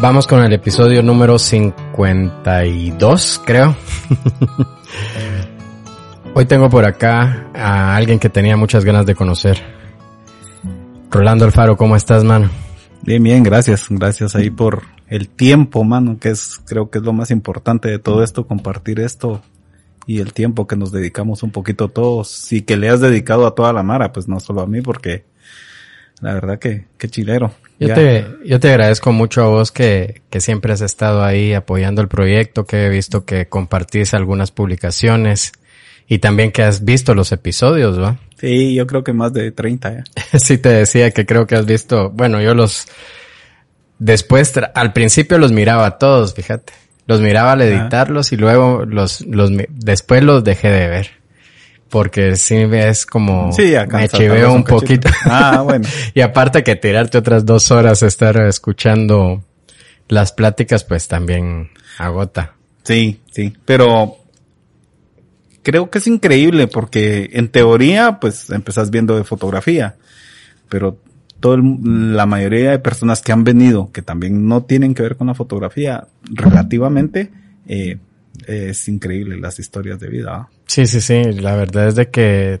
Vamos 0.00 0.28
con 0.28 0.44
el 0.44 0.52
episodio 0.52 1.02
número 1.02 1.40
52, 1.40 3.42
creo. 3.44 3.74
Hoy 6.34 6.46
tengo 6.46 6.70
por 6.70 6.84
acá 6.84 7.48
a 7.52 7.96
alguien 7.96 8.20
que 8.20 8.28
tenía 8.28 8.56
muchas 8.56 8.84
ganas 8.84 9.06
de 9.06 9.16
conocer. 9.16 9.60
Rolando 11.10 11.46
Alfaro, 11.46 11.76
¿cómo 11.76 11.96
estás, 11.96 12.22
mano? 12.22 12.48
Bien, 13.02 13.20
bien, 13.20 13.42
gracias. 13.42 13.86
Gracias 13.90 14.36
ahí 14.36 14.50
por 14.50 14.84
el 15.08 15.28
tiempo, 15.28 15.82
mano, 15.82 16.16
que 16.20 16.28
es, 16.28 16.60
creo 16.64 16.90
que 16.90 16.98
es 16.98 17.04
lo 17.04 17.12
más 17.12 17.32
importante 17.32 17.88
de 17.88 17.98
todo 17.98 18.22
esto, 18.22 18.46
compartir 18.46 19.00
esto 19.00 19.42
y 20.06 20.20
el 20.20 20.32
tiempo 20.32 20.68
que 20.68 20.76
nos 20.76 20.92
dedicamos 20.92 21.42
un 21.42 21.50
poquito 21.50 21.88
todos 21.88 22.52
y 22.52 22.62
que 22.62 22.76
le 22.76 22.88
has 22.88 23.00
dedicado 23.00 23.48
a 23.48 23.56
toda 23.56 23.72
la 23.72 23.82
Mara, 23.82 24.12
pues 24.12 24.28
no 24.28 24.38
solo 24.38 24.60
a 24.60 24.66
mí, 24.68 24.80
porque 24.80 25.24
la 26.20 26.34
verdad 26.34 26.58
que, 26.58 26.86
qué 26.98 27.08
chilero. 27.08 27.52
Yo 27.78 27.94
te, 27.94 28.26
yo 28.44 28.58
te 28.58 28.70
agradezco 28.70 29.12
mucho 29.12 29.42
a 29.42 29.46
vos 29.46 29.70
que, 29.70 30.22
que 30.30 30.40
siempre 30.40 30.72
has 30.72 30.80
estado 30.80 31.22
ahí 31.22 31.54
apoyando 31.54 32.02
el 32.02 32.08
proyecto, 32.08 32.64
que 32.64 32.86
he 32.86 32.88
visto 32.88 33.24
que 33.24 33.46
compartís 33.48 34.14
algunas 34.14 34.50
publicaciones 34.50 35.52
y 36.08 36.18
también 36.18 36.50
que 36.50 36.62
has 36.62 36.84
visto 36.84 37.14
los 37.14 37.30
episodios, 37.30 38.00
¿va? 38.00 38.18
Sí, 38.38 38.74
yo 38.74 38.86
creo 38.86 39.04
que 39.04 39.12
más 39.12 39.32
de 39.32 39.52
30 39.52 39.92
ya. 39.92 40.04
sí, 40.38 40.58
te 40.58 40.70
decía 40.70 41.10
que 41.12 41.26
creo 41.26 41.46
que 41.46 41.54
has 41.54 41.66
visto, 41.66 42.10
bueno, 42.10 42.40
yo 42.40 42.54
los, 42.54 42.86
después, 43.98 44.52
al 44.74 44.92
principio 44.92 45.38
los 45.38 45.52
miraba 45.52 45.98
todos, 45.98 46.34
fíjate. 46.34 46.72
Los 47.06 47.20
miraba 47.22 47.52
al 47.52 47.62
editarlos 47.62 48.32
y 48.32 48.36
luego 48.36 48.84
los, 48.84 49.22
los, 49.22 49.50
después 49.70 50.22
los 50.22 50.44
dejé 50.44 50.68
de 50.68 50.88
ver. 50.88 51.10
Porque 51.88 52.36
sí 52.36 52.56
es 52.56 53.06
como, 53.06 53.50
sí, 53.52 53.72
me 53.90 54.08
chiveo 54.08 54.52
un, 54.52 54.64
poquito. 54.64 55.08
Ah, 55.24 55.62
bueno. 55.64 55.88
y 56.12 56.20
aparte 56.20 56.62
que 56.62 56.76
tirarte 56.76 57.18
otras 57.18 57.46
dos 57.46 57.70
horas 57.70 58.02
estar 58.02 58.36
escuchando 58.42 59.42
las 60.08 60.32
pláticas, 60.32 60.84
pues 60.84 61.08
también 61.08 61.70
agota. 61.98 62.54
Sí, 62.82 63.20
sí. 63.30 63.54
Pero 63.64 64.16
creo 65.62 65.90
que 65.90 65.98
es 65.98 66.06
increíble 66.06 66.66
porque 66.66 67.30
en 67.32 67.48
teoría, 67.48 68.20
pues 68.20 68.50
empezás 68.50 68.90
viendo 68.90 69.16
de 69.16 69.24
fotografía, 69.24 69.96
pero 70.68 70.98
todo 71.40 71.56
la 71.58 72.26
mayoría 72.26 72.70
de 72.70 72.78
personas 72.78 73.20
que 73.20 73.32
han 73.32 73.44
venido, 73.44 73.92
que 73.92 74.02
también 74.02 74.48
no 74.48 74.64
tienen 74.64 74.94
que 74.94 75.02
ver 75.02 75.16
con 75.16 75.28
la 75.28 75.34
fotografía, 75.34 76.08
relativamente, 76.24 77.30
eh, 77.66 77.98
es 78.46 78.88
increíble 78.88 79.36
las 79.38 79.58
historias 79.58 79.98
de 80.00 80.08
vida. 80.08 80.48
Sí, 80.66 80.86
sí, 80.86 81.00
sí. 81.00 81.22
La 81.32 81.56
verdad 81.56 81.88
es 81.88 81.94
de 81.94 82.10
que, 82.10 82.60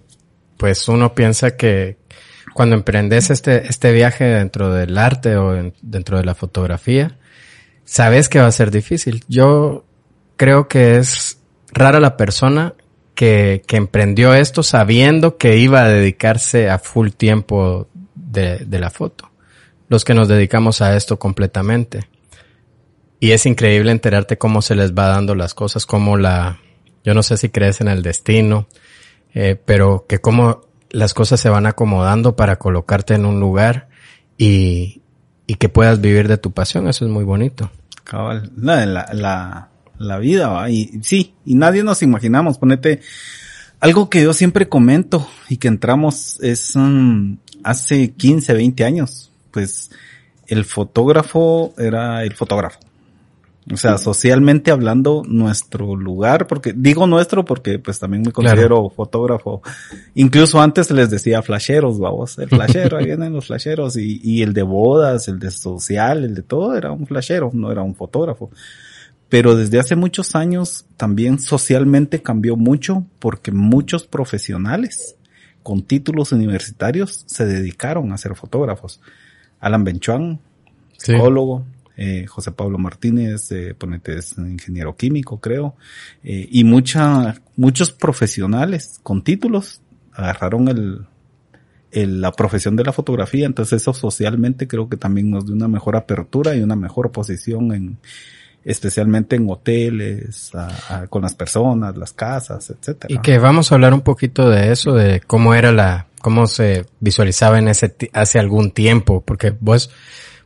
pues 0.56 0.88
uno 0.88 1.14
piensa 1.14 1.56
que 1.56 1.96
cuando 2.54 2.74
emprendes 2.74 3.30
este, 3.30 3.68
este 3.68 3.92
viaje 3.92 4.24
dentro 4.24 4.72
del 4.72 4.98
arte 4.98 5.36
o 5.36 5.72
dentro 5.82 6.18
de 6.18 6.24
la 6.24 6.34
fotografía, 6.34 7.16
sabes 7.84 8.28
que 8.28 8.40
va 8.40 8.46
a 8.46 8.52
ser 8.52 8.70
difícil. 8.70 9.24
Yo 9.28 9.84
creo 10.36 10.68
que 10.68 10.96
es 10.96 11.38
rara 11.72 12.00
la 12.00 12.16
persona 12.16 12.74
que, 13.14 13.62
que 13.66 13.76
emprendió 13.76 14.34
esto 14.34 14.62
sabiendo 14.62 15.36
que 15.36 15.56
iba 15.56 15.82
a 15.82 15.88
dedicarse 15.88 16.68
a 16.70 16.78
full 16.78 17.10
tiempo 17.10 17.88
de, 18.14 18.58
de 18.58 18.78
la 18.78 18.90
foto. 18.90 19.30
Los 19.88 20.04
que 20.04 20.14
nos 20.14 20.28
dedicamos 20.28 20.82
a 20.82 20.96
esto 20.96 21.18
completamente. 21.18 22.08
Y 23.20 23.32
es 23.32 23.46
increíble 23.46 23.90
enterarte 23.90 24.38
cómo 24.38 24.62
se 24.62 24.74
les 24.74 24.94
va 24.94 25.08
dando 25.08 25.34
las 25.34 25.54
cosas, 25.54 25.86
cómo 25.86 26.16
la, 26.16 26.60
yo 27.04 27.14
no 27.14 27.22
sé 27.22 27.36
si 27.36 27.48
crees 27.48 27.80
en 27.80 27.88
el 27.88 28.02
destino, 28.02 28.68
eh, 29.34 29.60
pero 29.64 30.06
que 30.08 30.20
cómo 30.20 30.62
las 30.90 31.14
cosas 31.14 31.40
se 31.40 31.48
van 31.48 31.66
acomodando 31.66 32.36
para 32.36 32.56
colocarte 32.56 33.14
en 33.14 33.26
un 33.26 33.40
lugar 33.40 33.88
y, 34.36 35.02
y 35.46 35.54
que 35.54 35.68
puedas 35.68 36.00
vivir 36.00 36.28
de 36.28 36.38
tu 36.38 36.52
pasión, 36.52 36.88
eso 36.88 37.04
es 37.04 37.10
muy 37.10 37.24
bonito. 37.24 37.70
Cabal, 38.04 38.52
la, 38.56 38.86
la, 38.86 39.68
la, 39.98 40.18
vida, 40.18 40.48
¿va? 40.48 40.70
y 40.70 41.00
sí, 41.02 41.34
y 41.44 41.56
nadie 41.56 41.82
nos 41.82 42.02
imaginamos, 42.02 42.58
ponete, 42.58 43.00
algo 43.80 44.08
que 44.08 44.22
yo 44.22 44.32
siempre 44.32 44.68
comento 44.68 45.28
y 45.48 45.58
que 45.58 45.68
entramos 45.68 46.38
es 46.40 46.74
um, 46.74 47.38
hace 47.62 48.12
15, 48.12 48.54
20 48.54 48.84
años, 48.84 49.30
pues 49.50 49.90
el 50.46 50.64
fotógrafo 50.64 51.74
era 51.78 52.24
el 52.24 52.34
fotógrafo. 52.34 52.80
O 53.72 53.76
sea, 53.76 53.98
socialmente 53.98 54.70
hablando, 54.70 55.22
nuestro 55.26 55.94
lugar, 55.94 56.46
porque 56.46 56.72
digo 56.74 57.06
nuestro 57.06 57.44
porque 57.44 57.78
pues 57.78 57.98
también 57.98 58.22
me 58.22 58.32
considero 58.32 58.88
fotógrafo. 58.90 59.62
Incluso 60.14 60.60
antes 60.60 60.90
les 60.90 61.10
decía 61.10 61.42
flasheros, 61.42 61.98
vamos, 61.98 62.38
el 62.38 62.48
flashero, 62.48 62.96
ahí 62.96 63.04
vienen 63.06 63.32
los 63.32 63.46
flasheros 63.46 63.96
y, 63.96 64.20
y 64.22 64.42
el 64.42 64.54
de 64.54 64.62
bodas, 64.62 65.28
el 65.28 65.38
de 65.38 65.50
social, 65.50 66.24
el 66.24 66.34
de 66.34 66.42
todo 66.42 66.76
era 66.76 66.92
un 66.92 67.06
flashero, 67.06 67.50
no 67.52 67.70
era 67.70 67.82
un 67.82 67.94
fotógrafo. 67.94 68.50
Pero 69.28 69.54
desde 69.54 69.78
hace 69.78 69.94
muchos 69.94 70.34
años 70.34 70.86
también 70.96 71.38
socialmente 71.38 72.22
cambió 72.22 72.56
mucho 72.56 73.04
porque 73.18 73.52
muchos 73.52 74.06
profesionales 74.06 75.16
con 75.62 75.82
títulos 75.82 76.32
universitarios 76.32 77.24
se 77.26 77.44
dedicaron 77.44 78.12
a 78.12 78.18
ser 78.18 78.34
fotógrafos. 78.34 79.02
Alan 79.60 79.84
Benchuan, 79.84 80.40
psicólogo, 80.96 81.66
eh, 82.00 82.26
José 82.28 82.52
Pablo 82.52 82.78
Martínez, 82.78 83.50
eh, 83.50 83.74
es 84.04 84.38
ingeniero 84.38 84.96
químico, 84.96 85.40
creo, 85.40 85.74
eh, 86.22 86.48
y 86.48 86.62
mucha, 86.62 87.34
muchos 87.56 87.90
profesionales 87.90 89.00
con 89.02 89.24
títulos 89.24 89.80
agarraron 90.12 90.68
el, 90.68 92.20
la 92.20 92.30
profesión 92.30 92.76
de 92.76 92.84
la 92.84 92.92
fotografía, 92.92 93.46
entonces 93.46 93.82
eso 93.82 93.92
socialmente 93.92 94.68
creo 94.68 94.88
que 94.88 94.96
también 94.96 95.28
nos 95.28 95.46
dio 95.46 95.56
una 95.56 95.66
mejor 95.66 95.96
apertura 95.96 96.54
y 96.54 96.60
una 96.60 96.76
mejor 96.76 97.10
posición 97.10 97.72
en, 97.74 97.98
especialmente 98.64 99.34
en 99.34 99.50
hoteles, 99.50 100.52
con 101.10 101.22
las 101.22 101.34
personas, 101.34 101.96
las 101.96 102.12
casas, 102.12 102.70
etcétera. 102.70 103.12
Y 103.12 103.18
que 103.18 103.38
vamos 103.38 103.72
a 103.72 103.74
hablar 103.74 103.92
un 103.92 104.02
poquito 104.02 104.48
de 104.48 104.70
eso, 104.70 104.92
de 104.94 105.20
cómo 105.26 105.52
era 105.52 105.72
la, 105.72 106.06
cómo 106.20 106.46
se 106.46 106.86
visualizaba 107.00 107.58
en 107.58 107.66
ese, 107.66 107.92
hace 108.12 108.38
algún 108.38 108.70
tiempo, 108.70 109.20
porque 109.20 109.52
vos, 109.58 109.90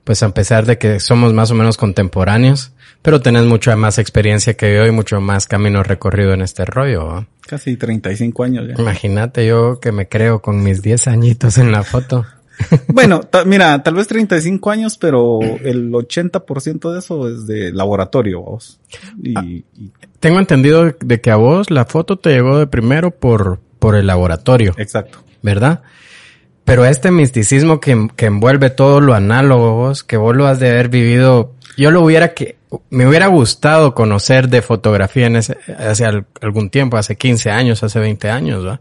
pues 0.05 0.23
a 0.23 0.33
pesar 0.35 0.67
de 0.67 0.79
que 0.79 1.01
somos 1.01 1.33
más 1.33 1.51
o 1.51 1.55
menos 1.55 1.77
contemporáneos, 1.77 2.73
pero 3.03 3.21
tenés 3.21 3.45
mucha 3.45 3.77
más 3.77 3.99
experiencia 3.99 4.55
que 4.55 4.75
yo 4.75 4.87
y 4.87 4.91
mucho 4.91 5.21
más 5.21 5.47
camino 5.47 5.83
recorrido 5.83 6.33
en 6.33 6.43
este 6.43 6.65
rollo. 6.65 7.27
Casi 7.47 7.77
35 7.77 8.45
años 8.45 8.69
ya. 8.69 8.81
Imagínate 8.81 9.47
yo 9.47 9.81
que 9.81 9.93
me 9.93 10.09
creo 10.09 10.41
con 10.41 10.63
mis 10.63 10.83
10 10.83 11.09
añitos 11.09 11.59
en 11.59 11.73
la 11.73 11.83
foto. 11.83 12.25
bueno, 12.89 13.23
mira, 13.47 13.83
tal 13.83 13.95
vez 13.95 14.07
35 14.07 14.71
años, 14.71 14.99
pero 14.99 15.41
el 15.41 15.91
80% 15.91 16.93
de 16.93 16.99
eso 16.99 17.29
es 17.29 17.47
de 17.47 17.73
laboratorio, 17.73 18.41
vos. 18.41 18.81
Y, 19.23 19.35
ah, 19.37 19.45
y... 19.45 19.65
Tengo 20.21 20.39
entendido 20.39 20.95
de 21.01 21.21
que 21.21 21.31
a 21.31 21.37
vos 21.37 21.71
la 21.71 21.85
foto 21.85 22.17
te 22.17 22.31
llegó 22.31 22.59
de 22.59 22.69
primero 22.69 23.11
por, 23.11 23.59
por 23.79 23.97
el 23.97 24.07
laboratorio. 24.07 24.75
Exacto. 24.79 25.19
¿Verdad? 25.43 25.83
Pero 26.65 26.85
este 26.85 27.11
misticismo 27.11 27.81
que, 27.81 28.09
que 28.17 28.27
envuelve 28.27 28.71
todo 28.71 29.01
lo 29.01 29.15
análogo, 29.15 29.93
que 30.07 30.17
vos 30.17 30.37
lo 30.37 30.47
has 30.47 30.61
de 30.61 30.71
haber 30.71 30.89
vivido, 30.89 31.53
yo 31.77 31.91
lo 31.91 32.03
hubiera 32.03 32.35
que, 32.35 32.57
me 32.91 33.07
hubiera 33.07 33.27
gustado 33.27 33.95
conocer 33.95 34.49
de 34.49 34.63
fotografía 34.63 35.27
en 35.27 35.37
ese, 35.37 35.57
hace 35.79 36.05
algún 36.41 36.71
tiempo, 36.71 36.97
hace 36.97 37.17
15 37.17 37.51
años, 37.51 37.83
hace 37.83 37.99
20 37.99 38.31
años, 38.31 38.67
¿va? 38.67 38.81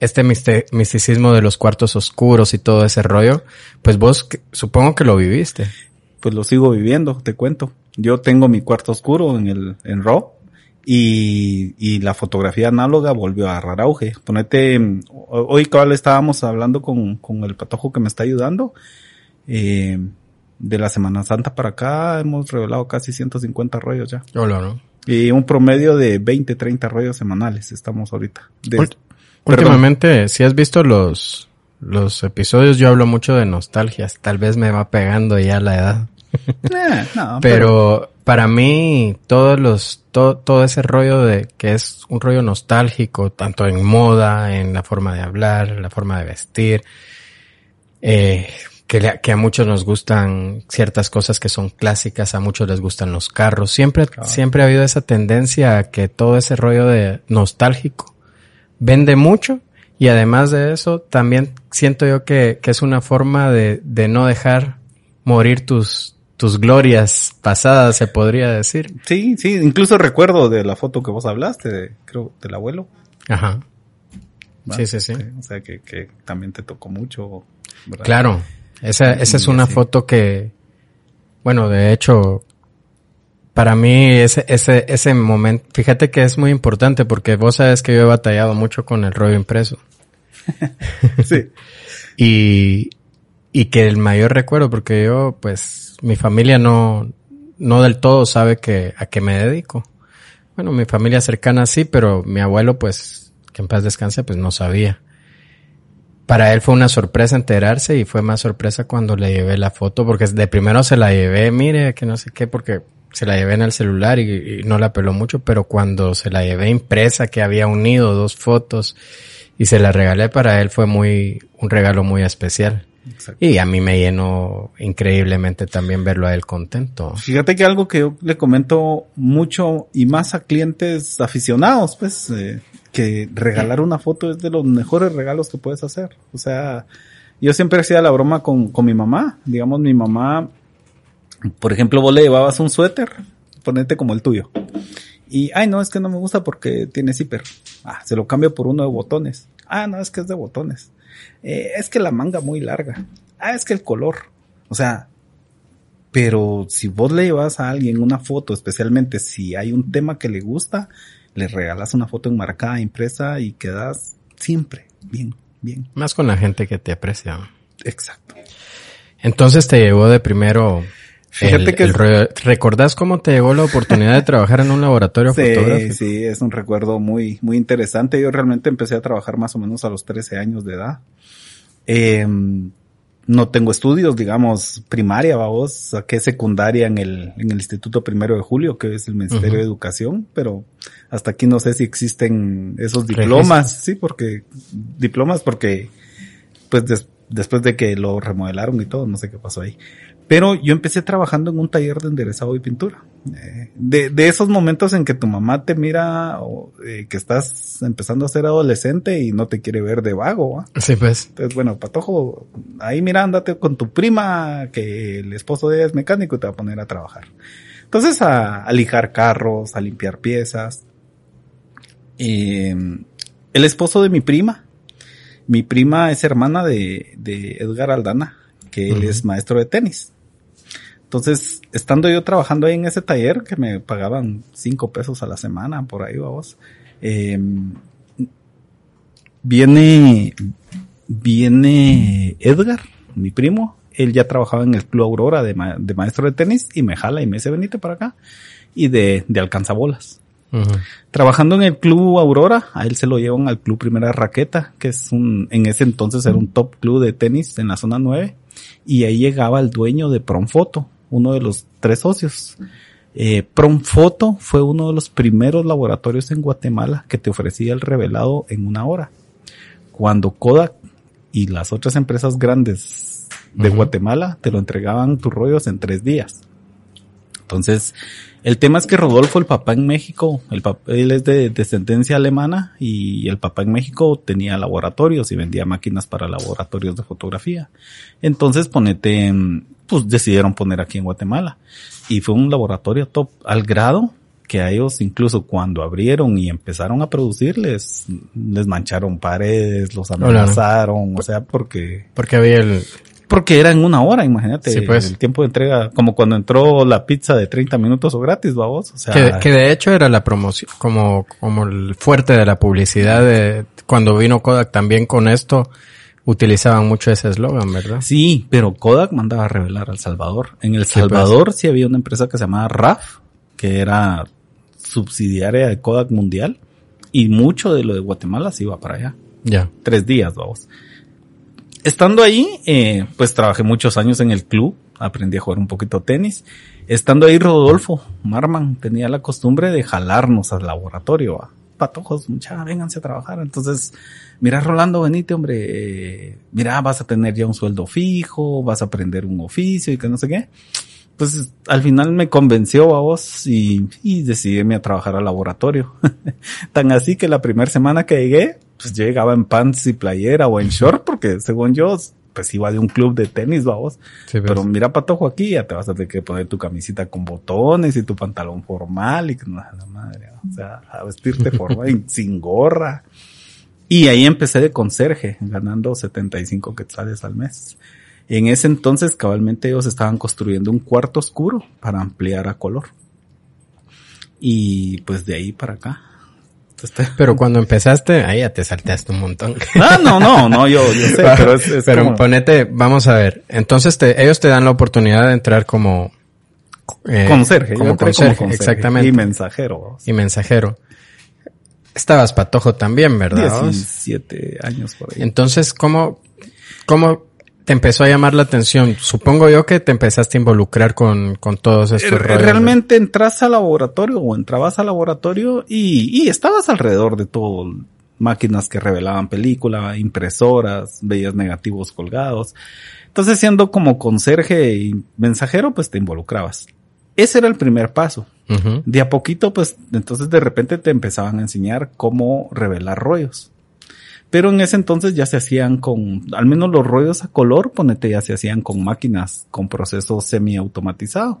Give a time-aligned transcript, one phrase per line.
[0.00, 3.44] Este misticismo de los cuartos oscuros y todo ese rollo,
[3.82, 5.66] pues vos supongo que lo viviste.
[6.20, 7.72] Pues lo sigo viviendo, te cuento.
[7.96, 10.33] Yo tengo mi cuarto oscuro en el, en RAW
[10.84, 14.12] y, y la fotografía análoga volvió a agarrar auge.
[14.24, 18.74] Ponete, hoy cabal estábamos hablando con, con el patojo que me está ayudando.
[19.46, 19.98] Eh,
[20.58, 24.22] de la Semana Santa para acá hemos revelado casi 150 rollos ya.
[24.34, 24.80] Hola, ¿no?
[25.06, 28.50] Y un promedio de 20, 30 rollos semanales estamos ahorita.
[28.62, 28.88] De,
[29.44, 31.48] Últimamente, si has visto los,
[31.80, 34.18] los episodios, yo hablo mucho de nostalgias.
[34.20, 36.08] Tal vez me va pegando ya la edad.
[36.62, 42.04] Eh, no, pero, pero, para mí, todos los, todo, todo ese rollo de que es
[42.08, 46.24] un rollo nostálgico, tanto en moda, en la forma de hablar, en la forma de
[46.24, 46.82] vestir,
[48.00, 48.48] eh,
[48.86, 53.12] que, que, a muchos nos gustan ciertas cosas que son clásicas, a muchos les gustan
[53.12, 53.70] los carros.
[53.70, 58.14] Siempre, siempre ha habido esa tendencia a que todo ese rollo de nostálgico
[58.78, 59.60] vende mucho
[59.98, 64.26] y además de eso también siento yo que, que es una forma de, de no
[64.26, 64.78] dejar
[65.24, 68.94] morir tus, tus glorias pasadas, se podría decir.
[69.04, 72.88] Sí, sí, incluso recuerdo de la foto que vos hablaste, de, creo, del abuelo.
[73.28, 73.60] Ajá.
[74.70, 74.76] ¿va?
[74.76, 75.12] Sí, sí, sí.
[75.38, 77.44] O sea, que, que también te tocó mucho.
[77.86, 78.04] ¿verdad?
[78.04, 78.42] Claro,
[78.82, 80.52] esa, esa es una foto que,
[81.42, 82.44] bueno, de hecho,
[83.52, 87.94] para mí ese, ese, ese momento, fíjate que es muy importante porque vos sabes que
[87.94, 89.78] yo he batallado mucho con el rollo impreso.
[91.24, 91.50] Sí.
[92.16, 92.90] Y,
[93.56, 97.12] y que el mayor recuerdo, porque yo, pues, mi familia no,
[97.56, 99.84] no del todo sabe que, a qué me dedico.
[100.56, 104.50] Bueno, mi familia cercana sí, pero mi abuelo, pues, que en paz descanse, pues no
[104.50, 105.02] sabía.
[106.26, 110.04] Para él fue una sorpresa enterarse y fue más sorpresa cuando le llevé la foto,
[110.04, 112.80] porque de primero se la llevé, mire, que no sé qué, porque
[113.12, 116.28] se la llevé en el celular y, y no la peló mucho, pero cuando se
[116.28, 118.96] la llevé impresa, que había unido dos fotos
[119.58, 122.86] y se la regalé para él, fue muy, un regalo muy especial.
[123.10, 123.44] Exacto.
[123.44, 127.14] Y a mí me llenó increíblemente también verlo a él contento.
[127.16, 132.60] Fíjate que algo que yo le comento mucho y más a clientes aficionados, pues, eh,
[132.92, 136.16] que regalar una foto es de los mejores regalos que puedes hacer.
[136.32, 136.86] O sea,
[137.40, 139.38] yo siempre hacía la broma con, con mi mamá.
[139.44, 140.48] Digamos, mi mamá,
[141.58, 143.10] por ejemplo, vos le llevabas un suéter,
[143.62, 144.50] ponete como el tuyo.
[145.28, 147.42] Y, ay, no, es que no me gusta porque tiene zipper.
[147.82, 149.48] Ah, se lo cambio por uno de botones.
[149.66, 150.90] Ah, no, es que es de botones.
[151.42, 153.06] Eh, es que la manga muy larga.
[153.38, 154.16] Ah, es que el color.
[154.68, 155.08] O sea,
[156.10, 160.28] pero si vos le llevas a alguien una foto, especialmente si hay un tema que
[160.28, 160.88] le gusta,
[161.34, 165.88] le regalas una foto enmarcada, impresa y quedas siempre bien, bien.
[165.94, 167.50] Más con la gente que te aprecia.
[167.84, 168.34] Exacto.
[169.18, 170.84] Entonces te llegó de primero.
[171.36, 174.70] Fíjate el- que el es- rollo- ¿Recordás cómo te llegó la oportunidad de trabajar en
[174.70, 175.94] un laboratorio Sí, fotográfico?
[175.94, 178.20] sí, es un recuerdo muy, muy interesante.
[178.20, 181.00] Yo realmente empecé a trabajar más o menos a los 13 años de edad.
[181.86, 182.26] Eh,
[183.26, 188.42] no tengo estudios, digamos, primaria, vamos, saqué secundaria en el, en el Instituto Primero de
[188.42, 190.64] Julio, que es el Ministerio de Educación, pero
[191.08, 194.44] hasta aquí no sé si existen esos diplomas, sí, porque,
[194.98, 195.88] diplomas porque,
[196.68, 199.78] pues des- después de que lo remodelaron y todo, no sé qué pasó ahí.
[200.26, 203.04] Pero yo empecé trabajando en un taller de enderezado y pintura.
[203.34, 207.82] Eh, de, de esos momentos en que tu mamá te mira o, eh, que estás
[207.82, 210.56] empezando a ser adolescente y no te quiere ver de vago.
[210.56, 210.64] ¿va?
[210.80, 211.26] Sí, pues.
[211.28, 212.46] Entonces, bueno, Patojo,
[212.80, 216.46] ahí mira, andate con tu prima, que el esposo de ella es mecánico y te
[216.46, 217.24] va a poner a trabajar.
[217.84, 220.84] Entonces, a, a lijar carros, a limpiar piezas.
[222.16, 222.70] Y,
[223.54, 224.64] el esposo de mi prima,
[225.46, 228.36] mi prima es hermana de, de Edgar Aldana,
[228.70, 230.12] que él es maestro de tenis.
[231.14, 235.36] Entonces, estando yo trabajando ahí en ese taller, que me pagaban cinco pesos a la
[235.36, 236.56] semana, por ahí vamos,
[237.00, 237.38] eh,
[239.42, 240.34] viene,
[241.06, 242.80] viene Edgar,
[243.14, 246.68] mi primo, él ya trabajaba en el Club Aurora de, ma- de maestro de tenis
[246.74, 248.14] y me jala y me dice, venite para acá,
[248.74, 250.20] y de, de alcanzabolas.
[251.10, 254.88] Trabajando en el Club Aurora, a él se lo llevan al Club Primera Raqueta, que
[254.88, 258.34] es un, en ese entonces era un top club de tenis en la zona 9,
[258.86, 262.56] y ahí llegaba el dueño de Promfoto, uno de los tres socios.
[263.14, 268.44] Eh, Promfoto fue uno de los primeros laboratorios en Guatemala que te ofrecía el revelado
[268.48, 269.10] en una hora.
[269.92, 270.72] Cuando Kodak
[271.30, 273.68] y las otras empresas grandes de.
[273.68, 276.40] Guatemala te lo entregaban tus rollos en tres días.
[277.42, 277.94] Entonces,
[278.42, 282.16] el tema es que Rodolfo, el papá en México, el papá, él es de descendencia
[282.16, 287.70] alemana y el papá en México tenía laboratorios y vendía máquinas para laboratorios de fotografía.
[288.22, 289.32] Entonces, ponete,
[289.86, 291.56] pues decidieron poner aquí en Guatemala.
[292.08, 294.10] Y fue un laboratorio top al grado
[294.46, 300.10] que a ellos incluso cuando abrieron y empezaron a producir les, les mancharon paredes, los
[300.10, 300.26] Hola.
[300.26, 302.82] amenazaron, o sea, porque Porque había el...
[303.26, 304.70] porque era en una hora, imagínate.
[304.70, 305.08] Sí, pues.
[305.08, 308.92] El tiempo de entrega, como cuando entró la pizza de 30 minutos o gratis, vamos.
[308.92, 312.56] O sea, Que, que de hecho era la promoción, como, como el fuerte de la
[312.58, 315.70] publicidad de cuando vino Kodak también con esto,
[316.24, 318.00] utilizaban mucho ese eslogan, ¿verdad?
[318.00, 320.56] sí, pero Kodak mandaba a revelar al Salvador.
[320.62, 320.90] En El pues.
[320.90, 323.18] Salvador sí había una empresa que se llamaba RAF,
[323.56, 324.24] que era
[324.76, 326.58] subsidiaria de Kodak Mundial,
[327.12, 329.14] y mucho de lo de Guatemala se iba para allá.
[329.44, 329.70] Ya.
[329.82, 330.68] Tres días, vamos.
[331.84, 336.00] Estando ahí, eh, pues trabajé muchos años en el club, aprendí a jugar un poquito
[336.00, 336.44] tenis.
[336.86, 341.36] Estando ahí, Rodolfo Marman tenía la costumbre de jalarnos al laboratorio.
[341.36, 341.50] ¿va?
[341.76, 343.40] Patojos, mucha, vénganse a trabajar.
[343.40, 343.92] Entonces,
[344.40, 345.56] mira, Rolando, venite, hombre.
[346.28, 349.98] eh, mira, vas a tener ya un sueldo fijo, vas a aprender un oficio y
[349.98, 350.48] que no sé qué.
[351.16, 355.94] Pues al final me convenció a vos y, y decidí irme a trabajar al laboratorio.
[356.72, 360.48] Tan así que la primera semana que llegué, pues yo llegaba en pants y playera
[360.48, 361.96] o en short porque según yo
[362.34, 363.94] pues iba de un club de tenis, vamos.
[364.26, 364.44] Sí, pues.
[364.46, 367.96] Pero mira, patojo, aquí ya te vas a tener que poner tu camisita con botones
[367.96, 372.40] y tu pantalón formal y que no, la madre, o sea, a vestirte formal sin
[372.40, 373.04] gorra.
[373.88, 377.76] Y ahí empecé de conserje, ganando 75 quetzales al mes.
[378.28, 382.84] En ese entonces, cabalmente, ellos estaban construyendo un cuarto oscuro para ampliar a color.
[384.40, 386.00] Y pues de ahí para acá.
[387.16, 389.54] Pero cuando empezaste, ahí ya te salteaste un montón.
[389.76, 393.14] Ah, no, no, no, yo, yo sé, pero es, es Pero como- ponete, vamos a
[393.14, 393.44] ver.
[393.48, 396.12] Entonces te, ellos te dan la oportunidad de entrar como
[397.08, 399.08] eh, conserje, yo como conserje, como conserje exactamente.
[399.08, 400.78] Y mensajero, y mensajero.
[401.94, 403.62] Estabas patojo también, ¿verdad?
[403.62, 403.70] vos?
[403.70, 405.22] 17 años por ahí.
[405.22, 406.20] Entonces, ¿cómo,
[406.86, 407.22] cómo
[407.64, 408.96] te empezó a llamar la atención?
[408.98, 412.42] Supongo yo que te empezaste a involucrar con, con todos estos Eh, rollos.
[412.42, 417.74] Realmente entras al laboratorio o entrabas al laboratorio y, y estabas alrededor de todo.
[418.18, 422.54] Máquinas que revelaban película, impresoras, veías negativos colgados.
[423.06, 426.66] Entonces siendo como conserje y mensajero, pues te involucrabas.
[427.16, 428.26] Ese era el primer paso.
[428.84, 433.50] De a poquito, pues entonces de repente te empezaban a enseñar cómo revelar rollos.
[434.34, 438.10] Pero en ese entonces ya se hacían con, al menos los rollos a color, ponete,
[438.10, 441.40] ya se hacían con máquinas, con proceso semiautomatizado.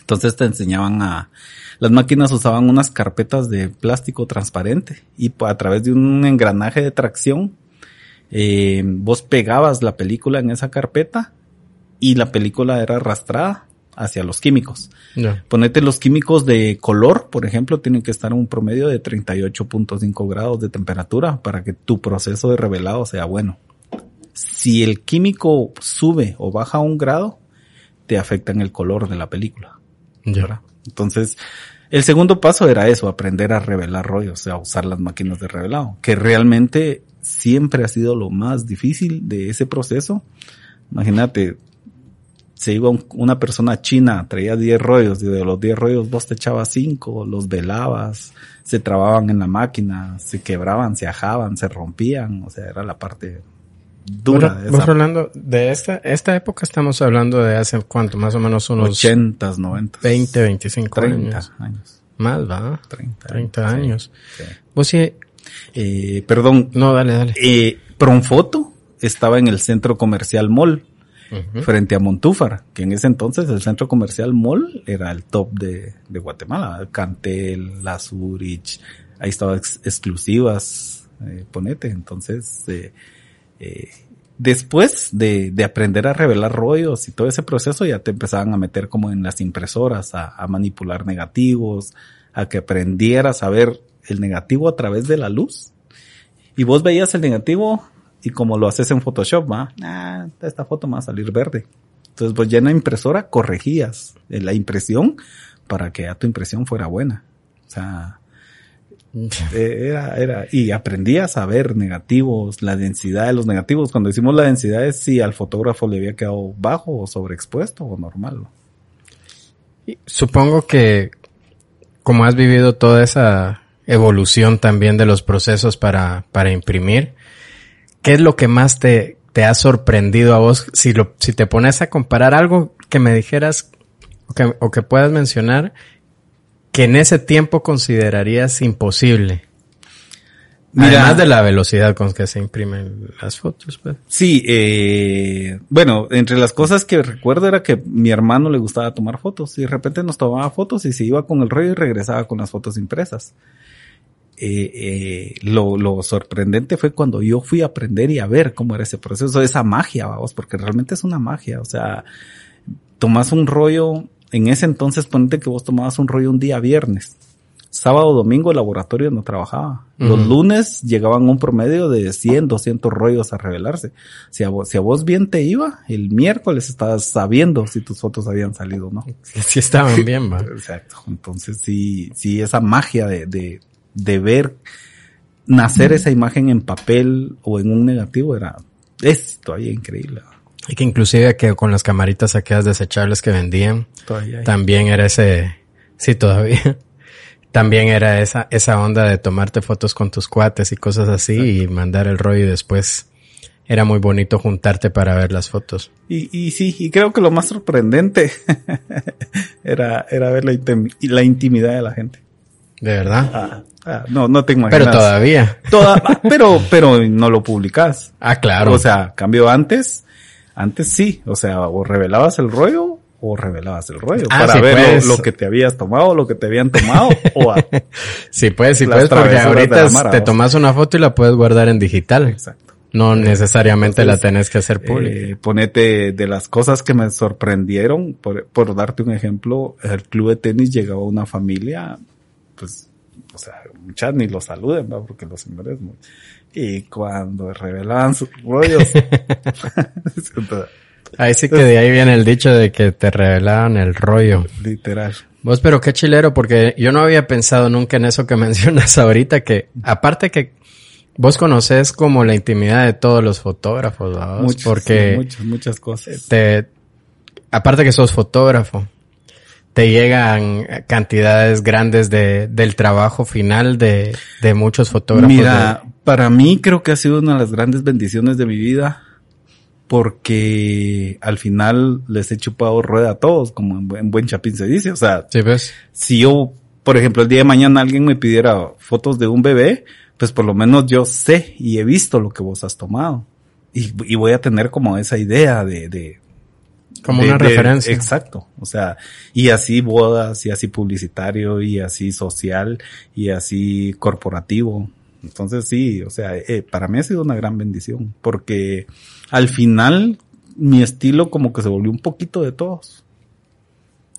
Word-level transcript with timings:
Entonces 0.00 0.36
te 0.36 0.44
enseñaban 0.44 1.00
a, 1.00 1.30
las 1.78 1.90
máquinas 1.90 2.30
usaban 2.30 2.68
unas 2.68 2.90
carpetas 2.90 3.48
de 3.48 3.70
plástico 3.70 4.26
transparente 4.26 5.02
y 5.16 5.32
a 5.40 5.56
través 5.56 5.82
de 5.84 5.92
un 5.92 6.26
engranaje 6.26 6.82
de 6.82 6.90
tracción, 6.90 7.56
eh, 8.30 8.82
vos 8.84 9.22
pegabas 9.22 9.82
la 9.82 9.96
película 9.96 10.40
en 10.40 10.50
esa 10.50 10.70
carpeta 10.70 11.32
y 12.00 12.16
la 12.16 12.30
película 12.32 12.82
era 12.82 12.96
arrastrada 12.96 13.64
hacia 13.98 14.22
los 14.22 14.40
químicos. 14.40 14.90
Ponete 15.48 15.80
los 15.80 15.98
químicos 15.98 16.46
de 16.46 16.78
color, 16.80 17.28
por 17.30 17.44
ejemplo, 17.44 17.80
tienen 17.80 18.02
que 18.02 18.12
estar 18.12 18.30
en 18.30 18.38
un 18.38 18.46
promedio 18.46 18.86
de 18.88 19.02
38.5 19.02 20.28
grados 20.28 20.60
de 20.60 20.68
temperatura 20.68 21.42
para 21.42 21.64
que 21.64 21.72
tu 21.72 22.00
proceso 22.00 22.50
de 22.50 22.56
revelado 22.56 23.04
sea 23.04 23.24
bueno. 23.24 23.58
Si 24.32 24.84
el 24.84 25.00
químico 25.00 25.72
sube 25.80 26.36
o 26.38 26.52
baja 26.52 26.78
un 26.78 26.96
grado, 26.96 27.40
te 28.06 28.18
afecta 28.18 28.52
en 28.52 28.60
el 28.60 28.70
color 28.70 29.08
de 29.08 29.16
la 29.16 29.28
película. 29.28 29.80
Ya. 30.24 30.42
¿verdad? 30.42 30.60
Entonces, 30.86 31.36
el 31.90 32.04
segundo 32.04 32.40
paso 32.40 32.68
era 32.68 32.88
eso, 32.88 33.08
aprender 33.08 33.52
a 33.52 33.58
revelar 33.58 34.06
rollos, 34.06 34.40
o 34.40 34.42
sea, 34.44 34.56
usar 34.56 34.84
las 34.84 35.00
máquinas 35.00 35.40
de 35.40 35.48
revelado, 35.48 35.96
que 36.02 36.14
realmente 36.14 37.02
siempre 37.20 37.84
ha 37.84 37.88
sido 37.88 38.14
lo 38.14 38.30
más 38.30 38.64
difícil 38.64 39.28
de 39.28 39.50
ese 39.50 39.66
proceso. 39.66 40.22
Imagínate, 40.92 41.56
se 42.58 42.72
iba 42.72 42.88
un- 42.88 43.04
una 43.14 43.38
persona 43.38 43.80
china, 43.80 44.26
traía 44.28 44.56
10 44.56 44.80
rollos, 44.80 45.22
y 45.22 45.26
de 45.26 45.44
los 45.44 45.60
10 45.60 45.78
rollos 45.78 46.10
vos 46.10 46.26
te 46.26 46.34
echabas 46.34 46.68
5, 46.72 47.24
los 47.24 47.48
velabas, 47.48 48.32
se 48.64 48.80
trababan 48.80 49.30
en 49.30 49.38
la 49.38 49.46
máquina, 49.46 50.18
se 50.18 50.42
quebraban, 50.42 50.96
se 50.96 51.06
ajaban, 51.06 51.56
se 51.56 51.68
rompían, 51.68 52.42
o 52.44 52.50
sea, 52.50 52.66
era 52.66 52.82
la 52.82 52.98
parte 52.98 53.40
dura 54.04 54.48
Vos- 54.54 54.62
de 54.64 54.70
vos, 54.70 54.78
esa 54.80 54.86
Rolando, 54.86 55.30
de 55.34 55.70
esta, 55.70 55.96
esta 55.98 56.34
época 56.34 56.64
estamos 56.64 57.00
hablando 57.00 57.42
de 57.42 57.56
hace 57.56 57.78
cuánto, 57.82 58.18
más 58.18 58.34
o 58.34 58.40
menos 58.40 58.68
unos 58.70 58.90
80s, 59.04 59.58
90s, 59.58 60.00
20, 60.02 60.42
25 60.42 61.00
30 61.00 61.36
años. 61.36 61.52
años. 61.58 62.02
Más, 62.18 62.40
va. 62.50 62.80
30, 62.88 63.26
30 63.28 63.68
sí, 63.68 63.74
años. 63.76 64.10
sí. 64.36 64.44
Vos 64.74 64.88
sí, 64.88 65.12
Eh, 65.74 66.24
perdón, 66.26 66.70
no, 66.72 66.92
dale, 66.92 67.12
dale. 67.14 67.34
eh, 67.40 67.78
Pronfoto 67.96 68.72
estaba 69.00 69.38
en 69.38 69.46
el 69.48 69.60
centro 69.60 69.96
comercial 69.96 70.50
Mall, 70.50 70.84
Frente 71.62 71.94
a 71.94 71.98
Montúfar, 71.98 72.64
que 72.72 72.84
en 72.84 72.92
ese 72.92 73.06
entonces 73.06 73.48
el 73.50 73.60
centro 73.60 73.86
comercial 73.86 74.32
Mall 74.32 74.82
era 74.86 75.10
el 75.10 75.24
top 75.24 75.52
de, 75.52 75.94
de 76.08 76.18
Guatemala. 76.18 76.88
Cantel, 76.90 77.84
La 77.84 77.98
Zurich, 77.98 78.80
ahí 79.18 79.28
estaban 79.28 79.58
ex- 79.58 79.80
exclusivas, 79.84 81.08
eh, 81.26 81.44
ponete. 81.50 81.88
Entonces, 81.90 82.64
eh, 82.68 82.92
eh, 83.60 83.88
después 84.38 85.10
de, 85.12 85.50
de 85.50 85.64
aprender 85.64 86.06
a 86.06 86.14
revelar 86.14 86.52
rollos 86.52 87.08
y 87.08 87.12
todo 87.12 87.28
ese 87.28 87.42
proceso, 87.42 87.84
ya 87.84 87.98
te 87.98 88.12
empezaban 88.12 88.54
a 88.54 88.56
meter 88.56 88.88
como 88.88 89.10
en 89.10 89.22
las 89.22 89.40
impresoras, 89.40 90.14
a, 90.14 90.28
a 90.28 90.46
manipular 90.46 91.04
negativos, 91.04 91.92
a 92.32 92.48
que 92.48 92.58
aprendieras 92.58 93.42
a 93.42 93.50
ver 93.50 93.80
el 94.06 94.20
negativo 94.20 94.68
a 94.68 94.76
través 94.76 95.08
de 95.08 95.18
la 95.18 95.28
luz. 95.28 95.72
Y 96.56 96.64
vos 96.64 96.82
veías 96.82 97.14
el 97.14 97.20
negativo 97.20 97.86
y 98.22 98.30
como 98.30 98.58
lo 98.58 98.68
haces 98.68 98.90
en 98.90 99.00
Photoshop, 99.00 99.50
va, 99.50 99.72
ah, 99.82 100.26
esta 100.42 100.64
foto 100.64 100.86
me 100.86 100.94
va 100.94 100.98
a 100.98 101.02
salir 101.02 101.30
verde. 101.30 101.66
Entonces, 102.10 102.34
pues 102.34 102.48
ya 102.48 102.58
en 102.58 102.64
la 102.64 102.72
impresora 102.72 103.28
corregías 103.28 104.14
eh, 104.28 104.40
la 104.40 104.52
impresión 104.52 105.16
para 105.66 105.92
que 105.92 106.02
ya 106.02 106.14
tu 106.14 106.26
impresión 106.26 106.66
fuera 106.66 106.86
buena. 106.86 107.22
O 107.66 107.70
sea, 107.70 108.18
eh, 109.52 109.88
era, 109.88 110.16
era, 110.16 110.46
y 110.50 110.70
aprendías 110.72 111.36
a 111.36 111.46
ver 111.46 111.76
negativos, 111.76 112.62
la 112.62 112.76
densidad 112.76 113.26
de 113.26 113.34
los 113.34 113.46
negativos. 113.46 113.92
Cuando 113.92 114.08
decimos 114.08 114.34
la 114.34 114.44
densidad 114.44 114.84
es 114.84 114.98
si 114.98 115.20
al 115.20 115.32
fotógrafo 115.32 115.86
le 115.86 115.98
había 115.98 116.16
quedado 116.16 116.52
bajo 116.58 116.98
o 116.98 117.06
sobreexpuesto 117.06 117.84
o 117.84 117.96
normal. 117.96 118.48
Supongo 120.06 120.66
que 120.66 121.10
como 122.02 122.24
has 122.24 122.34
vivido 122.34 122.74
toda 122.74 123.02
esa 123.02 123.62
evolución 123.86 124.58
también 124.58 124.96
de 124.96 125.06
los 125.06 125.22
procesos 125.22 125.76
para, 125.76 126.24
para 126.32 126.52
imprimir, 126.52 127.14
¿qué 128.02 128.14
es 128.14 128.20
lo 128.20 128.36
que 128.36 128.48
más 128.48 128.78
te, 128.78 129.16
te 129.32 129.44
ha 129.44 129.54
sorprendido 129.54 130.34
a 130.34 130.38
vos? 130.38 130.66
Si, 130.72 130.92
lo, 130.92 131.14
si 131.18 131.32
te 131.32 131.46
pones 131.46 131.82
a 131.82 131.88
comparar 131.90 132.34
algo 132.34 132.74
que 132.88 132.98
me 132.98 133.14
dijeras 133.14 133.70
o 134.26 134.34
que, 134.34 134.54
o 134.60 134.70
que 134.70 134.82
puedas 134.82 135.10
mencionar 135.10 135.72
que 136.72 136.84
en 136.84 136.96
ese 136.96 137.18
tiempo 137.18 137.62
considerarías 137.62 138.62
imposible. 138.62 139.44
Mira- 140.72 141.00
Además 141.00 141.16
de 141.16 141.26
la 141.26 141.40
velocidad 141.42 141.94
con 141.96 142.12
que 142.12 142.26
se 142.26 142.38
imprimen 142.38 143.08
las 143.22 143.40
fotos, 143.40 143.78
pues. 143.78 143.96
Sí, 144.06 144.44
eh, 144.46 145.58
bueno, 145.70 146.08
entre 146.10 146.36
las 146.36 146.52
cosas 146.52 146.84
que 146.84 147.02
recuerdo 147.02 147.48
era 147.48 147.62
que 147.62 147.76
mi 147.86 148.10
hermano 148.10 148.50
le 148.50 148.58
gustaba 148.58 148.92
tomar 148.94 149.18
fotos 149.18 149.56
y 149.58 149.62
de 149.62 149.66
repente 149.66 150.02
nos 150.04 150.18
tomaba 150.18 150.50
fotos 150.50 150.84
y 150.84 150.92
se 150.92 151.04
iba 151.04 151.26
con 151.26 151.40
el 151.40 151.48
rollo 151.50 151.70
y 151.70 151.74
regresaba 151.74 152.28
con 152.28 152.38
las 152.38 152.50
fotos 152.50 152.76
impresas. 152.76 153.34
Eh, 154.40 154.70
eh, 154.74 155.34
lo, 155.42 155.76
lo 155.76 156.02
sorprendente 156.02 156.76
fue 156.76 156.92
cuando 156.92 157.22
yo 157.22 157.40
fui 157.40 157.62
a 157.62 157.66
aprender 157.66 158.10
y 158.10 158.20
a 158.20 158.26
ver 158.26 158.54
cómo 158.54 158.74
era 158.74 158.84
ese 158.84 158.98
proceso, 158.98 159.42
esa 159.42 159.64
magia, 159.64 160.06
vamos, 160.06 160.32
porque 160.32 160.56
realmente 160.56 160.94
es 160.94 161.02
una 161.02 161.18
magia, 161.18 161.60
o 161.60 161.64
sea, 161.64 162.04
tomas 162.98 163.32
un 163.32 163.46
rollo, 163.46 164.04
en 164.30 164.48
ese 164.48 164.66
entonces 164.66 165.06
ponete 165.06 165.40
que 165.40 165.50
vos 165.50 165.64
tomabas 165.64 165.98
un 165.98 166.06
rollo 166.06 166.30
un 166.30 166.38
día 166.38 166.60
viernes, 166.60 167.16
sábado, 167.70 168.12
domingo 168.12 168.50
el 168.50 168.56
laboratorio 168.56 169.10
no 169.10 169.22
trabajaba. 169.22 169.84
Los 169.98 170.26
lunes 170.26 170.82
llegaban 170.82 171.28
un 171.28 171.38
promedio 171.38 171.88
de 171.88 172.12
100, 172.12 172.46
200 172.48 172.92
rollos 172.92 173.32
a 173.32 173.38
revelarse. 173.38 173.92
Si 174.30 174.44
a, 174.44 174.48
vos, 174.48 174.68
si 174.68 174.78
a 174.78 174.80
vos 174.80 175.04
bien 175.04 175.28
te 175.28 175.42
iba, 175.42 175.80
el 175.88 176.10
miércoles 176.10 176.68
estabas 176.68 177.04
sabiendo 177.04 177.66
si 177.66 177.80
tus 177.80 178.00
fotos 178.00 178.28
habían 178.28 178.54
salido 178.54 178.88
o 178.88 178.92
no. 178.92 179.04
Sí 179.22 179.58
estaban 179.58 180.04
bien, 180.04 180.32
va. 180.32 180.40
Exacto. 180.52 180.96
Entonces 181.08 181.58
sí, 181.60 182.10
sí, 182.14 182.40
esa 182.40 182.60
magia 182.60 183.06
de, 183.06 183.26
de, 183.26 183.60
de 183.94 184.18
ver 184.18 184.56
nacer 185.46 185.92
esa 185.92 186.10
imagen 186.10 186.50
en 186.50 186.60
papel 186.60 187.36
o 187.42 187.58
en 187.58 187.72
un 187.72 187.86
negativo 187.86 188.36
era, 188.36 188.56
es 189.02 189.40
todavía 189.42 189.72
increíble. 189.72 190.22
Y 190.68 190.74
que 190.74 190.84
inclusive 190.84 191.36
que 191.36 191.54
con 191.54 191.70
las 191.70 191.82
camaritas 191.82 192.36
aquellas 192.36 192.66
desechables 192.66 193.22
que 193.22 193.30
vendían, 193.30 193.86
también 194.44 194.88
era 194.88 195.06
ese, 195.06 195.56
sí 195.96 196.14
todavía, 196.14 196.78
también 197.52 197.88
era 197.88 198.20
esa, 198.20 198.46
esa 198.50 198.80
onda 198.80 199.08
de 199.08 199.16
tomarte 199.16 199.62
fotos 199.62 199.94
con 199.94 200.10
tus 200.10 200.28
cuates 200.28 200.70
y 200.72 200.76
cosas 200.76 201.08
así 201.08 201.62
y 201.62 201.66
mandar 201.66 202.06
el 202.06 202.18
rollo 202.18 202.44
y 202.44 202.48
después 202.48 203.06
era 203.66 203.84
muy 203.84 203.98
bonito 203.98 204.38
juntarte 204.38 204.90
para 204.90 205.14
ver 205.14 205.32
las 205.32 205.48
fotos. 205.48 205.90
Y, 206.08 206.28
y 206.36 206.50
sí, 206.50 206.74
y 206.78 206.90
creo 206.90 207.12
que 207.12 207.20
lo 207.20 207.30
más 207.30 207.48
sorprendente 207.48 208.30
era, 209.64 210.06
era 210.10 210.30
ver 210.30 210.44
la, 210.44 210.58
la 211.02 211.22
intimidad 211.22 211.74
de 211.74 211.82
la 211.82 211.92
gente. 211.92 212.20
De 212.80 212.92
verdad. 212.92 213.30
Ah, 213.32 213.62
sea, 213.88 214.04
no, 214.08 214.28
no 214.28 214.44
te 214.44 214.52
imaginas. 214.54 214.78
Pero 214.86 214.90
todavía. 214.90 215.58
Toda, 215.70 216.02
pero, 216.28 216.60
pero 216.70 217.02
no 217.06 217.30
lo 217.30 217.42
publicas. 217.42 218.12
Ah, 218.20 218.36
claro. 218.36 218.72
O 218.72 218.78
sea, 218.78 219.12
cambio 219.14 219.48
antes, 219.48 220.04
antes 220.54 220.88
sí, 220.88 221.22
o 221.26 221.36
sea, 221.36 221.60
o 221.68 221.84
revelabas 221.84 222.38
el 222.38 222.50
rollo 222.50 222.98
o 223.20 223.36
revelabas 223.36 223.90
el 223.90 223.98
rollo 223.98 224.26
Ah, 224.30 224.40
para 224.40 224.52
sí, 224.52 224.60
ver 224.60 224.78
lo- 224.78 224.84
pues. 224.92 225.06
lo, 225.08 225.18
que 225.18 225.32
te 225.32 225.44
habías 225.44 225.76
tomado, 225.76 226.14
lo 226.14 226.26
que 226.28 226.36
te 226.36 226.46
habían 226.46 226.70
tomado 226.70 227.08
o 227.34 227.50
a- 227.50 227.56
sí 228.30 228.50
puedes, 228.50 228.78
sí 228.78 228.86
puedes, 228.86 229.08
porque 229.08 229.38
ahorita 229.38 229.88
Mara, 229.90 230.10
te 230.10 230.20
tomas 230.20 230.54
una 230.54 230.72
foto 230.72 230.96
y 230.96 231.00
la 231.00 231.14
puedes 231.16 231.34
guardar 231.34 231.68
en 231.68 231.78
digital. 231.80 232.28
Exacto. 232.28 232.74
No 232.92 233.14
necesariamente 233.16 234.04
la 234.06 234.16
tenés 234.18 234.48
que 234.48 234.58
hacer 234.58 234.80
pública. 234.82 235.14
Eh, 235.32 235.36
ponete 235.36 236.12
de 236.12 236.26
las 236.26 236.48
cosas 236.48 236.82
que 236.82 236.94
me 236.94 237.10
sorprendieron, 237.10 238.14
por, 238.14 238.46
por 238.46 238.74
darte 238.74 239.02
un 239.02 239.10
ejemplo, 239.10 239.76
el 239.82 240.04
club 240.04 240.30
de 240.30 240.36
tenis 240.36 240.70
llegaba 240.70 241.02
una 241.02 241.26
familia, 241.26 241.98
pues, 242.54 242.88
o 243.34 243.38
sea, 243.38 243.54
muchas 243.88 244.14
ni 244.14 244.28
lo 244.28 244.40
saluden, 244.40 244.88
¿va? 244.92 245.04
porque 245.04 245.26
los 245.26 245.40
señores 245.40 245.80
muy... 245.80 245.94
Y 246.54 246.82
cuando 246.82 247.52
revelaban 247.52 248.14
sus 248.14 248.28
rollos, 248.42 248.88
Ahí 251.16 251.34
sí 251.34 251.48
que 251.48 251.56
de 251.56 251.78
ahí 251.78 251.90
viene 251.90 252.14
el 252.14 252.24
dicho 252.24 252.52
de 252.52 252.70
que 252.70 252.92
te 252.92 253.10
revelaban 253.10 253.76
el 253.76 253.94
rollo. 253.94 254.44
literal. 254.62 255.14
Vos, 255.42 255.60
pero 255.60 255.80
qué 255.80 255.92
chilero, 255.92 256.34
porque 256.34 256.74
yo 256.76 256.92
no 256.92 257.00
había 257.00 257.26
pensado 257.26 257.70
nunca 257.70 257.96
en 257.96 258.04
eso 258.04 258.26
que 258.26 258.36
mencionas 258.36 258.98
ahorita, 258.98 259.40
que 259.40 259.70
aparte 259.82 260.30
que 260.30 260.52
vos 261.16 261.38
conoces 261.38 261.92
como 261.92 262.24
la 262.24 262.34
intimidad 262.34 262.84
de 262.84 262.92
todos 262.92 263.24
los 263.24 263.40
fotógrafos, 263.40 264.16
porque 264.62 265.12
sí, 265.12 265.16
muchas, 265.16 265.44
muchas 265.44 265.80
cosas. 265.80 266.26
te, 266.28 266.68
aparte 267.50 267.84
que 267.84 267.92
sos 267.92 268.12
fotógrafo, 268.12 268.86
te 269.78 269.92
llegan 269.92 270.66
cantidades 270.88 271.62
grandes 271.62 272.10
de, 272.10 272.48
del 272.48 272.74
trabajo 272.74 273.24
final 273.24 273.78
de, 273.78 274.12
de 274.42 274.52
muchos 274.52 274.90
fotógrafos. 274.90 275.32
Mira, 275.32 275.84
para 276.02 276.30
mí 276.30 276.58
creo 276.60 276.82
que 276.82 276.90
ha 276.90 276.96
sido 276.96 277.20
una 277.20 277.34
de 277.34 277.38
las 277.38 277.52
grandes 277.52 277.84
bendiciones 277.84 278.36
de 278.38 278.46
mi 278.46 278.56
vida 278.56 279.04
porque 279.86 281.18
al 281.20 281.38
final 281.38 282.02
les 282.08 282.32
he 282.32 282.36
chupado 282.36 282.82
rueda 282.82 283.10
a 283.10 283.14
todos, 283.20 283.52
como 283.52 283.78
en 283.78 283.86
buen, 283.86 284.06
en 284.06 284.10
buen 284.10 284.26
chapín 284.26 284.56
se 284.56 284.66
dice. 284.66 284.90
O 284.90 284.96
sea, 284.96 285.28
¿Sí 285.30 285.42
ves? 285.42 285.72
si 285.92 286.18
yo, 286.18 286.54
por 286.82 286.96
ejemplo, 286.96 287.22
el 287.22 287.28
día 287.28 287.38
de 287.38 287.44
mañana 287.44 287.80
alguien 287.80 288.04
me 288.04 288.16
pidiera 288.16 288.72
fotos 288.78 289.16
de 289.20 289.28
un 289.28 289.42
bebé, 289.42 289.84
pues 290.16 290.32
por 290.32 290.44
lo 290.44 290.54
menos 290.54 290.86
yo 290.86 291.04
sé 291.04 291.54
y 291.56 291.78
he 291.78 291.84
visto 291.84 292.18
lo 292.18 292.30
que 292.30 292.42
vos 292.42 292.64
has 292.64 292.76
tomado. 292.76 293.26
Y, 293.72 293.92
y 294.12 294.16
voy 294.16 294.32
a 294.32 294.40
tener 294.40 294.70
como 294.70 294.98
esa 294.98 295.18
idea 295.18 295.64
de, 295.64 295.88
de 295.88 296.18
Como 297.02 297.22
de- 297.22 297.28
una 297.28 297.38
de- 297.38 297.44
referencia. 297.48 297.92
Exacto. 297.94 298.46
O 298.60 298.66
sea, 298.66 298.96
y 299.32 299.50
así 299.50 299.80
bodas, 299.80 300.44
y 300.46 300.50
así 300.50 300.68
publicitario, 300.68 301.60
y 301.62 301.80
así 301.80 302.12
social, 302.12 302.78
y 303.14 303.30
así 303.30 303.94
corporativo. 303.98 304.88
Entonces 305.22 305.68
sí, 305.68 306.02
o 306.02 306.10
sea, 306.10 306.36
eh, 306.36 306.62
para 306.68 306.86
mí 306.88 306.98
ha 306.98 307.02
sido 307.02 307.22
una 307.22 307.34
gran 307.34 307.58
bendición, 307.58 308.14
porque 308.22 308.86
al 309.30 309.48
final 309.48 310.18
mi 310.56 310.82
estilo 310.82 311.30
como 311.30 311.52
que 311.52 311.62
se 311.62 311.68
volvió 311.68 311.90
un 311.90 311.98
poquito 311.98 312.42
de 312.42 312.52
todos. 312.52 313.04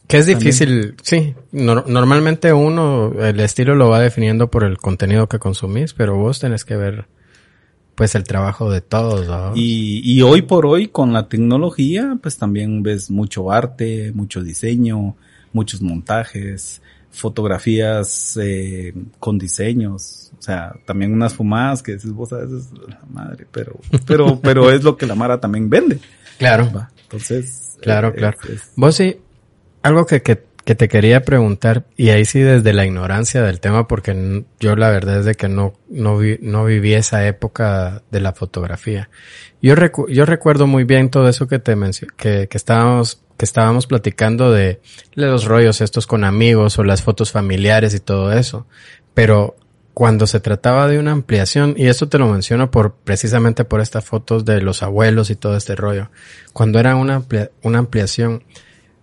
Que 0.08 0.18
es 0.18 0.26
difícil, 0.26 0.96
sí. 1.04 1.36
Nor- 1.54 1.86
normalmente 1.86 2.52
uno, 2.52 3.14
el 3.24 3.40
estilo 3.42 3.76
lo 3.76 3.90
va 3.90 4.00
definiendo 4.00 4.50
por 4.50 4.64
el 4.64 4.78
contenido 4.80 5.28
que 5.30 5.38
consumís, 5.38 5.94
pero 5.94 6.18
vos 6.18 6.40
tenés 6.40 6.66
que 6.66 6.76
ver, 6.76 7.06
pues, 8.00 8.15
el 8.15 8.24
trabajo 8.24 8.72
de 8.72 8.82
todos, 8.82 9.27
¿no? 9.27 9.51
Y, 9.56 10.01
y 10.03 10.22
hoy 10.24 10.41
por 10.41 10.65
hoy 10.65 10.88
con 10.88 11.13
la 11.13 11.27
tecnología, 11.29 12.18
pues 12.22 12.38
también 12.38 12.82
ves 12.82 13.12
mucho 13.12 13.51
arte, 13.51 14.12
mucho 14.15 14.41
diseño, 14.41 15.15
muchos 15.53 15.82
montajes, 15.82 16.82
fotografías 17.12 18.38
eh, 18.41 18.94
con 19.20 19.38
diseños, 19.38 20.32
o 20.38 20.41
sea, 20.41 20.74
también 20.86 21.13
unas 21.13 21.34
fumadas 21.34 21.82
que 21.84 21.94
dices 21.94 22.12
vos 22.12 22.32
a 22.34 22.38
veces, 22.38 22.69
la 22.88 23.00
madre, 23.12 23.45
pero, 23.52 23.80
pero, 24.06 24.39
pero 24.43 24.71
es 24.71 24.84
lo 24.84 24.95
que 24.97 25.06
la 25.06 25.15
Mara 25.15 25.39
también 25.39 25.69
vende. 25.69 26.00
Claro, 26.38 26.69
¿va? 26.76 26.91
Entonces, 27.04 27.78
claro, 27.82 28.10
eh, 28.10 28.13
claro. 28.15 28.38
es- 28.43 28.50
es- 28.50 28.71
Vos 28.76 28.95
sí, 28.95 29.17
algo 29.82 30.06
que, 30.06 30.21
que, 30.21 30.43
que 30.65 30.76
te 30.76 30.88
quería 30.88 31.22
preguntar, 31.24 31.86
y 31.98 32.10
ahí 32.10 32.26
sí 32.26 32.39
desde 32.41 32.74
la 32.74 32.86
ignorancia 32.86 33.41
del 33.41 33.60
tema, 33.60 33.88
porque 33.88 34.43
yo 34.60 34.76
la 34.76 34.89
verdad 34.89 35.19
es 35.19 35.26
de 35.26 35.36
que 35.36 35.50
no, 35.50 35.74
no, 35.89 36.17
vi- 36.17 36.38
no 36.41 36.65
viví 36.65 36.93
esa 36.93 37.26
época 37.26 38.04
de 38.12 38.19
la 38.19 38.34
fotografía. 38.34 39.10
Yo, 39.62 39.76
recu- 39.76 40.08
yo 40.10 40.26
recuerdo 40.26 40.67
muy 40.67 40.84
bien 40.84 41.10
todo 41.10 41.28
eso 41.28 41.48
que 41.48 41.60
te 41.60 41.76
que, 42.17 42.48
que 42.48 42.58
estábamos, 42.58 43.24
que 43.38 43.45
estábamos 43.45 43.88
platicando 43.88 44.52
de, 44.52 44.80
los 45.15 45.45
rollos 45.45 45.82
estos 45.82 46.06
con 46.06 46.24
amigos 46.24 46.78
o 46.78 46.84
las 46.84 47.02
fotos 47.02 47.32
familiares 47.32 47.95
y 47.95 48.00
todo 48.00 48.32
eso. 48.34 48.67
Pero 49.13 49.56
cuando 49.93 50.28
se 50.28 50.39
trataba 50.39 50.88
de 50.88 51.00
una 51.00 51.12
ampliación, 51.12 51.74
y 51.78 51.88
esto 51.88 52.08
te 52.08 52.19
lo 52.19 52.28
menciono 52.28 52.69
por, 52.69 52.93
precisamente 52.93 53.65
por 53.65 53.82
estas 53.82 54.06
fotos 54.06 54.45
de 54.45 54.62
los 54.62 54.84
abuelos 54.84 55.30
y 55.30 55.36
todo 55.36 55.58
este 55.58 55.76
rollo, 55.76 56.10
cuando 56.54 56.80
era 56.80 56.95
una, 56.95 57.24
una 57.63 57.80
ampliación, 57.80 58.43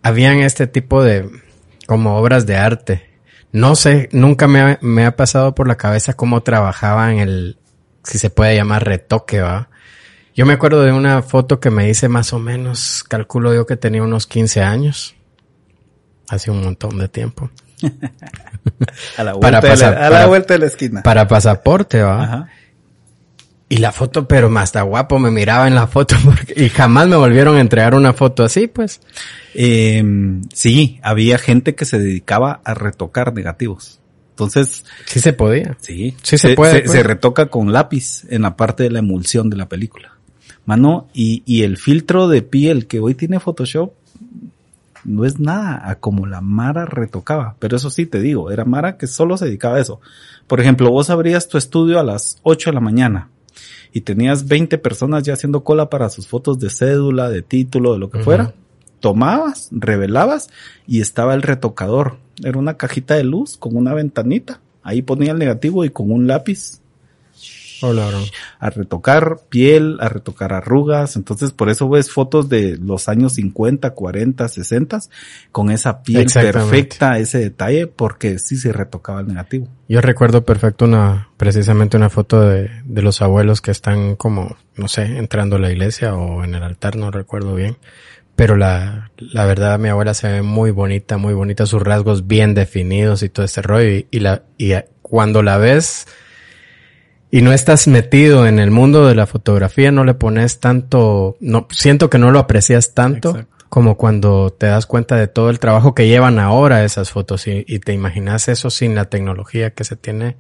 habían 0.03 0.39
este 0.39 0.67
tipo 0.67 1.03
de, 1.03 1.29
como 1.87 2.17
obras 2.17 2.47
de 2.47 2.57
arte. 2.57 3.11
No 3.53 3.75
sé, 3.77 4.09
nunca 4.13 4.47
me 4.49 4.61
ha, 4.61 4.79
me 4.83 5.07
ha 5.07 5.17
pasado 5.17 5.55
por 5.55 5.69
la 5.69 5.77
cabeza 5.77 6.13
cómo 6.15 6.43
trabajaba 6.43 7.13
en 7.13 7.21
el, 7.21 7.59
si 8.05 8.19
se 8.19 8.29
puede 8.31 8.55
llamar 8.57 8.85
retoque, 8.85 9.41
va. 9.41 9.69
Yo 10.35 10.45
me 10.45 10.53
acuerdo 10.55 10.83
de 10.83 10.93
una 10.93 11.23
foto 11.23 11.61
que 11.61 11.71
me 11.71 11.89
hice 11.89 12.09
más 12.09 12.33
o 12.35 12.39
menos, 12.39 13.03
calculo 13.09 13.55
yo 13.55 13.65
que 13.67 13.77
tenía 13.77 14.03
unos 14.03 14.27
15 14.27 14.63
años. 14.63 15.15
Hace 16.29 16.51
un 16.51 16.63
montón 16.63 16.99
de 16.99 17.09
tiempo. 17.09 17.51
a 19.17 19.23
la 19.23 19.33
para 19.39 19.61
vuelta, 19.61 19.61
de, 19.61 19.69
pasar- 19.69 19.95
la, 19.95 19.99
a 19.99 20.03
la 20.03 20.11
para- 20.11 20.27
vuelta 20.27 20.55
de 20.55 20.59
la 20.61 20.67
esquina. 20.67 21.03
Para 21.03 21.29
pasaporte, 21.29 22.03
va. 22.03 22.23
Ajá. 22.25 22.49
Y 23.69 23.79
la 23.79 23.91
foto, 23.91 24.29
pero 24.29 24.49
más 24.49 24.69
está 24.69 24.83
guapo 24.83 25.19
me 25.19 25.33
miraba 25.33 25.67
en 25.67 25.75
la 25.75 25.89
foto 25.89 26.15
porque, 26.25 26.55
y 26.57 26.69
jamás 26.69 27.09
me 27.09 27.17
volvieron 27.17 27.57
a 27.57 27.61
entregar 27.61 27.95
una 27.95 28.13
foto 28.13 28.45
así, 28.45 28.69
pues. 28.69 29.01
Eh, 29.55 30.05
sí, 30.53 31.01
había 31.03 31.39
gente 31.39 31.75
que 31.75 31.85
se 31.85 31.99
dedicaba 31.99 32.61
a 32.65 32.75
retocar 32.75 33.35
negativos. 33.35 33.99
Entonces, 34.31 34.85
Sí 35.07 35.19
se 35.19 35.33
podía. 35.33 35.77
Sí, 35.81 36.15
Sí 36.23 36.39
se 36.39 36.55
puede, 36.55 36.73
Se, 36.75 36.81
pues. 36.81 36.93
se 36.93 37.03
retoca 37.03 37.47
con 37.47 37.73
lápiz 37.73 38.25
en 38.29 38.43
la 38.43 38.57
parte 38.57 38.85
de 38.85 38.91
la 38.91 39.01
emulsión 39.01 39.51
de 39.51 39.57
la 39.57 39.69
película. 39.69 40.13
Mano, 40.65 41.09
y, 41.13 41.43
y 41.47 41.63
el 41.63 41.77
filtro 41.77 42.29
de 42.29 42.43
piel 42.43 42.87
que 42.87 43.01
hoy 43.01 43.15
tiene 43.15 43.41
Photoshop 43.41 43.93
no 45.05 45.25
es 45.25 45.39
nada 45.39 45.89
a 45.89 45.97
como 45.97 46.27
la 46.27 46.41
Mara 46.41 46.85
retocaba. 46.85 47.57
Pero 47.59 47.77
eso 47.77 47.91
sí 47.91 48.07
te 48.07 48.21
digo, 48.21 48.51
era 48.51 48.65
Mara 48.65 48.97
que 48.97 49.07
solo 49.07 49.37
se 49.37 49.47
dedicaba 49.47 49.77
a 49.77 49.81
eso. 49.81 50.01
Por 50.47 50.61
ejemplo, 50.61 50.91
vos 50.91 51.11
abrías 51.11 51.49
tu 51.49 51.59
estudio 51.59 51.99
a 51.99 52.05
las 52.05 52.39
8 52.43 52.71
de 52.71 52.75
la 52.75 52.81
mañana 52.81 53.31
y 53.93 54.03
tenías 54.03 54.47
20 54.47 54.79
personas 54.79 55.23
ya 55.23 55.35
haciendo 55.35 55.65
cola 55.65 55.91
para 55.91 56.09
sus 56.09 56.27
fotos 56.27 56.59
de 56.59 56.71
cédula, 56.71 57.31
de 57.31 57.43
título, 57.43 57.93
de 57.93 57.99
lo 57.99 58.11
que 58.11 58.21
fuera. 58.21 58.55
Tomabas, 59.01 59.69
revelabas 59.73 60.49
y 60.87 61.01
estaba 61.01 61.35
el 61.35 61.43
retocador. 61.43 62.19
Era 62.43 62.59
una 62.59 62.77
cajita 62.77 63.15
de 63.15 63.25
luz 63.25 63.57
con 63.57 63.77
una 63.77 63.95
ventanita. 63.95 64.61
Ahí 64.83 65.03
ponía 65.03 65.33
el 65.33 65.39
negativo 65.39 65.85
y 65.85 65.91
con 65.91 66.11
un 66.11 66.27
lápiz 66.27 66.81
Hola, 67.83 68.09
bro. 68.09 68.19
a 68.59 68.71
retocar 68.71 69.41
piel, 69.49 69.99
a 70.01 70.09
retocar 70.09 70.53
arrugas. 70.53 71.17
Entonces, 71.17 71.53
por 71.53 71.69
eso 71.69 71.89
ves 71.89 72.11
fotos 72.11 72.49
de 72.49 72.79
los 72.79 73.09
años 73.09 73.35
50, 73.35 73.91
40, 73.91 74.49
60 74.49 74.99
con 75.53 75.71
esa 75.71 76.03
piel 76.03 76.27
perfecta, 76.33 77.19
ese 77.19 77.39
detalle, 77.39 77.87
porque 77.87 78.39
sí 78.39 78.57
se 78.57 78.73
retocaba 78.73 79.21
el 79.21 79.29
negativo. 79.29 79.69
Yo 79.89 80.01
recuerdo 80.01 80.45
perfecto 80.45 80.85
una, 80.85 81.29
precisamente 81.37 81.97
una 81.97 82.11
foto 82.11 82.41
de, 82.41 82.71
de 82.85 83.03
los 83.03 83.23
abuelos 83.23 83.61
que 83.61 83.71
están 83.71 84.17
como, 84.17 84.57
no 84.77 84.89
sé, 84.89 85.19
entrando 85.19 85.57
a 85.57 85.59
la 85.59 85.71
iglesia 85.71 86.15
o 86.15 86.45
en 86.45 86.55
el 86.55 86.63
altar, 86.63 86.97
no 86.97 87.11
recuerdo 87.11 87.55
bien. 87.55 87.77
Pero 88.37 88.57
la, 88.57 89.11
la 89.17 89.47
verdad, 89.47 89.79
mi 89.79 89.89
abuela 89.89 90.13
se 90.13 90.29
ve 90.29 90.43
muy 90.43 90.71
bonita, 90.71 91.17
muy 91.17 91.33
bonita, 91.33 91.65
sus 91.65 91.83
rasgos 91.83 92.27
bien 92.27 92.55
definidos 92.55 93.23
y 93.23 93.31
todo 93.31 93.47
ese 93.47 93.63
rollo. 93.63 93.89
Y, 93.89 94.07
y 94.11 94.21
la, 94.21 94.43
y 94.59 94.75
cuando 95.01 95.43
la 95.43 95.57
ves 95.57 96.07
y 97.31 97.43
no 97.43 97.53
estás 97.53 97.89
metido 97.89 98.47
en 98.47 98.59
el 98.59 98.71
mundo 98.71 99.07
de 99.07 99.15
la 99.15 99.27
fotografía, 99.27 99.91
no 99.91 100.05
le 100.05 100.15
pones 100.15 100.61
tanto, 100.61 101.37
no, 101.41 101.67
siento 101.71 102.09
que 102.09 102.19
no 102.19 102.31
lo 102.31 102.39
aprecias 102.39 102.95
tanto 102.95 103.31
Exacto. 103.31 103.67
como 103.69 103.97
cuando 103.97 104.51
te 104.51 104.67
das 104.67 104.87
cuenta 104.87 105.17
de 105.17 105.27
todo 105.27 105.51
el 105.51 105.59
trabajo 105.59 105.95
que 105.95 106.09
llevan 106.09 106.39
ahora 106.39 106.85
esas 106.85 107.11
fotos 107.11 107.47
y, 107.47 107.65
y 107.67 107.81
te 107.81 107.93
imaginas 107.93 108.49
eso 108.49 108.71
sin 108.71 108.95
la 108.95 109.07
tecnología 109.07 109.71
que 109.71 109.85
se 109.85 109.97
tiene 109.97 110.37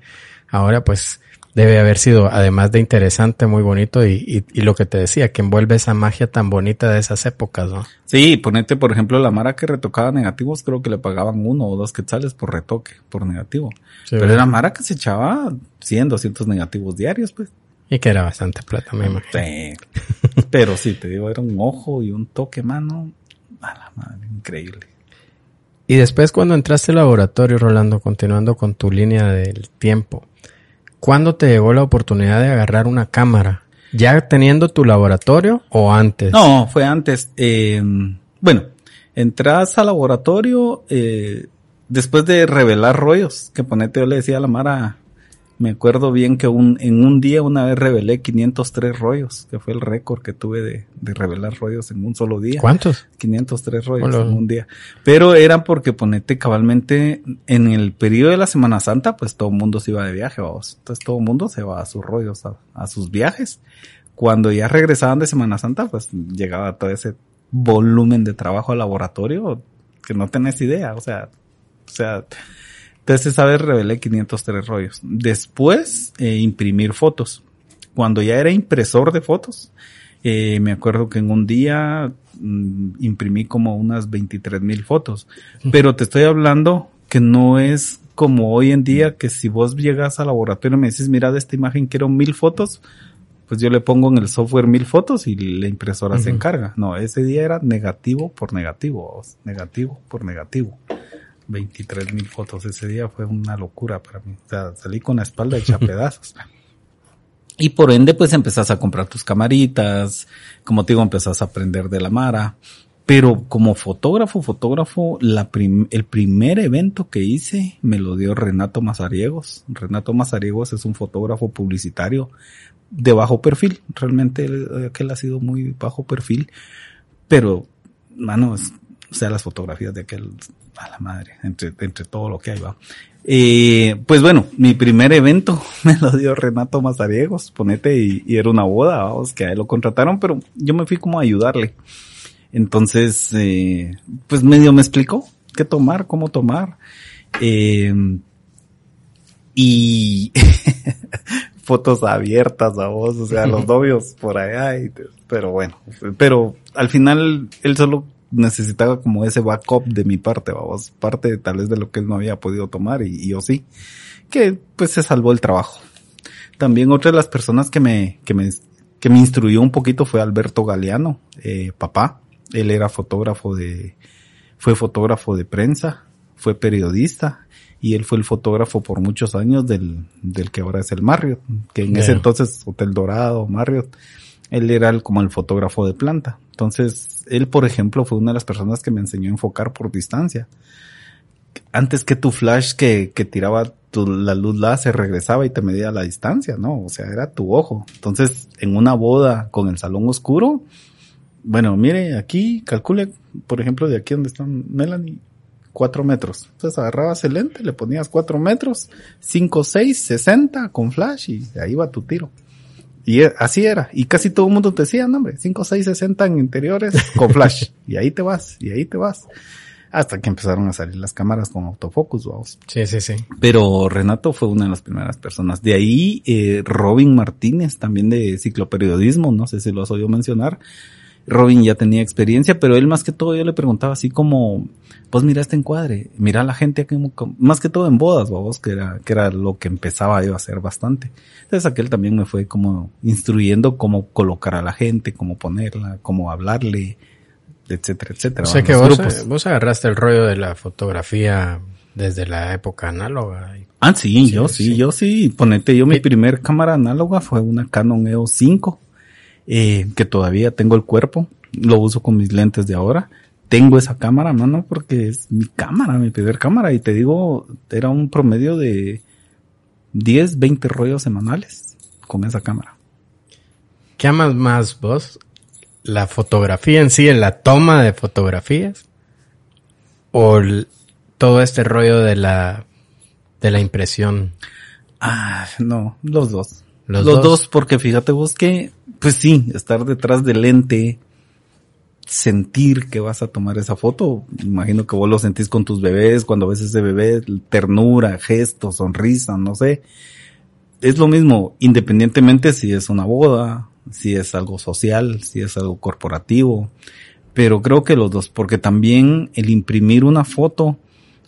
ahora, 0.48 0.84
pues 0.84 1.20
debe 1.56 1.78
haber 1.78 1.96
sido, 1.96 2.30
además 2.30 2.70
de 2.70 2.80
interesante, 2.80 3.46
muy 3.46 3.62
bonito 3.62 4.06
y, 4.06 4.12
y, 4.12 4.44
y 4.52 4.60
lo 4.60 4.74
que 4.74 4.84
te 4.84 4.98
decía, 4.98 5.32
que 5.32 5.40
envuelve 5.40 5.76
esa 5.76 5.94
magia 5.94 6.30
tan 6.30 6.50
bonita 6.50 6.92
de 6.92 6.98
esas 6.98 7.24
épocas, 7.24 7.70
¿no? 7.70 7.86
Sí, 8.04 8.36
ponete, 8.36 8.76
por 8.76 8.92
ejemplo, 8.92 9.18
la 9.18 9.30
Mara 9.30 9.56
que 9.56 9.66
retocaba 9.66 10.12
negativos, 10.12 10.62
creo 10.62 10.82
que 10.82 10.90
le 10.90 10.98
pagaban 10.98 11.46
uno 11.46 11.64
o 11.64 11.76
dos 11.76 11.94
quetzales 11.94 12.34
por 12.34 12.52
retoque, 12.52 12.92
por 13.08 13.24
negativo. 13.24 13.70
Pero 14.10 14.30
era 14.30 14.44
Mara 14.44 14.74
que 14.74 14.82
se 14.82 14.92
echaba 14.92 15.50
100, 15.80 16.10
200 16.10 16.46
negativos 16.46 16.94
diarios, 16.94 17.32
pues. 17.32 17.50
Y 17.88 18.00
que 18.00 18.10
era 18.10 18.22
bastante 18.22 18.60
plata, 18.62 18.94
me 18.94 19.06
imagino. 19.06 19.42
Sí. 19.42 20.42
Pero 20.50 20.76
sí, 20.76 20.92
te 20.92 21.08
digo, 21.08 21.30
era 21.30 21.40
un 21.40 21.56
ojo 21.58 22.02
y 22.02 22.12
un 22.12 22.26
toque, 22.26 22.62
mano. 22.62 23.10
A 23.62 23.72
la 23.72 23.92
madre, 23.94 24.28
increíble. 24.30 24.80
Y 25.86 25.96
después 25.96 26.32
cuando 26.32 26.54
entraste 26.54 26.92
al 26.92 26.96
laboratorio, 26.96 27.56
Rolando, 27.56 28.00
continuando 28.00 28.56
con 28.56 28.74
tu 28.74 28.90
línea 28.90 29.28
del 29.28 29.70
tiempo, 29.78 30.26
¿cuándo 31.00 31.36
te 31.36 31.48
llegó 31.48 31.72
la 31.72 31.82
oportunidad 31.82 32.40
de 32.40 32.48
agarrar 32.48 32.86
una 32.86 33.06
cámara? 33.06 33.62
¿Ya 33.92 34.28
teniendo 34.28 34.68
tu 34.68 34.84
laboratorio 34.84 35.62
o 35.70 35.92
antes? 35.92 36.32
No, 36.32 36.68
fue 36.70 36.84
antes. 36.84 37.30
Eh, 37.36 37.82
bueno, 38.40 38.62
entras 39.14 39.78
al 39.78 39.86
laboratorio 39.86 40.84
eh, 40.88 41.46
después 41.88 42.24
de 42.26 42.46
revelar 42.46 42.96
rollos, 42.96 43.50
que 43.54 43.64
ponete 43.64 44.00
yo 44.00 44.06
le 44.06 44.16
decía 44.16 44.36
a 44.36 44.40
la 44.40 44.48
Mara, 44.48 44.96
me 45.58 45.70
acuerdo 45.70 46.12
bien 46.12 46.36
que 46.36 46.48
un, 46.48 46.76
en 46.80 47.04
un 47.04 47.20
día 47.20 47.42
una 47.42 47.64
vez 47.64 47.78
revelé 47.78 48.20
503 48.20 48.98
rollos, 48.98 49.46
que 49.50 49.58
fue 49.58 49.72
el 49.72 49.80
récord 49.80 50.22
que 50.22 50.32
tuve 50.32 50.60
de, 50.60 50.86
de 51.00 51.14
revelar 51.14 51.54
rollos 51.54 51.90
en 51.90 52.04
un 52.04 52.14
solo 52.14 52.40
día. 52.40 52.60
¿Cuántos? 52.60 53.06
503 53.18 53.84
rollos 53.84 54.14
en 54.14 54.32
un 54.32 54.46
día. 54.46 54.66
Pero 55.04 55.34
era 55.34 55.64
porque 55.64 55.92
ponete 55.92 56.38
cabalmente 56.38 57.22
en 57.46 57.68
el 57.68 57.92
periodo 57.92 58.30
de 58.30 58.36
la 58.36 58.46
Semana 58.46 58.80
Santa, 58.80 59.16
pues 59.16 59.36
todo 59.36 59.48
el 59.48 59.56
mundo 59.56 59.80
se 59.80 59.92
iba 59.92 60.04
de 60.04 60.12
viaje, 60.12 60.42
vamos. 60.42 60.76
Entonces 60.78 61.04
todo 61.04 61.18
el 61.18 61.24
mundo 61.24 61.48
se 61.48 61.62
va 61.62 61.80
a 61.80 61.86
sus 61.86 62.04
rollos, 62.04 62.44
a, 62.44 62.56
a 62.74 62.86
sus 62.86 63.10
viajes. 63.10 63.60
Cuando 64.14 64.52
ya 64.52 64.68
regresaban 64.68 65.18
de 65.18 65.26
Semana 65.26 65.58
Santa, 65.58 65.88
pues 65.88 66.10
llegaba 66.12 66.76
todo 66.76 66.90
ese 66.90 67.14
volumen 67.50 68.24
de 68.24 68.34
trabajo 68.34 68.72
al 68.72 68.78
laboratorio 68.78 69.62
que 70.06 70.14
no 70.14 70.28
tenés 70.28 70.60
idea, 70.60 70.94
o 70.94 71.00
sea, 71.00 71.28
o 71.86 71.90
sea, 71.90 72.24
entonces 73.06 73.34
esa 73.34 73.44
vez 73.44 73.60
revelé 73.60 74.00
503 74.00 74.66
rollos. 74.66 75.00
Después, 75.04 76.12
eh, 76.18 76.38
imprimir 76.38 76.92
fotos. 76.92 77.44
Cuando 77.94 78.20
ya 78.20 78.34
era 78.40 78.50
impresor 78.50 79.12
de 79.12 79.20
fotos, 79.20 79.70
eh, 80.24 80.58
me 80.58 80.72
acuerdo 80.72 81.08
que 81.08 81.20
en 81.20 81.30
un 81.30 81.46
día 81.46 82.12
mm, 82.40 82.94
imprimí 82.98 83.44
como 83.44 83.76
unas 83.76 84.10
23 84.10 84.60
mil 84.60 84.82
fotos. 84.82 85.28
Pero 85.70 85.94
te 85.94 86.02
estoy 86.02 86.24
hablando 86.24 86.90
que 87.08 87.20
no 87.20 87.60
es 87.60 88.00
como 88.16 88.52
hoy 88.52 88.72
en 88.72 88.82
día 88.82 89.14
que 89.14 89.30
si 89.30 89.48
vos 89.48 89.76
llegas 89.76 90.18
al 90.18 90.26
laboratorio 90.26 90.76
y 90.76 90.80
me 90.80 90.88
dices, 90.88 91.08
mira 91.08 91.30
de 91.30 91.38
esta 91.38 91.54
imagen 91.54 91.86
quiero 91.86 92.08
mil 92.08 92.34
fotos, 92.34 92.82
pues 93.46 93.60
yo 93.60 93.70
le 93.70 93.80
pongo 93.80 94.08
en 94.08 94.18
el 94.18 94.26
software 94.26 94.66
mil 94.66 94.84
fotos 94.84 95.28
y 95.28 95.36
la 95.36 95.68
impresora 95.68 96.18
se 96.18 96.30
encarga. 96.30 96.74
No, 96.76 96.96
ese 96.96 97.22
día 97.22 97.44
era 97.44 97.60
negativo 97.62 98.32
por 98.32 98.52
negativo, 98.52 99.22
negativo 99.44 100.00
por 100.08 100.24
negativo. 100.24 100.76
23 101.48 102.12
mil 102.12 102.26
fotos 102.26 102.64
ese 102.64 102.88
día 102.88 103.08
fue 103.08 103.24
una 103.24 103.56
locura 103.56 104.02
para 104.02 104.20
mí. 104.20 104.34
O 104.44 104.48
sea, 104.48 104.74
salí 104.76 105.00
con 105.00 105.16
la 105.16 105.22
espalda 105.22 105.58
hecha 105.58 105.78
pedazos. 105.78 106.34
Y 107.58 107.70
por 107.70 107.90
ende, 107.90 108.14
pues 108.14 108.32
empezás 108.32 108.70
a 108.70 108.78
comprar 108.78 109.06
tus 109.08 109.24
camaritas, 109.24 110.28
como 110.64 110.84
te 110.84 110.92
digo, 110.92 111.02
empezás 111.02 111.40
a 111.40 111.46
aprender 111.46 111.88
de 111.88 112.00
la 112.00 112.10
Mara. 112.10 112.56
Pero 113.06 113.44
como 113.48 113.76
fotógrafo, 113.76 114.42
fotógrafo, 114.42 115.16
la 115.20 115.48
el 115.90 116.04
primer 116.04 116.58
evento 116.58 117.08
que 117.08 117.20
hice 117.20 117.78
me 117.80 118.00
lo 118.00 118.16
dio 118.16 118.34
Renato 118.34 118.82
Mazariegos. 118.82 119.64
Renato 119.68 120.12
Mazariegos 120.12 120.72
es 120.72 120.84
un 120.84 120.94
fotógrafo 120.94 121.50
publicitario 121.50 122.30
de 122.90 123.12
bajo 123.12 123.40
perfil. 123.40 123.80
Realmente 123.94 124.48
aquel 124.86 125.10
ha 125.12 125.16
sido 125.16 125.38
muy 125.38 125.74
bajo 125.78 126.04
perfil. 126.04 126.50
Pero, 127.28 127.66
mano, 128.16 128.56
o 129.10 129.14
sea, 129.14 129.30
las 129.30 129.44
fotografías 129.44 129.94
de 129.94 130.00
aquel 130.00 130.32
a 130.78 130.88
la 130.88 130.98
madre, 130.98 131.34
entre, 131.42 131.72
entre 131.80 132.04
todo 132.04 132.28
lo 132.28 132.38
que 132.38 132.52
hay, 132.52 132.60
va. 132.60 132.76
Eh, 133.28 134.00
pues 134.06 134.22
bueno, 134.22 134.46
mi 134.56 134.74
primer 134.74 135.12
evento 135.12 135.60
me 135.84 135.96
lo 135.98 136.12
dio 136.12 136.34
Renato 136.34 136.80
Mazariegos, 136.80 137.50
ponete, 137.50 137.98
y, 137.98 138.36
era 138.36 138.50
una 138.50 138.62
boda, 138.62 139.02
vamos, 139.02 139.32
que 139.32 139.44
a 139.44 139.50
él 139.50 139.58
lo 139.58 139.66
contrataron, 139.66 140.20
pero 140.20 140.38
yo 140.54 140.74
me 140.74 140.86
fui 140.86 140.96
como 140.96 141.18
a 141.18 141.22
ayudarle. 141.22 141.74
Entonces, 142.52 143.32
eh, 143.34 143.96
pues 144.28 144.42
medio 144.42 144.72
me 144.72 144.80
explicó 144.80 145.26
qué 145.54 145.64
tomar, 145.64 146.06
cómo 146.06 146.28
tomar. 146.28 146.78
Eh, 147.40 147.92
y 149.54 150.32
fotos 151.62 152.04
abiertas 152.04 152.78
a 152.78 152.86
vos, 152.88 153.16
o 153.16 153.26
sea, 153.26 153.46
los 153.46 153.66
novios 153.66 154.14
por 154.20 154.38
allá, 154.38 154.78
y, 154.78 154.92
pero 155.26 155.50
bueno, 155.50 155.76
pero 156.16 156.54
al 156.74 156.88
final 156.88 157.48
él 157.62 157.76
solo 157.76 158.04
necesitaba 158.30 159.00
como 159.00 159.24
ese 159.24 159.40
backup 159.40 159.84
de 159.84 160.04
mi 160.04 160.16
parte, 160.16 160.52
vamos, 160.52 160.90
parte 160.90 161.36
tal 161.38 161.58
vez 161.58 161.68
de 161.68 161.76
lo 161.76 161.90
que 161.90 162.00
él 162.00 162.06
no 162.06 162.16
había 162.16 162.40
podido 162.40 162.68
tomar 162.68 163.02
y, 163.02 163.28
yo 163.28 163.40
sí, 163.40 163.64
que 164.30 164.58
pues 164.76 164.90
se 164.90 165.02
salvó 165.02 165.32
el 165.32 165.40
trabajo. 165.40 165.80
También 166.58 166.90
otra 166.90 167.10
de 167.10 167.16
las 167.16 167.28
personas 167.28 167.70
que 167.70 167.80
me, 167.80 168.20
que 168.24 168.34
me, 168.34 168.48
que 168.98 169.10
me 169.10 169.18
instruyó 169.18 169.60
un 169.60 169.70
poquito 169.70 170.06
fue 170.06 170.20
Alberto 170.20 170.64
Galeano, 170.64 171.20
eh, 171.42 171.72
papá. 171.76 172.20
Él 172.52 172.70
era 172.70 172.88
fotógrafo 172.88 173.54
de, 173.54 173.96
fue 174.56 174.74
fotógrafo 174.74 175.36
de 175.36 175.44
prensa, 175.44 176.04
fue 176.34 176.54
periodista 176.54 177.46
y 177.80 177.94
él 177.94 178.04
fue 178.04 178.18
el 178.18 178.24
fotógrafo 178.24 178.82
por 178.82 179.00
muchos 179.00 179.34
años 179.34 179.66
del, 179.66 180.06
del 180.22 180.50
que 180.50 180.62
ahora 180.62 180.80
es 180.80 180.92
el 180.92 181.02
Marriott, 181.02 181.40
que 181.74 181.82
en 181.82 181.96
ese 181.96 182.12
entonces 182.12 182.62
Hotel 182.64 182.92
Dorado, 182.92 183.46
Marriott, 183.46 183.94
él 184.50 184.70
era 184.70 184.98
como 185.00 185.20
el 185.20 185.30
fotógrafo 185.30 185.86
de 185.86 185.94
planta. 185.94 186.38
Entonces, 186.50 187.24
él, 187.26 187.48
por 187.48 187.64
ejemplo, 187.64 188.04
fue 188.04 188.18
una 188.18 188.30
de 188.30 188.34
las 188.34 188.44
personas 188.44 188.82
que 188.82 188.90
me 188.90 189.00
enseñó 189.00 189.28
a 189.28 189.32
enfocar 189.32 189.72
por 189.72 189.90
distancia. 189.90 190.48
Antes 191.72 192.04
que 192.04 192.16
tu 192.16 192.30
flash 192.30 192.74
que, 192.74 193.12
que 193.14 193.24
tiraba 193.24 193.72
tu, 193.90 194.06
la 194.06 194.34
luz 194.34 194.58
láser 194.58 194.96
regresaba 194.96 195.46
y 195.46 195.50
te 195.50 195.62
medía 195.62 195.90
la 195.90 196.02
distancia, 196.02 196.56
¿no? 196.58 196.84
O 196.84 196.88
sea, 196.88 197.06
era 197.06 197.30
tu 197.30 197.54
ojo. 197.54 197.86
Entonces, 197.94 198.48
en 198.58 198.76
una 198.76 198.94
boda 198.94 199.48
con 199.50 199.68
el 199.68 199.78
salón 199.78 200.08
oscuro, 200.08 200.62
bueno, 201.42 201.76
mire, 201.76 202.16
aquí 202.16 202.62
calcule, 202.62 203.12
por 203.46 203.60
ejemplo, 203.60 203.88
de 203.88 203.96
aquí 203.96 204.14
donde 204.14 204.28
está 204.28 204.44
Melanie, 204.44 205.18
cuatro 205.72 206.02
metros. 206.02 206.48
Entonces 206.52 206.78
agarrabas 206.78 207.22
el 207.24 207.34
lente, 207.34 207.62
le 207.62 207.72
ponías 207.72 208.08
cuatro 208.08 208.38
metros, 208.38 208.88
cinco, 209.20 209.62
seis, 209.62 209.98
sesenta 209.98 210.70
con 210.70 210.90
flash 210.90 211.30
y 211.30 211.46
ahí 211.58 211.74
va 211.74 211.90
tu 211.90 212.02
tiro. 212.02 212.30
Y 213.06 213.22
e, 213.22 213.32
así 213.38 213.64
era. 213.64 213.88
Y 213.92 214.04
casi 214.04 214.30
todo 214.30 214.48
el 214.48 214.52
mundo 214.52 214.74
te 214.74 214.82
decía, 214.82 215.06
no, 215.06 215.18
hombre, 215.18 215.36
5, 215.38 215.64
6, 215.64 215.84
60 215.84 216.26
en 216.26 216.38
interiores 216.38 216.94
con 217.16 217.30
flash. 217.30 217.70
y 217.86 217.96
ahí 217.96 218.10
te 218.10 218.20
vas, 218.20 218.56
y 218.60 218.72
ahí 218.72 218.84
te 218.84 218.98
vas. 218.98 219.26
Hasta 219.92 220.20
que 220.20 220.28
empezaron 220.28 220.68
a 220.68 220.72
salir 220.72 220.96
las 220.96 221.14
cámaras 221.14 221.48
con 221.48 221.64
autofocus, 221.64 222.26
vamos. 222.26 222.58
Sí, 222.66 222.84
sí, 222.86 223.00
sí. 223.00 223.14
Pero 223.40 223.88
Renato 223.88 224.32
fue 224.32 224.48
una 224.48 224.64
de 224.64 224.70
las 224.70 224.82
primeras 224.82 225.16
personas. 225.16 225.62
De 225.62 225.72
ahí, 225.72 226.22
eh, 226.26 226.62
Robin 226.64 227.14
Martínez, 227.14 227.78
también 227.78 228.10
de 228.10 228.36
cicloperiodismo, 228.36 229.30
no 229.30 229.46
sé 229.46 229.60
si 229.60 229.70
lo 229.70 229.82
has 229.82 229.90
oído 229.92 230.08
mencionar. 230.08 230.58
Robin 231.26 231.62
ya 231.64 231.74
tenía 231.74 232.02
experiencia, 232.02 232.60
pero 232.60 232.76
él 232.76 232.86
más 232.86 233.02
que 233.02 233.12
todo 233.12 233.34
yo 233.34 233.44
le 233.44 233.52
preguntaba 233.52 233.92
así 233.92 234.10
como, 234.10 234.68
pues 235.10 235.24
mira 235.24 235.40
este 235.40 235.56
encuadre, 235.56 236.10
mira 236.16 236.44
la 236.44 236.54
gente 236.54 236.82
aquí, 236.82 236.96
más 237.38 237.58
que 237.60 237.68
todo 237.68 237.88
en 237.88 237.98
bodas, 237.98 238.30
vamos, 238.30 238.60
que 238.60 238.70
era, 238.70 239.00
que 239.04 239.12
era 239.12 239.30
lo 239.30 239.58
que 239.58 239.68
empezaba 239.68 240.24
yo 240.24 240.34
a 240.34 240.36
hacer 240.36 240.60
bastante. 240.60 241.10
Entonces 241.42 241.66
aquel 241.66 241.90
también 241.90 242.14
me 242.16 242.26
fue 242.26 242.46
como 242.46 242.90
instruyendo 243.02 243.76
cómo 243.76 244.06
colocar 244.08 244.54
a 244.54 244.62
la 244.62 244.72
gente, 244.72 245.14
cómo 245.14 245.36
ponerla, 245.36 245.98
cómo 246.00 246.30
hablarle, 246.30 246.96
etcétera, 247.68 248.14
etcétera. 248.14 248.48
O 248.48 248.52
sea 248.52 248.62
que 248.62 248.76
vos, 248.76 248.98
eh, 248.98 249.24
vos 249.26 249.46
agarraste 249.46 249.88
el 249.88 249.96
rollo 249.96 250.26
de 250.26 250.36
la 250.36 250.54
fotografía 250.54 251.60
desde 251.96 252.26
la 252.26 252.52
época 252.54 252.88
análoga. 252.88 253.56
Ah, 253.80 253.94
sí, 253.94 254.30
yo 254.30 254.46
sí, 254.46 254.76
yo 254.76 254.92
sí. 254.92 255.28
Ponete, 255.30 255.76
yo 255.76 255.86
mi 255.86 255.98
primer 255.98 256.40
cámara 256.40 256.74
análoga 256.74 257.20
fue 257.20 257.40
una 257.40 257.66
Canon 257.68 258.06
EOS 258.06 258.30
5 258.32 258.80
eh, 259.46 259.88
que 259.94 260.04
todavía 260.04 260.50
tengo 260.50 260.76
el 260.76 260.84
cuerpo, 260.84 261.28
lo 261.52 261.78
uso 261.78 262.00
con 262.00 262.16
mis 262.16 262.32
lentes 262.32 262.66
de 262.66 262.74
ahora. 262.74 263.10
Tengo 263.48 263.78
esa 263.78 263.96
cámara, 263.96 264.32
mano, 264.32 264.64
porque 264.68 265.08
es 265.08 265.30
mi 265.30 265.46
cámara, 265.46 265.98
mi 265.98 266.10
primer 266.10 266.38
cámara. 266.38 266.72
Y 266.72 266.80
te 266.80 266.92
digo, 266.92 267.46
era 267.70 267.90
un 267.90 268.10
promedio 268.10 268.56
de 268.56 269.02
10, 269.92 270.38
20 270.38 270.68
rollos 270.68 271.02
semanales 271.02 271.76
con 272.06 272.24
esa 272.24 272.40
cámara. 272.40 272.76
¿Qué 273.96 274.08
amas 274.08 274.34
más 274.34 274.80
vos? 274.80 275.18
¿La 275.82 276.06
fotografía 276.06 276.80
en 276.80 276.90
sí, 276.90 277.08
en 277.08 277.20
la 277.20 277.38
toma 277.42 277.82
de 277.82 277.92
fotografías? 277.92 278.86
¿O 280.10 280.40
todo 281.18 281.40
este 281.40 281.64
rollo 281.64 282.00
de 282.00 282.16
la, 282.16 282.66
de 283.40 283.50
la 283.50 283.60
impresión? 283.60 284.32
Ah, 285.00 285.46
no, 285.58 285.96
los 286.02 286.30
dos. 286.30 286.64
Los, 286.86 287.04
dos? 287.04 287.48
porque 287.48 287.78
fíjate 287.78 288.12
vos 288.12 288.34
que, 288.34 288.70
pues 288.98 289.14
sí, 289.14 289.46
estar 289.54 289.84
detrás 289.84 290.24
del 290.24 290.42
lente, 290.42 290.98
sentir 292.06 292.88
que 292.88 293.00
vas 293.00 293.22
a 293.22 293.26
tomar 293.26 293.58
esa 293.58 293.76
foto, 293.76 294.24
imagino 294.42 294.86
que 294.86 294.96
vos 294.96 295.08
lo 295.08 295.18
sentís 295.18 295.48
con 295.48 295.64
tus 295.64 295.80
bebés, 295.80 296.24
cuando 296.24 296.46
ves 296.46 296.60
ese 296.60 296.80
bebé, 296.80 297.22
ternura, 297.48 298.18
gesto, 298.18 298.72
sonrisa, 298.72 299.36
no 299.36 299.54
sé. 299.54 299.82
Es 300.80 300.98
lo 300.98 301.08
mismo, 301.08 301.56
independientemente 301.58 302.52
si 302.52 302.72
es 302.72 302.90
una 302.90 303.04
boda, 303.04 303.68
si 303.90 304.14
es 304.14 304.34
algo 304.34 304.58
social, 304.58 305.22
si 305.22 305.40
es 305.40 305.56
algo 305.56 305.78
corporativo, 305.78 306.70
pero 307.34 307.60
creo 307.60 307.84
que 307.84 307.96
los 307.96 308.10
dos, 308.10 308.28
porque 308.28 308.58
también 308.58 309.30
el 309.34 309.50
imprimir 309.50 310.04
una 310.04 310.24
foto 310.24 310.78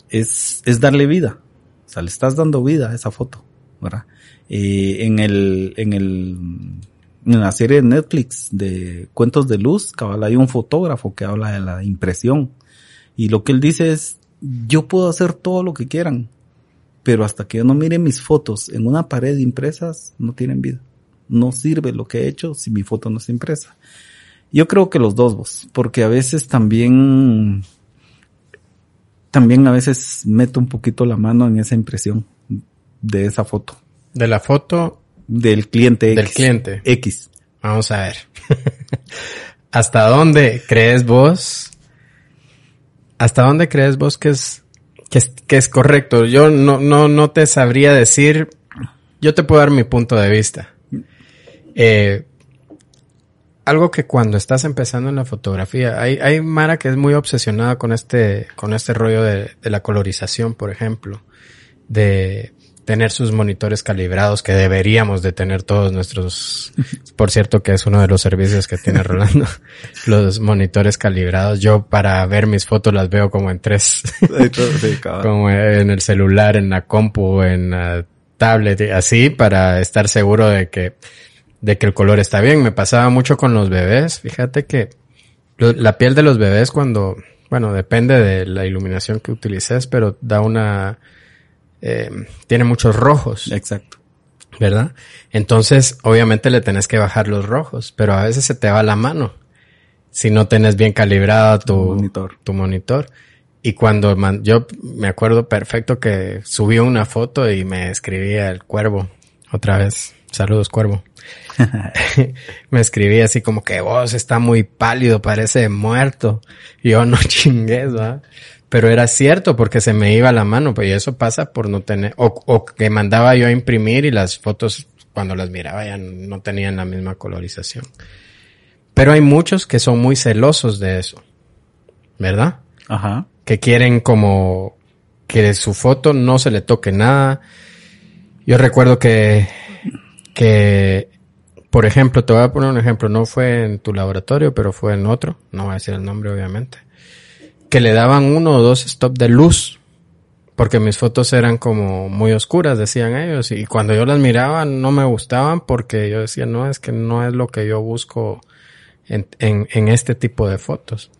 es, 0.09 0.61
es 0.65 0.79
darle 0.79 1.05
vida. 1.05 1.39
O 1.85 1.89
sea, 1.89 2.01
le 2.01 2.09
estás 2.09 2.35
dando 2.35 2.63
vida 2.63 2.91
a 2.91 2.95
esa 2.95 3.11
foto, 3.11 3.43
¿verdad? 3.81 4.05
Eh, 4.49 5.05
en 5.05 5.19
el, 5.19 5.73
en 5.77 5.93
el, 5.93 6.37
en 7.33 7.41
la 7.41 7.51
serie 7.51 7.77
de 7.77 7.87
Netflix 7.87 8.49
de 8.51 9.07
Cuentos 9.13 9.47
de 9.47 9.59
Luz, 9.59 9.91
cabal, 9.91 10.23
hay 10.23 10.35
un 10.35 10.47
fotógrafo 10.47 11.13
que 11.13 11.25
habla 11.25 11.51
de 11.51 11.59
la 11.59 11.83
impresión. 11.83 12.51
Y 13.15 13.29
lo 13.29 13.43
que 13.43 13.51
él 13.51 13.59
dice 13.59 13.91
es, 13.91 14.17
yo 14.41 14.87
puedo 14.87 15.09
hacer 15.09 15.33
todo 15.33 15.61
lo 15.61 15.75
que 15.75 15.87
quieran, 15.87 16.27
pero 17.03 17.23
hasta 17.23 17.47
que 17.47 17.59
yo 17.59 17.63
no 17.63 17.75
mire 17.75 17.99
mis 17.99 18.19
fotos 18.19 18.69
en 18.69 18.87
una 18.87 19.09
pared 19.09 19.37
impresas, 19.37 20.15
no 20.17 20.33
tienen 20.33 20.61
vida. 20.61 20.81
No 21.27 21.51
sirve 21.51 21.91
lo 21.91 22.05
que 22.05 22.23
he 22.23 22.27
hecho 22.27 22.55
si 22.55 22.71
mi 22.71 22.81
foto 22.81 23.11
no 23.11 23.19
está 23.19 23.31
impresa. 23.31 23.77
Yo 24.51 24.67
creo 24.67 24.89
que 24.89 24.97
los 24.97 25.13
dos 25.13 25.35
vos, 25.35 25.67
porque 25.71 26.03
a 26.03 26.07
veces 26.07 26.47
también, 26.47 27.63
también 29.29 29.67
a 29.67 29.71
veces 29.71 30.23
meto 30.25 30.59
un 30.59 30.67
poquito 30.67 31.05
la 31.05 31.17
mano 31.17 31.45
en 31.47 31.59
esa 31.59 31.75
impresión 31.75 32.25
de 33.03 33.25
esa 33.25 33.45
foto. 33.45 33.75
De 34.15 34.27
la 34.27 34.39
foto 34.39 34.99
del 35.29 35.69
cliente 35.69 36.11
X. 36.11 36.15
Del 36.15 36.33
cliente. 36.33 36.81
X. 36.83 37.29
Vamos 37.61 37.91
a 37.91 38.01
ver. 38.01 38.15
¿Hasta 39.71 40.07
dónde 40.07 40.63
crees 40.67 41.05
vos? 41.05 41.71
¿Hasta 43.19 43.43
dónde 43.43 43.69
crees 43.69 43.97
vos 43.97 44.17
que 44.17 44.29
es, 44.29 44.63
que 45.09 45.19
es, 45.19 45.29
que 45.45 45.57
es 45.57 45.69
correcto? 45.69 46.25
Yo 46.25 46.49
no, 46.49 46.79
no, 46.79 47.07
no 47.07 47.29
te 47.29 47.45
sabría 47.45 47.93
decir, 47.93 48.49
yo 49.21 49.35
te 49.35 49.43
puedo 49.43 49.59
dar 49.59 49.69
mi 49.69 49.83
punto 49.83 50.15
de 50.15 50.29
vista. 50.29 50.73
Eh, 51.75 52.25
algo 53.65 53.91
que 53.91 54.07
cuando 54.07 54.35
estás 54.35 54.63
empezando 54.63 55.09
en 55.09 55.15
la 55.15 55.25
fotografía, 55.25 56.01
hay, 56.01 56.17
hay 56.17 56.41
Mara 56.41 56.79
que 56.79 56.89
es 56.89 56.97
muy 56.97 57.13
obsesionada 57.13 57.77
con 57.77 57.91
este, 57.91 58.47
con 58.55 58.73
este 58.73 58.95
rollo 58.95 59.21
de, 59.21 59.51
de 59.61 59.69
la 59.69 59.83
colorización, 59.83 60.55
por 60.55 60.71
ejemplo, 60.71 61.21
de 61.87 62.53
tener 62.89 63.11
sus 63.11 63.31
monitores 63.31 63.83
calibrados 63.83 64.41
que 64.41 64.53
deberíamos 64.53 65.21
de 65.21 65.31
tener 65.31 65.61
todos 65.61 65.91
nuestros, 65.91 66.73
por 67.15 67.29
cierto 67.29 67.61
que 67.61 67.73
es 67.73 67.85
uno 67.85 68.01
de 68.01 68.07
los 68.07 68.19
servicios 68.19 68.67
que 68.67 68.79
tiene 68.79 69.03
Rolando, 69.03 69.45
los 70.07 70.39
monitores 70.39 70.97
calibrados. 70.97 71.59
Yo 71.59 71.85
para 71.85 72.25
ver 72.25 72.47
mis 72.47 72.65
fotos 72.65 72.91
las 72.91 73.07
veo 73.11 73.29
como 73.29 73.51
en 73.51 73.59
tres, 73.59 74.01
como 75.21 75.51
en 75.51 75.91
el 75.91 76.01
celular, 76.01 76.57
en 76.57 76.71
la 76.71 76.87
compu, 76.87 77.43
en 77.43 77.69
la 77.69 78.07
tablet, 78.37 78.81
así 78.91 79.29
para 79.29 79.79
estar 79.81 80.07
seguro 80.07 80.49
de 80.49 80.69
que 80.69 80.95
de 81.61 81.77
que 81.77 81.85
el 81.85 81.93
color 81.93 82.19
está 82.19 82.41
bien. 82.41 82.63
Me 82.63 82.71
pasaba 82.71 83.11
mucho 83.11 83.37
con 83.37 83.53
los 83.53 83.69
bebés. 83.69 84.19
Fíjate 84.19 84.65
que 84.65 84.89
la 85.59 85.99
piel 85.99 86.15
de 86.15 86.23
los 86.23 86.39
bebés 86.39 86.71
cuando, 86.71 87.17
bueno, 87.51 87.71
depende 87.71 88.19
de 88.19 88.47
la 88.47 88.65
iluminación 88.65 89.19
que 89.19 89.31
utilices, 89.31 89.85
pero 89.85 90.17
da 90.21 90.41
una, 90.41 90.97
eh, 91.81 92.09
tiene 92.47 92.63
muchos 92.63 92.95
rojos. 92.95 93.51
Exacto. 93.51 93.97
¿Verdad? 94.59 94.93
Entonces, 95.31 95.97
obviamente 96.03 96.49
le 96.49 96.59
tenés 96.59 96.87
que 96.87 96.97
bajar 96.97 97.27
los 97.27 97.45
rojos, 97.45 97.93
pero 97.95 98.13
a 98.13 98.23
veces 98.23 98.43
se 98.43 98.55
te 98.55 98.69
va 98.69 98.83
la 98.83 98.95
mano 98.95 99.33
si 100.11 100.31
no 100.31 100.47
tenés 100.47 100.75
bien 100.75 100.93
calibrado 100.93 101.59
tu 101.59 101.75
monitor. 101.75 102.37
Tu 102.43 102.53
monitor. 102.53 103.09
Y 103.61 103.73
cuando 103.73 104.15
yo 104.41 104.67
me 104.81 105.07
acuerdo 105.07 105.49
perfecto 105.49 105.99
que 105.99 106.41
subí 106.43 106.79
una 106.79 107.05
foto 107.05 107.51
y 107.51 107.65
me 107.65 107.91
escribía 107.91 108.49
el 108.49 108.63
cuervo 108.63 109.09
otra 109.51 109.77
vez. 109.77 110.15
Saludos, 110.31 110.69
cuervo. 110.69 111.03
me 112.69 112.79
escribía 112.79 113.25
así 113.25 113.41
como 113.41 113.63
que 113.63 113.81
vos 113.81 114.13
está 114.13 114.39
muy 114.39 114.63
pálido, 114.63 115.21
parece 115.21 115.67
muerto. 115.69 116.41
Y 116.81 116.91
yo 116.91 117.05
no 117.05 117.17
chingues, 117.17 117.93
¿verdad? 117.93 118.21
Pero 118.69 118.89
era 118.89 119.07
cierto 119.07 119.55
porque 119.55 119.81
se 119.81 119.93
me 119.93 120.15
iba 120.15 120.31
la 120.31 120.45
mano, 120.45 120.73
pues 120.73 120.87
y 120.87 120.91
eso 120.91 121.17
pasa 121.17 121.51
por 121.51 121.69
no 121.69 121.81
tener, 121.81 122.13
o, 122.17 122.41
o 122.45 122.65
que 122.65 122.89
mandaba 122.89 123.35
yo 123.35 123.47
a 123.47 123.51
imprimir 123.51 124.05
y 124.05 124.11
las 124.11 124.37
fotos 124.37 124.87
cuando 125.13 125.35
las 125.35 125.49
miraba 125.49 125.85
ya 125.85 125.97
no 125.97 126.41
tenían 126.41 126.75
la 126.75 126.85
misma 126.85 127.15
colorización. 127.15 127.85
Pero 128.93 129.11
hay 129.11 129.21
muchos 129.21 129.65
que 129.65 129.79
son 129.79 129.99
muy 129.99 130.15
celosos 130.15 130.79
de 130.79 130.99
eso, 130.99 131.23
¿verdad? 132.19 132.59
Ajá. 132.87 133.25
Que 133.45 133.59
quieren 133.59 134.01
como 134.01 134.77
que 135.25 135.53
su 135.53 135.73
foto 135.73 136.13
no 136.13 136.37
se 136.37 136.51
le 136.51 136.61
toque 136.61 136.91
nada. 136.91 137.41
Yo 138.45 138.57
recuerdo 138.57 138.99
que 138.99 139.47
que, 140.39 141.09
por 141.69 141.85
ejemplo, 141.85 142.23
te 142.23 142.31
voy 142.31 142.43
a 142.43 142.53
poner 142.53 142.69
un 142.69 142.77
ejemplo, 142.77 143.09
no 143.09 143.25
fue 143.25 143.65
en 143.65 143.79
tu 143.79 143.93
laboratorio, 143.93 144.53
pero 144.53 144.71
fue 144.71 144.93
en 144.93 145.05
otro, 145.05 145.37
no 145.51 145.63
voy 145.63 145.71
a 145.71 145.73
decir 145.73 145.95
el 145.95 146.03
nombre 146.05 146.31
obviamente, 146.31 146.77
que 147.69 147.79
le 147.81 147.93
daban 147.93 148.23
uno 148.23 148.57
o 148.57 148.61
dos 148.61 148.85
stop 148.85 149.17
de 149.17 149.29
luz, 149.29 149.79
porque 150.55 150.79
mis 150.79 150.97
fotos 150.97 151.31
eran 151.33 151.57
como 151.57 152.09
muy 152.09 152.31
oscuras, 152.33 152.77
decían 152.77 153.15
ellos, 153.15 153.51
y 153.51 153.65
cuando 153.65 153.93
yo 153.93 154.05
las 154.05 154.19
miraba 154.19 154.65
no 154.65 154.91
me 154.91 155.05
gustaban 155.05 155.61
porque 155.61 156.09
yo 156.09 156.21
decía, 156.21 156.45
no, 156.45 156.69
es 156.69 156.79
que 156.79 156.91
no 156.91 157.25
es 157.25 157.33
lo 157.33 157.47
que 157.47 157.67
yo 157.67 157.81
busco 157.81 158.41
en, 159.07 159.27
en, 159.39 159.67
en 159.71 159.87
este 159.87 160.15
tipo 160.15 160.49
de 160.49 160.57
fotos. 160.57 161.11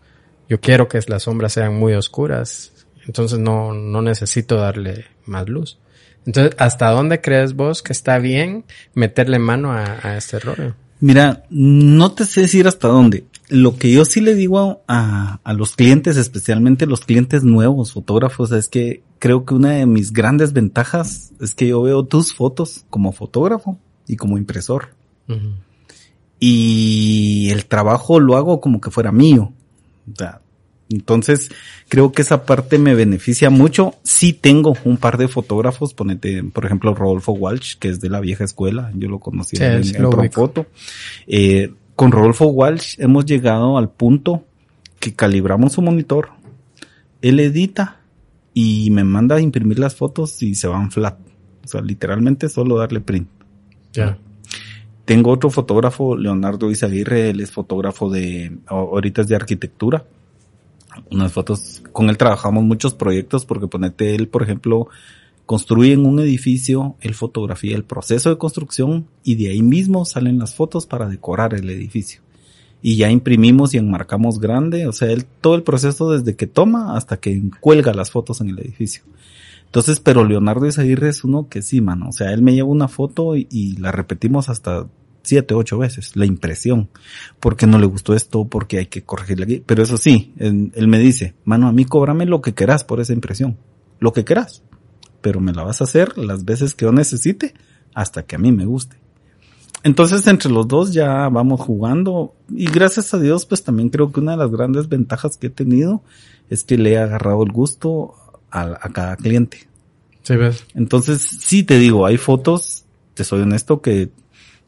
Yo 0.48 0.60
quiero 0.60 0.88
que 0.88 1.00
las 1.06 1.22
sombras 1.22 1.52
sean 1.52 1.74
muy 1.74 1.94
oscuras, 1.94 2.72
entonces 3.06 3.38
no, 3.38 3.72
no 3.72 4.02
necesito 4.02 4.56
darle 4.56 5.06
más 5.24 5.48
luz. 5.48 5.78
Entonces, 6.26 6.54
¿hasta 6.58 6.90
dónde 6.90 7.20
crees 7.20 7.54
vos 7.54 7.82
que 7.82 7.92
está 7.92 8.18
bien 8.18 8.64
meterle 8.94 9.38
mano 9.38 9.72
a, 9.72 10.16
este 10.16 10.38
rollo? 10.38 10.74
Mira, 11.00 11.44
no 11.48 12.12
te 12.12 12.24
sé 12.26 12.42
decir 12.42 12.68
hasta 12.68 12.88
dónde. 12.88 13.24
Lo 13.50 13.76
que 13.76 13.90
yo 13.92 14.04
sí 14.04 14.20
le 14.20 14.34
digo 14.34 14.82
a, 14.88 15.40
a 15.44 15.52
los 15.52 15.76
clientes, 15.76 16.16
especialmente 16.16 16.86
los 16.86 17.00
clientes 17.00 17.44
nuevos, 17.44 17.92
fotógrafos, 17.92 18.52
es 18.52 18.68
que 18.68 19.02
creo 19.18 19.44
que 19.44 19.54
una 19.54 19.72
de 19.72 19.86
mis 19.86 20.12
grandes 20.12 20.52
ventajas 20.52 21.32
es 21.40 21.54
que 21.54 21.68
yo 21.68 21.82
veo 21.82 22.04
tus 22.04 22.34
fotos 22.34 22.84
como 22.90 23.12
fotógrafo 23.12 23.78
y 24.06 24.16
como 24.16 24.38
impresor. 24.38 24.88
Y 26.40 27.50
el 27.52 27.66
trabajo 27.66 28.18
lo 28.18 28.36
hago 28.36 28.60
como 28.60 28.80
que 28.80 28.90
fuera 28.90 29.12
mío. 29.12 29.52
O 30.10 30.16
sea, 30.16 30.40
entonces, 30.90 31.50
creo 31.88 32.10
que 32.10 32.22
esa 32.22 32.44
parte 32.44 32.78
me 32.78 32.94
beneficia 32.94 33.48
mucho. 33.48 33.94
Sí 34.02 34.32
tengo 34.32 34.74
un 34.84 34.96
par 34.96 35.18
de 35.18 35.28
fotógrafos, 35.28 35.94
ponete, 35.94 36.42
por 36.42 36.66
ejemplo, 36.66 36.94
Rodolfo 36.94 37.32
Walsh, 37.32 37.76
que 37.78 37.88
es 37.88 38.00
de 38.00 38.08
la 38.08 38.18
vieja 38.18 38.42
escuela, 38.42 38.90
yo 38.96 39.08
lo 39.08 39.20
conocí 39.20 39.56
en, 39.60 39.82
en 39.84 40.32
foto. 40.32 40.66
Eh, 41.28 41.72
con 42.00 42.12
Rodolfo 42.12 42.46
Walsh 42.46 42.94
hemos 42.96 43.26
llegado 43.26 43.76
al 43.76 43.90
punto 43.90 44.46
que 44.98 45.14
calibramos 45.14 45.74
su 45.74 45.82
monitor, 45.82 46.30
él 47.20 47.38
edita 47.40 48.00
y 48.54 48.88
me 48.90 49.04
manda 49.04 49.36
a 49.36 49.40
imprimir 49.42 49.78
las 49.78 49.96
fotos 49.96 50.42
y 50.42 50.54
se 50.54 50.66
van 50.66 50.90
flat. 50.90 51.18
O 51.62 51.68
sea, 51.68 51.82
literalmente 51.82 52.48
solo 52.48 52.78
darle 52.78 53.02
print. 53.02 53.28
Ya. 53.92 54.16
Tengo 55.04 55.30
otro 55.30 55.50
fotógrafo, 55.50 56.16
Leonardo 56.16 56.70
Izaguirre, 56.70 57.28
él 57.28 57.40
es 57.40 57.50
fotógrafo 57.50 58.08
de, 58.08 58.56
ahorita 58.64 59.20
es 59.20 59.28
de 59.28 59.36
arquitectura 59.36 60.02
unas 61.10 61.32
fotos, 61.32 61.82
con 61.92 62.08
él 62.08 62.16
trabajamos 62.16 62.64
muchos 62.64 62.94
proyectos 62.94 63.44
porque 63.44 63.66
ponete 63.66 64.14
él, 64.14 64.26
por 64.28 64.42
ejemplo, 64.42 64.88
construye 65.50 65.94
en 65.94 66.06
un 66.06 66.20
edificio, 66.20 66.94
él 67.00 67.12
fotografía 67.12 67.74
el 67.74 67.82
proceso 67.82 68.30
de 68.30 68.38
construcción 68.38 69.08
y 69.24 69.34
de 69.34 69.50
ahí 69.50 69.62
mismo 69.62 70.04
salen 70.04 70.38
las 70.38 70.54
fotos 70.54 70.86
para 70.86 71.08
decorar 71.08 71.54
el 71.54 71.68
edificio. 71.70 72.20
Y 72.82 72.94
ya 72.94 73.10
imprimimos 73.10 73.74
y 73.74 73.78
enmarcamos 73.78 74.38
grande, 74.38 74.86
o 74.86 74.92
sea, 74.92 75.10
él, 75.10 75.26
todo 75.40 75.56
el 75.56 75.64
proceso 75.64 76.12
desde 76.12 76.36
que 76.36 76.46
toma 76.46 76.96
hasta 76.96 77.16
que 77.16 77.42
cuelga 77.58 77.92
las 77.92 78.12
fotos 78.12 78.40
en 78.40 78.50
el 78.50 78.60
edificio. 78.60 79.02
Entonces, 79.64 79.98
pero 79.98 80.24
Leonardo 80.24 80.68
Isaguirre 80.68 81.08
es 81.08 81.24
uno 81.24 81.48
que 81.48 81.62
sí, 81.62 81.80
mano. 81.80 82.10
O 82.10 82.12
sea, 82.12 82.32
él 82.32 82.42
me 82.42 82.54
lleva 82.54 82.68
una 82.68 82.86
foto 82.86 83.34
y, 83.34 83.76
la 83.80 83.90
repetimos 83.90 84.50
hasta 84.50 84.86
siete, 85.24 85.54
ocho 85.54 85.78
veces, 85.78 86.14
la 86.14 86.26
impresión, 86.26 86.90
porque 87.40 87.66
no 87.66 87.80
le 87.80 87.86
gustó 87.86 88.14
esto, 88.14 88.44
porque 88.44 88.78
hay 88.78 88.86
que 88.86 89.02
corregirle 89.02 89.44
aquí. 89.46 89.62
Pero 89.66 89.82
eso 89.82 89.96
sí, 89.96 90.32
él, 90.38 90.86
me 90.86 91.00
dice, 91.00 91.34
mano, 91.44 91.66
a 91.66 91.72
mí 91.72 91.86
cóbrame 91.86 92.24
lo 92.24 92.40
que 92.40 92.54
querás 92.54 92.84
por 92.84 93.00
esa 93.00 93.14
impresión, 93.14 93.56
lo 93.98 94.12
que 94.12 94.24
querás, 94.24 94.62
pero 95.20 95.40
me 95.40 95.52
la 95.52 95.62
vas 95.62 95.80
a 95.80 95.84
hacer 95.84 96.16
las 96.18 96.44
veces 96.44 96.74
que 96.74 96.84
yo 96.84 96.92
necesite 96.92 97.54
hasta 97.94 98.24
que 98.24 98.36
a 98.36 98.38
mí 98.38 98.52
me 98.52 98.64
guste. 98.64 98.96
Entonces 99.82 100.26
entre 100.26 100.50
los 100.50 100.68
dos 100.68 100.92
ya 100.92 101.28
vamos 101.28 101.60
jugando 101.60 102.34
y 102.50 102.66
gracias 102.66 103.14
a 103.14 103.18
Dios 103.18 103.46
pues 103.46 103.62
también 103.62 103.88
creo 103.88 104.12
que 104.12 104.20
una 104.20 104.32
de 104.32 104.38
las 104.38 104.50
grandes 104.50 104.88
ventajas 104.88 105.36
que 105.36 105.46
he 105.46 105.50
tenido 105.50 106.02
es 106.50 106.64
que 106.64 106.76
le 106.76 106.92
he 106.92 106.98
agarrado 106.98 107.42
el 107.42 107.52
gusto 107.52 108.14
a, 108.50 108.62
a 108.62 108.90
cada 108.90 109.16
cliente. 109.16 109.68
Sí, 110.22 110.36
ves. 110.36 110.66
Entonces 110.74 111.22
sí 111.22 111.62
te 111.62 111.78
digo, 111.78 112.04
hay 112.04 112.18
fotos, 112.18 112.84
te 113.14 113.24
soy 113.24 113.42
honesto, 113.42 113.80
que 113.80 114.10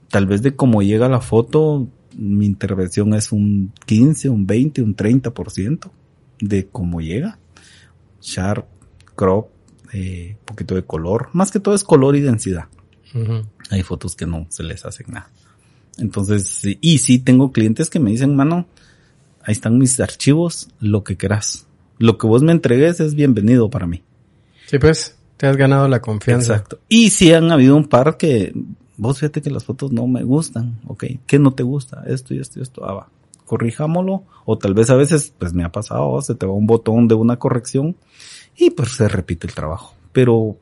tal 0.08 0.26
vez 0.26 0.42
de 0.42 0.56
cómo 0.56 0.82
llega 0.82 1.08
la 1.08 1.20
foto, 1.20 1.88
mi 2.16 2.46
intervención 2.46 3.14
es 3.14 3.32
un 3.32 3.72
15, 3.86 4.28
un 4.28 4.46
20, 4.46 4.82
un 4.82 4.96
30% 4.96 5.90
de 6.40 6.66
cómo 6.68 7.00
llega. 7.00 7.38
Sharp, 8.20 8.66
crop, 9.14 9.48
eh, 9.92 10.36
poquito 10.44 10.74
de 10.74 10.84
color. 10.84 11.28
Más 11.32 11.50
que 11.50 11.60
todo 11.60 11.74
es 11.74 11.84
color 11.84 12.16
y 12.16 12.20
densidad. 12.20 12.66
Hay 13.70 13.82
fotos 13.82 14.16
que 14.16 14.26
no 14.26 14.46
se 14.48 14.62
les 14.62 14.84
hacen 14.86 15.06
nada. 15.10 15.30
Entonces, 15.98 16.62
y 16.80 16.98
sí 16.98 17.18
tengo 17.18 17.52
clientes 17.52 17.90
que 17.90 18.00
me 18.00 18.10
dicen, 18.10 18.34
mano, 18.34 18.66
ahí 19.42 19.52
están 19.52 19.76
mis 19.78 20.00
archivos, 20.00 20.70
lo 20.80 21.04
que 21.04 21.16
quieras. 21.16 21.66
Lo 21.98 22.16
que 22.16 22.26
vos 22.26 22.42
me 22.42 22.52
entregues 22.52 23.00
es 23.00 23.14
bienvenido 23.14 23.68
para 23.68 23.86
mí. 23.86 24.02
Sí, 24.66 24.78
pues, 24.78 25.18
te 25.36 25.46
has 25.46 25.58
ganado 25.58 25.88
la 25.88 26.00
confianza. 26.00 26.54
Exacto. 26.54 26.78
Y 26.88 27.10
sí 27.10 27.34
han 27.34 27.52
habido 27.52 27.76
un 27.76 27.86
par 27.86 28.16
que 28.16 28.54
vos 28.96 29.18
fíjate 29.18 29.42
que 29.42 29.50
las 29.50 29.64
fotos 29.64 29.92
no 29.92 30.06
me 30.06 30.22
gustan, 30.22 30.78
ok, 30.86 31.04
¿qué 31.26 31.38
no 31.38 31.52
te 31.52 31.62
gusta? 31.62 32.04
Esto 32.06 32.34
y 32.34 32.38
esto 32.38 32.58
y 32.58 32.62
esto, 32.62 32.84
ah, 32.84 32.94
va, 32.94 33.08
corrijámoslo, 33.46 34.24
o 34.44 34.58
tal 34.58 34.74
vez 34.74 34.90
a 34.90 34.94
veces, 34.94 35.34
pues 35.38 35.52
me 35.52 35.64
ha 35.64 35.72
pasado, 35.72 36.20
se 36.22 36.34
te 36.34 36.46
va 36.46 36.52
un 36.52 36.66
botón 36.66 37.08
de 37.08 37.14
una 37.14 37.38
corrección 37.38 37.96
y 38.56 38.70
pues 38.70 38.92
se 38.92 39.08
repite 39.08 39.46
el 39.46 39.54
trabajo. 39.54 39.94
Pero 40.12 40.56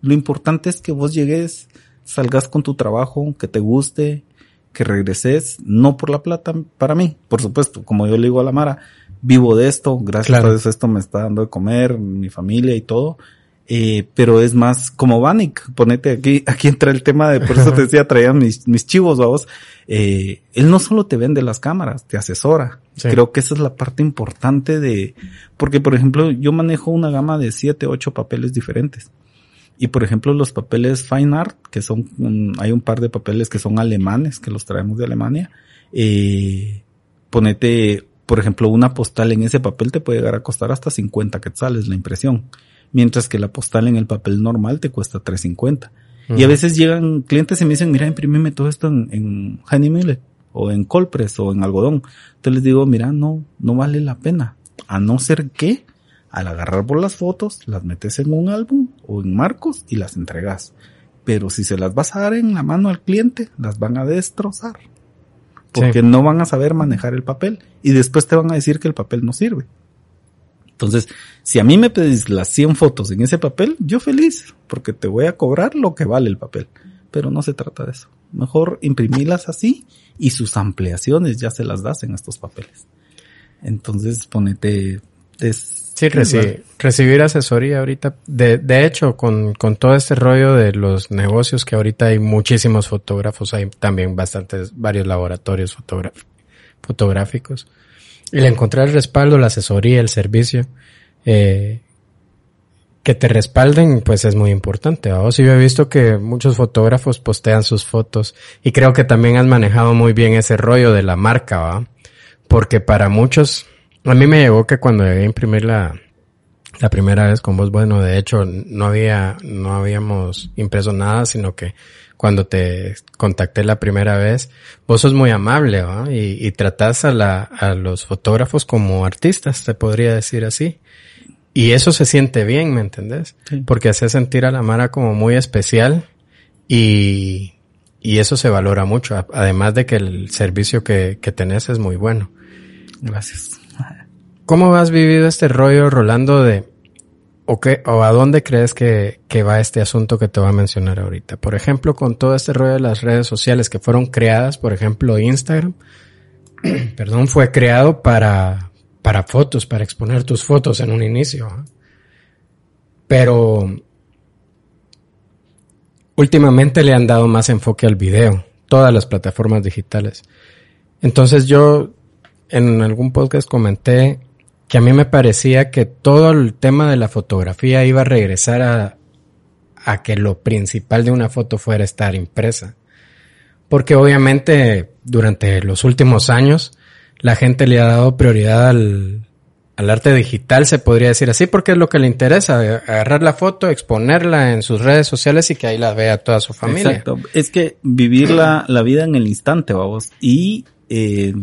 lo 0.00 0.14
importante 0.14 0.70
es 0.70 0.80
que 0.80 0.92
vos 0.92 1.14
llegues, 1.14 1.68
salgas 2.04 2.48
con 2.48 2.62
tu 2.62 2.74
trabajo, 2.74 3.34
que 3.38 3.48
te 3.48 3.58
guste, 3.58 4.24
que 4.72 4.84
regreses, 4.84 5.56
no 5.64 5.96
por 5.96 6.10
la 6.10 6.22
plata 6.22 6.54
para 6.76 6.94
mí, 6.94 7.16
por 7.28 7.40
supuesto, 7.40 7.82
como 7.82 8.06
yo 8.06 8.16
le 8.16 8.24
digo 8.24 8.40
a 8.40 8.44
la 8.44 8.52
Mara, 8.52 8.78
vivo 9.22 9.56
de 9.56 9.68
esto, 9.68 9.98
gracias 9.98 10.38
a 10.38 10.48
Dios 10.48 10.66
esto 10.66 10.86
me 10.86 11.00
está 11.00 11.22
dando 11.22 11.42
de 11.42 11.48
comer, 11.48 11.98
mi 11.98 12.28
familia 12.28 12.74
y 12.74 12.82
todo, 12.82 13.16
eh, 13.68 14.06
pero 14.14 14.40
es 14.40 14.54
más 14.54 14.90
como 14.90 15.20
Vanik, 15.20 15.72
ponete 15.72 16.10
aquí, 16.10 16.44
aquí 16.46 16.68
entra 16.68 16.90
el 16.90 17.02
tema 17.02 17.30
de, 17.30 17.40
por 17.40 17.58
eso 17.58 17.72
te 17.72 17.82
decía, 17.86 18.06
traía 18.06 18.32
mis, 18.32 18.68
mis 18.68 18.86
chivos, 18.86 19.18
vamos, 19.18 19.48
eh, 19.88 20.42
él 20.54 20.70
no 20.70 20.78
solo 20.78 21.06
te 21.06 21.16
vende 21.16 21.42
las 21.42 21.60
cámaras, 21.60 22.06
te 22.06 22.16
asesora. 22.16 22.80
Creo 23.00 23.30
que 23.30 23.40
esa 23.40 23.54
es 23.54 23.60
la 23.60 23.76
parte 23.76 24.02
importante 24.02 24.80
de, 24.80 25.14
porque 25.56 25.80
por 25.80 25.94
ejemplo, 25.94 26.30
yo 26.30 26.50
manejo 26.52 26.90
una 26.90 27.10
gama 27.10 27.36
de 27.38 27.52
siete, 27.52 27.86
ocho 27.86 28.12
papeles 28.12 28.54
diferentes. 28.54 29.10
Y 29.78 29.88
por 29.88 30.02
ejemplo, 30.02 30.32
los 30.32 30.52
papeles 30.52 31.06
Fine 31.06 31.36
Art, 31.36 31.56
que 31.70 31.82
son, 31.82 32.54
hay 32.58 32.72
un 32.72 32.80
par 32.80 33.00
de 33.00 33.10
papeles 33.10 33.50
que 33.50 33.58
son 33.58 33.78
alemanes, 33.78 34.40
que 34.40 34.50
los 34.50 34.64
traemos 34.64 34.96
de 34.96 35.04
Alemania, 35.04 35.50
eh, 35.92 36.82
ponete, 37.28 38.06
por 38.24 38.38
ejemplo, 38.38 38.68
una 38.68 38.94
postal 38.94 39.32
en 39.32 39.42
ese 39.42 39.60
papel 39.60 39.92
te 39.92 40.00
puede 40.00 40.20
llegar 40.20 40.34
a 40.34 40.42
costar 40.42 40.72
hasta 40.72 40.90
50 40.90 41.40
quetzales 41.40 41.88
la 41.88 41.94
impresión, 41.94 42.44
mientras 42.96 43.28
que 43.28 43.38
la 43.38 43.48
postal 43.48 43.88
en 43.88 43.96
el 43.96 44.06
papel 44.06 44.42
normal 44.42 44.80
te 44.80 44.88
cuesta 44.88 45.20
350. 45.20 45.92
Y 46.34 46.42
a 46.42 46.48
veces 46.48 46.76
llegan 46.76 47.20
clientes 47.20 47.60
y 47.60 47.64
me 47.66 47.74
dicen, 47.74 47.92
mira, 47.92 48.06
imprimime 48.06 48.52
todo 48.52 48.70
esto 48.70 48.88
en, 48.88 49.08
en 49.12 49.60
Honey 49.70 49.90
Millet, 49.90 50.20
o 50.52 50.70
en 50.70 50.84
Colpress, 50.84 51.38
o 51.38 51.52
en 51.52 51.62
algodón. 51.62 52.02
Entonces 52.36 52.54
les 52.54 52.62
digo, 52.62 52.86
mira, 52.86 53.12
no, 53.12 53.44
no 53.58 53.74
vale 53.74 54.00
la 54.00 54.16
pena. 54.16 54.56
A 54.88 54.98
no 54.98 55.18
ser 55.18 55.50
que 55.50 55.84
al 56.30 56.48
agarrar 56.48 56.86
por 56.86 56.98
las 56.98 57.16
fotos, 57.16 57.68
las 57.68 57.84
metes 57.84 58.18
en 58.18 58.32
un 58.32 58.48
álbum 58.48 58.88
o 59.06 59.22
en 59.22 59.36
marcos 59.36 59.84
y 59.90 59.96
las 59.96 60.16
entregas. 60.16 60.72
Pero 61.24 61.50
si 61.50 61.64
se 61.64 61.76
las 61.76 61.94
vas 61.94 62.16
a 62.16 62.20
dar 62.20 62.32
en 62.32 62.54
la 62.54 62.62
mano 62.62 62.88
al 62.88 63.02
cliente, 63.02 63.50
las 63.58 63.78
van 63.78 63.98
a 63.98 64.06
destrozar. 64.06 64.78
Porque 65.70 66.02
no 66.02 66.22
van 66.22 66.40
a 66.40 66.46
saber 66.46 66.72
manejar 66.72 67.12
el 67.12 67.24
papel 67.24 67.58
y 67.82 67.92
después 67.92 68.26
te 68.26 68.36
van 68.36 68.50
a 68.50 68.54
decir 68.54 68.80
que 68.80 68.88
el 68.88 68.94
papel 68.94 69.22
no 69.22 69.34
sirve. 69.34 69.66
Entonces, 70.76 71.08
si 71.42 71.58
a 71.58 71.64
mí 71.64 71.78
me 71.78 71.88
pedís 71.88 72.28
las 72.28 72.48
100 72.48 72.76
fotos 72.76 73.10
en 73.10 73.22
ese 73.22 73.38
papel, 73.38 73.76
yo 73.78 73.98
feliz, 73.98 74.54
porque 74.66 74.92
te 74.92 75.08
voy 75.08 75.24
a 75.24 75.36
cobrar 75.36 75.74
lo 75.74 75.94
que 75.94 76.04
vale 76.04 76.28
el 76.28 76.36
papel. 76.36 76.68
Pero 77.10 77.30
no 77.30 77.40
se 77.40 77.54
trata 77.54 77.84
de 77.84 77.92
eso. 77.92 78.08
Mejor 78.32 78.78
imprimirlas 78.82 79.48
así 79.48 79.86
y 80.18 80.30
sus 80.30 80.56
ampliaciones 80.56 81.38
ya 81.38 81.50
se 81.50 81.64
las 81.64 81.82
das 81.82 82.02
en 82.02 82.14
estos 82.14 82.36
papeles. 82.38 82.86
Entonces, 83.62 84.26
ponete, 84.26 85.00
Sí, 85.38 86.08
recibir 86.78 87.22
asesoría 87.22 87.78
ahorita. 87.78 88.16
De, 88.26 88.58
de 88.58 88.84
hecho, 88.84 89.16
con, 89.16 89.54
con 89.54 89.76
todo 89.76 89.94
este 89.94 90.14
rollo 90.14 90.54
de 90.54 90.72
los 90.72 91.10
negocios 91.10 91.64
que 91.64 91.74
ahorita 91.74 92.06
hay 92.06 92.18
muchísimos 92.18 92.88
fotógrafos, 92.88 93.54
hay 93.54 93.66
también 93.66 94.14
bastantes, 94.14 94.72
varios 94.78 95.06
laboratorios 95.06 95.76
fotográficos. 96.82 97.66
Y 98.32 98.38
el 98.38 98.46
encontrar 98.46 98.88
el 98.88 98.94
respaldo, 98.94 99.38
la 99.38 99.46
asesoría, 99.46 100.00
el 100.00 100.08
servicio, 100.08 100.66
eh, 101.24 101.80
que 103.02 103.14
te 103.14 103.28
respalden, 103.28 104.00
pues 104.00 104.24
es 104.24 104.34
muy 104.34 104.50
importante. 104.50 105.12
O 105.12 105.30
sí, 105.30 105.44
yo 105.44 105.52
he 105.52 105.58
visto 105.58 105.88
que 105.88 106.18
muchos 106.18 106.56
fotógrafos 106.56 107.20
postean 107.20 107.62
sus 107.62 107.84
fotos 107.84 108.34
y 108.64 108.72
creo 108.72 108.92
que 108.92 109.04
también 109.04 109.36
has 109.36 109.46
manejado 109.46 109.94
muy 109.94 110.12
bien 110.12 110.34
ese 110.34 110.56
rollo 110.56 110.92
de 110.92 111.04
la 111.04 111.14
marca, 111.14 111.58
¿va? 111.58 111.86
Porque 112.48 112.80
para 112.80 113.08
muchos, 113.08 113.66
a 114.04 114.14
mí 114.14 114.26
me 114.26 114.40
llegó 114.40 114.66
que 114.66 114.78
cuando 114.78 115.04
llegué 115.04 115.22
a 115.22 115.24
imprimir 115.24 115.64
la, 115.64 115.94
la 116.80 116.90
primera 116.90 117.28
vez 117.28 117.40
con 117.40 117.56
vos, 117.56 117.70
bueno, 117.70 118.02
de 118.02 118.18
hecho 118.18 118.44
no 118.44 118.86
había, 118.86 119.36
no 119.42 119.74
habíamos 119.74 120.50
impreso 120.56 120.92
nada, 120.92 121.26
sino 121.26 121.54
que 121.54 121.74
cuando 122.16 122.46
te 122.46 122.94
contacté 123.16 123.64
la 123.64 123.78
primera 123.78 124.16
vez, 124.16 124.50
vos 124.86 125.00
sos 125.00 125.12
muy 125.12 125.30
amable, 125.30 125.82
¿va? 125.82 126.10
Y, 126.10 126.38
y 126.40 126.52
tratás 126.52 127.04
a 127.04 127.12
la, 127.12 127.42
a 127.42 127.74
los 127.74 128.06
fotógrafos 128.06 128.64
como 128.64 129.04
artistas, 129.04 129.64
te 129.64 129.74
podría 129.74 130.14
decir 130.14 130.44
así. 130.44 130.78
Y 131.52 131.72
eso 131.72 131.92
se 131.92 132.04
siente 132.04 132.44
bien, 132.44 132.74
¿me 132.74 132.82
entendés? 132.82 133.34
Porque 133.64 133.88
hace 133.88 134.08
sentir 134.10 134.44
a 134.44 134.50
la 134.50 134.62
Mara 134.62 134.90
como 134.90 135.14
muy 135.14 135.36
especial 135.36 136.04
y, 136.68 137.54
y 138.00 138.18
eso 138.18 138.36
se 138.36 138.50
valora 138.50 138.84
mucho, 138.84 139.26
además 139.32 139.74
de 139.74 139.86
que 139.86 139.96
el 139.96 140.30
servicio 140.30 140.84
que, 140.84 141.18
que 141.20 141.32
tenés 141.32 141.70
es 141.70 141.78
muy 141.78 141.96
bueno. 141.96 142.30
Gracias. 143.00 143.58
¿Cómo 144.44 144.76
has 144.76 144.90
vivido 144.90 145.26
este 145.26 145.48
rollo, 145.48 145.90
Rolando, 145.90 146.44
de 146.44 146.68
o, 147.46 147.60
qué, 147.60 147.82
o 147.86 148.02
a 148.02 148.10
dónde 148.10 148.42
crees 148.42 148.74
que, 148.74 149.20
que 149.28 149.42
va 149.42 149.60
este 149.60 149.80
asunto 149.80 150.18
que 150.18 150.28
te 150.28 150.40
voy 150.40 150.48
a 150.48 150.52
mencionar 150.52 151.00
ahorita? 151.00 151.36
Por 151.36 151.54
ejemplo, 151.54 151.94
con 151.94 152.16
todo 152.16 152.34
este 152.34 152.52
rollo 152.52 152.74
de 152.74 152.80
las 152.80 153.02
redes 153.02 153.26
sociales 153.26 153.70
que 153.70 153.78
fueron 153.78 154.06
creadas, 154.06 154.58
por 154.58 154.72
ejemplo, 154.72 155.18
Instagram, 155.18 155.74
perdón, 156.96 157.28
fue 157.28 157.50
creado 157.52 158.02
para, 158.02 158.70
para 159.00 159.22
fotos, 159.22 159.64
para 159.64 159.84
exponer 159.84 160.24
tus 160.24 160.44
fotos 160.44 160.80
en 160.80 160.90
un 160.90 161.02
inicio. 161.02 161.48
Pero 163.06 163.70
últimamente 166.16 166.82
le 166.82 166.92
han 166.92 167.06
dado 167.06 167.28
más 167.28 167.48
enfoque 167.48 167.86
al 167.86 167.94
video, 167.94 168.44
todas 168.68 168.92
las 168.92 169.06
plataformas 169.06 169.62
digitales. 169.62 170.22
Entonces 171.00 171.46
yo 171.46 171.90
en 172.48 172.82
algún 172.82 173.12
podcast 173.12 173.48
comenté 173.48 174.20
que 174.68 174.78
a 174.78 174.80
mí 174.80 174.92
me 174.92 175.04
parecía 175.04 175.70
que 175.70 175.84
todo 175.84 176.30
el 176.30 176.54
tema 176.54 176.90
de 176.90 176.96
la 176.96 177.08
fotografía 177.08 177.84
iba 177.84 178.00
a 178.00 178.04
regresar 178.04 178.62
a, 178.62 178.96
a 179.84 180.02
que 180.02 180.16
lo 180.16 180.40
principal 180.40 181.04
de 181.04 181.12
una 181.12 181.28
foto 181.28 181.58
fuera 181.58 181.84
estar 181.84 182.14
impresa. 182.14 182.74
Porque 183.68 183.94
obviamente 183.94 184.90
durante 185.04 185.60
los 185.62 185.84
últimos 185.84 186.30
años 186.30 186.76
la 187.18 187.36
gente 187.36 187.66
le 187.66 187.80
ha 187.80 187.86
dado 187.86 188.16
prioridad 188.16 188.68
al, 188.68 189.26
al 189.76 189.90
arte 189.90 190.14
digital, 190.14 190.66
se 190.66 190.78
podría 190.78 191.08
decir 191.08 191.30
así, 191.30 191.46
porque 191.46 191.72
es 191.72 191.78
lo 191.78 191.88
que 191.88 191.98
le 191.98 192.06
interesa, 192.06 192.58
agarrar 192.58 193.22
la 193.22 193.34
foto, 193.34 193.68
exponerla 193.68 194.52
en 194.52 194.62
sus 194.62 194.80
redes 194.80 195.06
sociales 195.06 195.50
y 195.50 195.56
que 195.56 195.66
ahí 195.66 195.78
la 195.78 195.94
vea 195.94 196.18
toda 196.18 196.40
su 196.40 196.52
familia. 196.52 196.90
Exacto. 196.90 197.18
Es 197.34 197.50
que 197.50 197.76
vivir 197.82 198.30
la, 198.30 198.64
la 198.68 198.82
vida 198.82 199.04
en 199.04 199.14
el 199.14 199.26
instante, 199.26 199.72
vamos, 199.72 200.10
y 200.20 200.64
eh, 200.88 201.34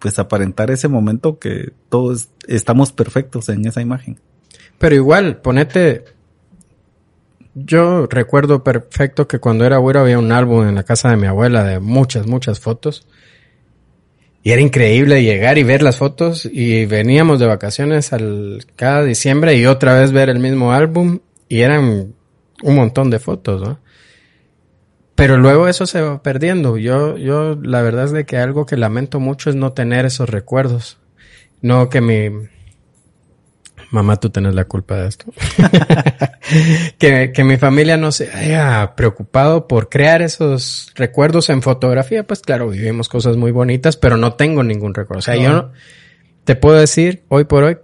pues 0.00 0.18
aparentar 0.18 0.70
ese 0.70 0.88
momento 0.88 1.38
que 1.38 1.72
todos 1.88 2.28
estamos 2.48 2.92
perfectos 2.92 3.48
en 3.48 3.66
esa 3.66 3.80
imagen. 3.80 4.18
Pero 4.78 4.94
igual, 4.94 5.36
ponete, 5.36 6.04
yo 7.54 8.06
recuerdo 8.06 8.64
perfecto 8.64 9.28
que 9.28 9.38
cuando 9.38 9.64
era 9.64 9.76
güero 9.76 10.00
había 10.00 10.18
un 10.18 10.32
álbum 10.32 10.66
en 10.66 10.74
la 10.74 10.84
casa 10.84 11.10
de 11.10 11.16
mi 11.16 11.26
abuela 11.26 11.64
de 11.64 11.80
muchas, 11.80 12.26
muchas 12.26 12.60
fotos. 12.60 13.06
Y 14.42 14.52
era 14.52 14.62
increíble 14.62 15.22
llegar 15.22 15.58
y 15.58 15.64
ver 15.64 15.82
las 15.82 15.98
fotos 15.98 16.48
y 16.50 16.86
veníamos 16.86 17.38
de 17.38 17.46
vacaciones 17.46 18.14
al, 18.14 18.64
cada 18.74 19.04
diciembre 19.04 19.56
y 19.56 19.66
otra 19.66 20.00
vez 20.00 20.12
ver 20.12 20.30
el 20.30 20.38
mismo 20.38 20.72
álbum 20.72 21.18
y 21.46 21.60
eran 21.60 22.14
un 22.62 22.74
montón 22.74 23.10
de 23.10 23.18
fotos, 23.18 23.60
¿no? 23.60 23.80
Pero 25.20 25.36
luego 25.36 25.68
eso 25.68 25.84
se 25.84 26.00
va 26.00 26.22
perdiendo. 26.22 26.78
Yo, 26.78 27.18
yo, 27.18 27.54
la 27.62 27.82
verdad 27.82 28.06
es 28.06 28.12
de 28.12 28.24
que 28.24 28.38
algo 28.38 28.64
que 28.64 28.78
lamento 28.78 29.20
mucho 29.20 29.50
es 29.50 29.56
no 29.56 29.74
tener 29.74 30.06
esos 30.06 30.30
recuerdos. 30.30 30.96
No 31.60 31.90
que 31.90 32.00
mi, 32.00 32.30
mamá, 33.90 34.16
tú 34.16 34.30
tenés 34.30 34.54
la 34.54 34.64
culpa 34.64 34.96
de 34.96 35.08
esto. 35.08 35.26
que, 36.98 37.32
que 37.32 37.44
mi 37.44 37.58
familia 37.58 37.98
no 37.98 38.12
se 38.12 38.32
haya 38.32 38.94
preocupado 38.96 39.68
por 39.68 39.90
crear 39.90 40.22
esos 40.22 40.90
recuerdos 40.94 41.50
en 41.50 41.60
fotografía. 41.60 42.26
Pues 42.26 42.40
claro, 42.40 42.70
vivimos 42.70 43.10
cosas 43.10 43.36
muy 43.36 43.50
bonitas, 43.50 43.98
pero 43.98 44.16
no 44.16 44.32
tengo 44.36 44.62
ningún 44.62 44.94
recuerdo. 44.94 45.18
O 45.18 45.22
sea, 45.22 45.36
yo 45.36 45.70
te 46.44 46.56
puedo 46.56 46.78
decir 46.78 47.24
hoy 47.28 47.44
por 47.44 47.64
hoy 47.64 47.76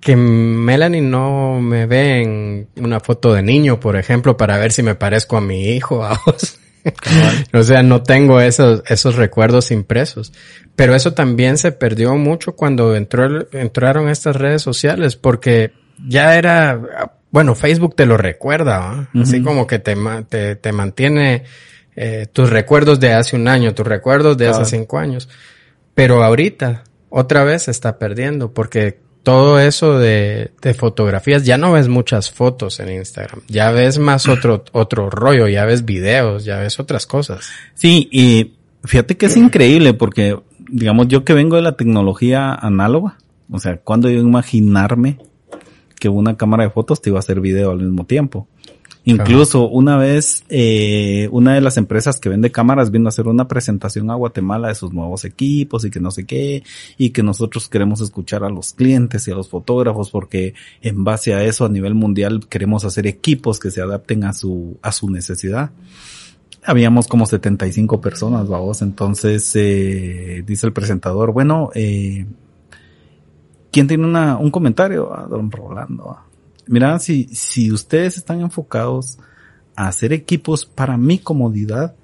que 0.00 0.16
Melanie 0.16 1.02
no 1.02 1.60
me 1.60 1.84
ve 1.84 2.22
en 2.22 2.68
una 2.76 2.98
foto 2.98 3.34
de 3.34 3.42
niño, 3.42 3.78
por 3.78 3.96
ejemplo, 3.96 4.38
para 4.38 4.56
ver 4.56 4.72
si 4.72 4.82
me 4.82 4.94
parezco 4.94 5.36
a 5.36 5.42
mi 5.42 5.68
hijo. 5.68 6.02
A 6.02 6.18
vos. 6.24 6.58
o 7.52 7.62
sea, 7.62 7.82
no 7.82 8.02
tengo 8.02 8.40
esos, 8.40 8.82
esos 8.86 9.16
recuerdos 9.16 9.70
impresos. 9.70 10.32
Pero 10.76 10.94
eso 10.94 11.12
también 11.12 11.58
se 11.58 11.72
perdió 11.72 12.16
mucho 12.16 12.56
cuando 12.56 12.96
entró, 12.96 13.46
entraron 13.52 14.08
estas 14.08 14.36
redes 14.36 14.62
sociales, 14.62 15.16
porque 15.16 15.72
ya 16.06 16.36
era, 16.36 16.80
bueno, 17.30 17.54
Facebook 17.54 17.94
te 17.94 18.06
lo 18.06 18.16
recuerda, 18.16 19.08
así 19.20 19.42
como 19.42 19.66
que 19.66 19.78
te, 19.78 19.96
te, 20.28 20.56
te 20.56 20.72
mantiene 20.72 21.44
eh, 21.94 22.26
tus 22.32 22.50
recuerdos 22.50 23.00
de 23.00 23.12
hace 23.12 23.36
un 23.36 23.48
año, 23.48 23.74
tus 23.74 23.86
recuerdos 23.86 24.36
de 24.38 24.48
hace 24.48 24.64
cinco 24.64 24.98
años. 24.98 25.28
Pero 25.94 26.24
ahorita, 26.24 26.84
otra 27.10 27.44
vez 27.44 27.64
se 27.64 27.70
está 27.70 27.98
perdiendo, 27.98 28.52
porque 28.52 29.00
todo 29.22 29.58
eso 29.58 29.98
de, 29.98 30.50
de, 30.60 30.74
fotografías, 30.74 31.44
ya 31.44 31.56
no 31.56 31.72
ves 31.72 31.88
muchas 31.88 32.30
fotos 32.30 32.80
en 32.80 32.90
Instagram, 32.90 33.42
ya 33.48 33.70
ves 33.70 33.98
más 33.98 34.28
otro, 34.28 34.64
otro 34.72 35.10
rollo, 35.10 35.48
ya 35.48 35.64
ves 35.64 35.84
videos, 35.84 36.44
ya 36.44 36.58
ves 36.58 36.80
otras 36.80 37.06
cosas. 37.06 37.48
Sí, 37.74 38.08
y 38.10 38.54
fíjate 38.84 39.16
que 39.16 39.26
es 39.26 39.36
increíble 39.36 39.94
porque, 39.94 40.38
digamos, 40.58 41.08
yo 41.08 41.24
que 41.24 41.34
vengo 41.34 41.56
de 41.56 41.62
la 41.62 41.76
tecnología 41.76 42.52
análoga, 42.52 43.18
o 43.50 43.58
sea, 43.58 43.76
cuando 43.76 44.10
yo 44.10 44.20
imaginarme 44.20 45.18
que 46.02 46.08
una 46.08 46.36
cámara 46.36 46.64
de 46.64 46.70
fotos 46.70 47.00
te 47.00 47.10
iba 47.10 47.18
a 47.18 47.20
hacer 47.20 47.40
video 47.40 47.70
al 47.70 47.78
mismo 47.78 48.04
tiempo. 48.04 48.48
Incluso 49.04 49.68
una 49.68 49.96
vez, 49.96 50.44
eh, 50.48 51.28
una 51.32 51.54
de 51.54 51.60
las 51.60 51.76
empresas 51.76 52.20
que 52.20 52.28
vende 52.28 52.52
cámaras 52.52 52.92
vino 52.92 53.06
a 53.06 53.08
hacer 53.08 53.26
una 53.26 53.48
presentación 53.48 54.10
a 54.10 54.14
Guatemala 54.14 54.68
de 54.68 54.76
sus 54.76 54.92
nuevos 54.92 55.24
equipos 55.24 55.84
y 55.84 55.90
que 55.90 55.98
no 55.98 56.12
sé 56.12 56.24
qué, 56.24 56.62
y 56.96 57.10
que 57.10 57.24
nosotros 57.24 57.68
queremos 57.68 58.00
escuchar 58.00 58.44
a 58.44 58.48
los 58.48 58.74
clientes 58.74 59.26
y 59.26 59.32
a 59.32 59.34
los 59.34 59.48
fotógrafos 59.48 60.10
porque 60.10 60.54
en 60.82 61.02
base 61.02 61.34
a 61.34 61.42
eso 61.42 61.64
a 61.64 61.68
nivel 61.68 61.94
mundial 61.94 62.46
queremos 62.48 62.84
hacer 62.84 63.08
equipos 63.08 63.58
que 63.58 63.72
se 63.72 63.82
adapten 63.82 64.22
a 64.22 64.32
su, 64.32 64.78
a 64.82 64.92
su 64.92 65.10
necesidad. 65.10 65.72
Habíamos 66.64 67.08
como 67.08 67.26
75 67.26 68.00
personas, 68.00 68.46
vamos, 68.46 68.82
entonces 68.82 69.50
eh, 69.56 70.44
dice 70.46 70.66
el 70.68 70.72
presentador, 70.72 71.32
bueno, 71.32 71.70
eh, 71.74 72.24
¿quién 73.72 73.88
tiene 73.88 74.06
una, 74.06 74.38
un 74.38 74.52
comentario? 74.52 75.12
A 75.12 75.26
don 75.26 75.50
Rolando. 75.50 76.18
Mira, 76.66 76.98
si, 76.98 77.24
si 77.32 77.72
ustedes 77.72 78.16
están 78.16 78.40
enfocados 78.40 79.18
a 79.74 79.88
hacer 79.88 80.12
equipos 80.12 80.64
para 80.64 80.96
mi 80.96 81.18
comodidad, 81.18 81.94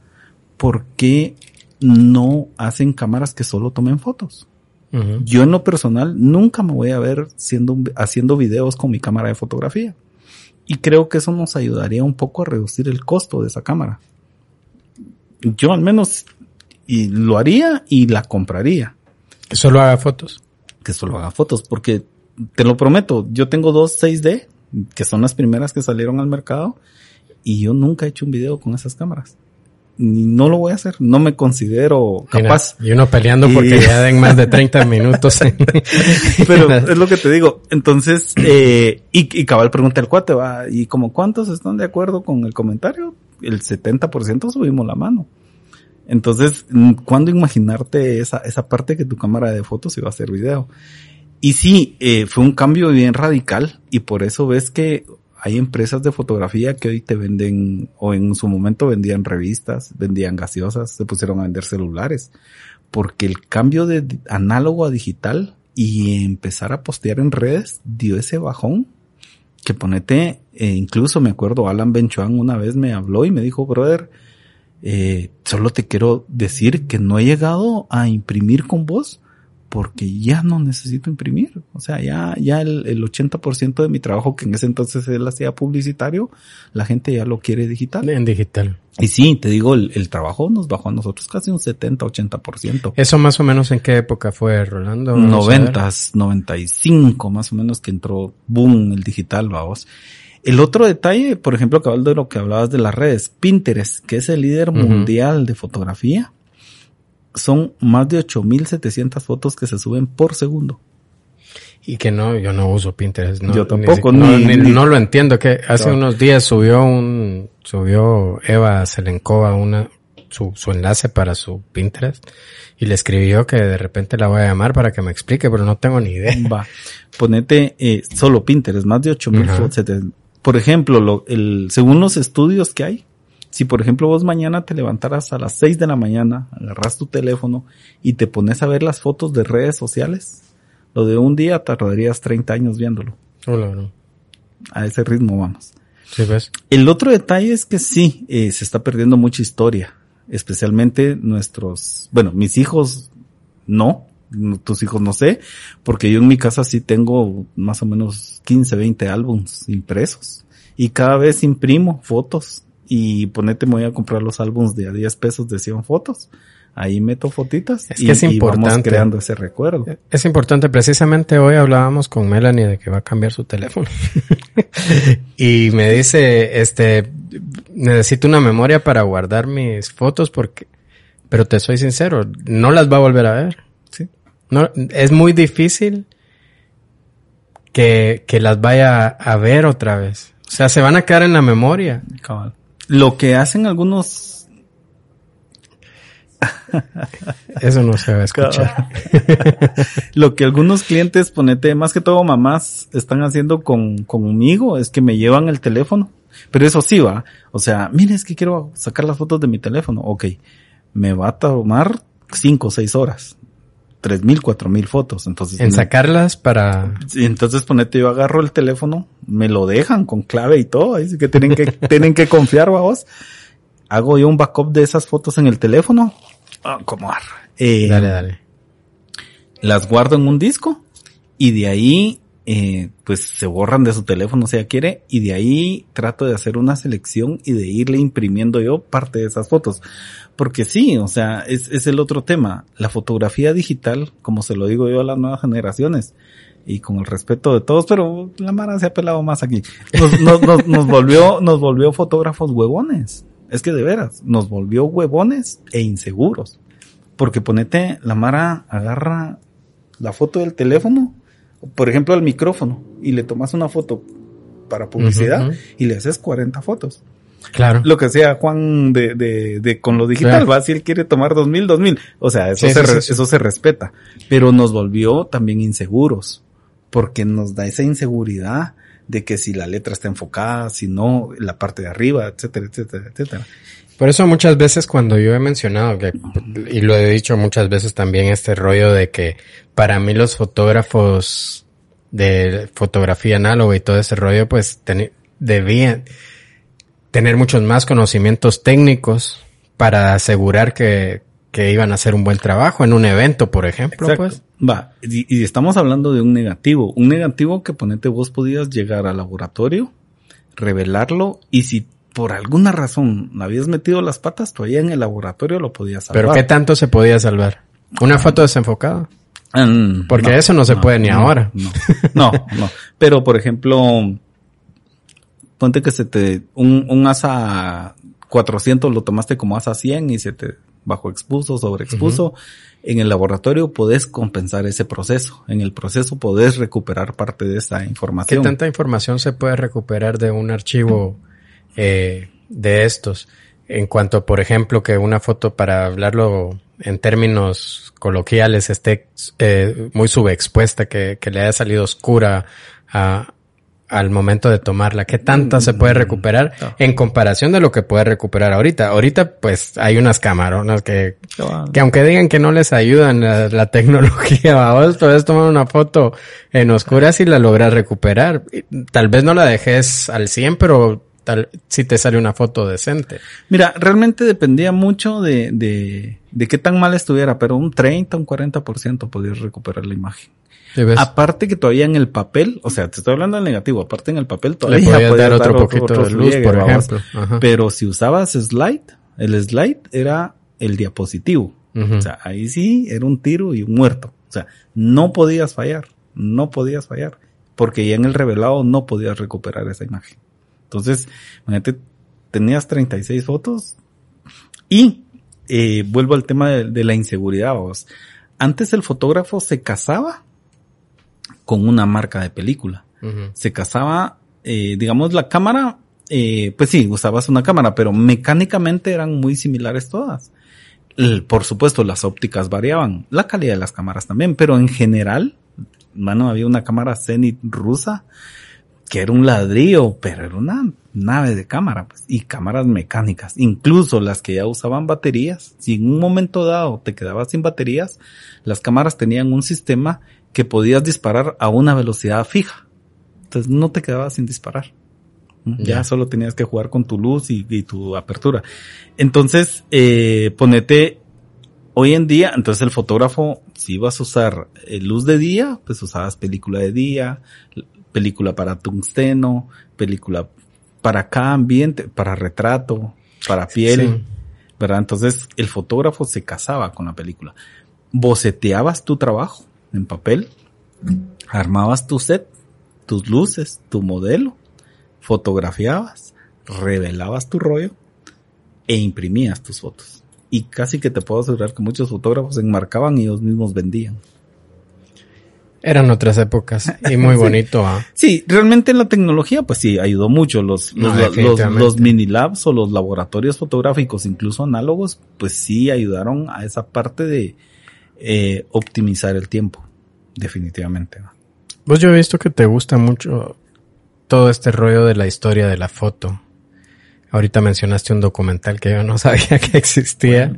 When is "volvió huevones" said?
254.49-255.61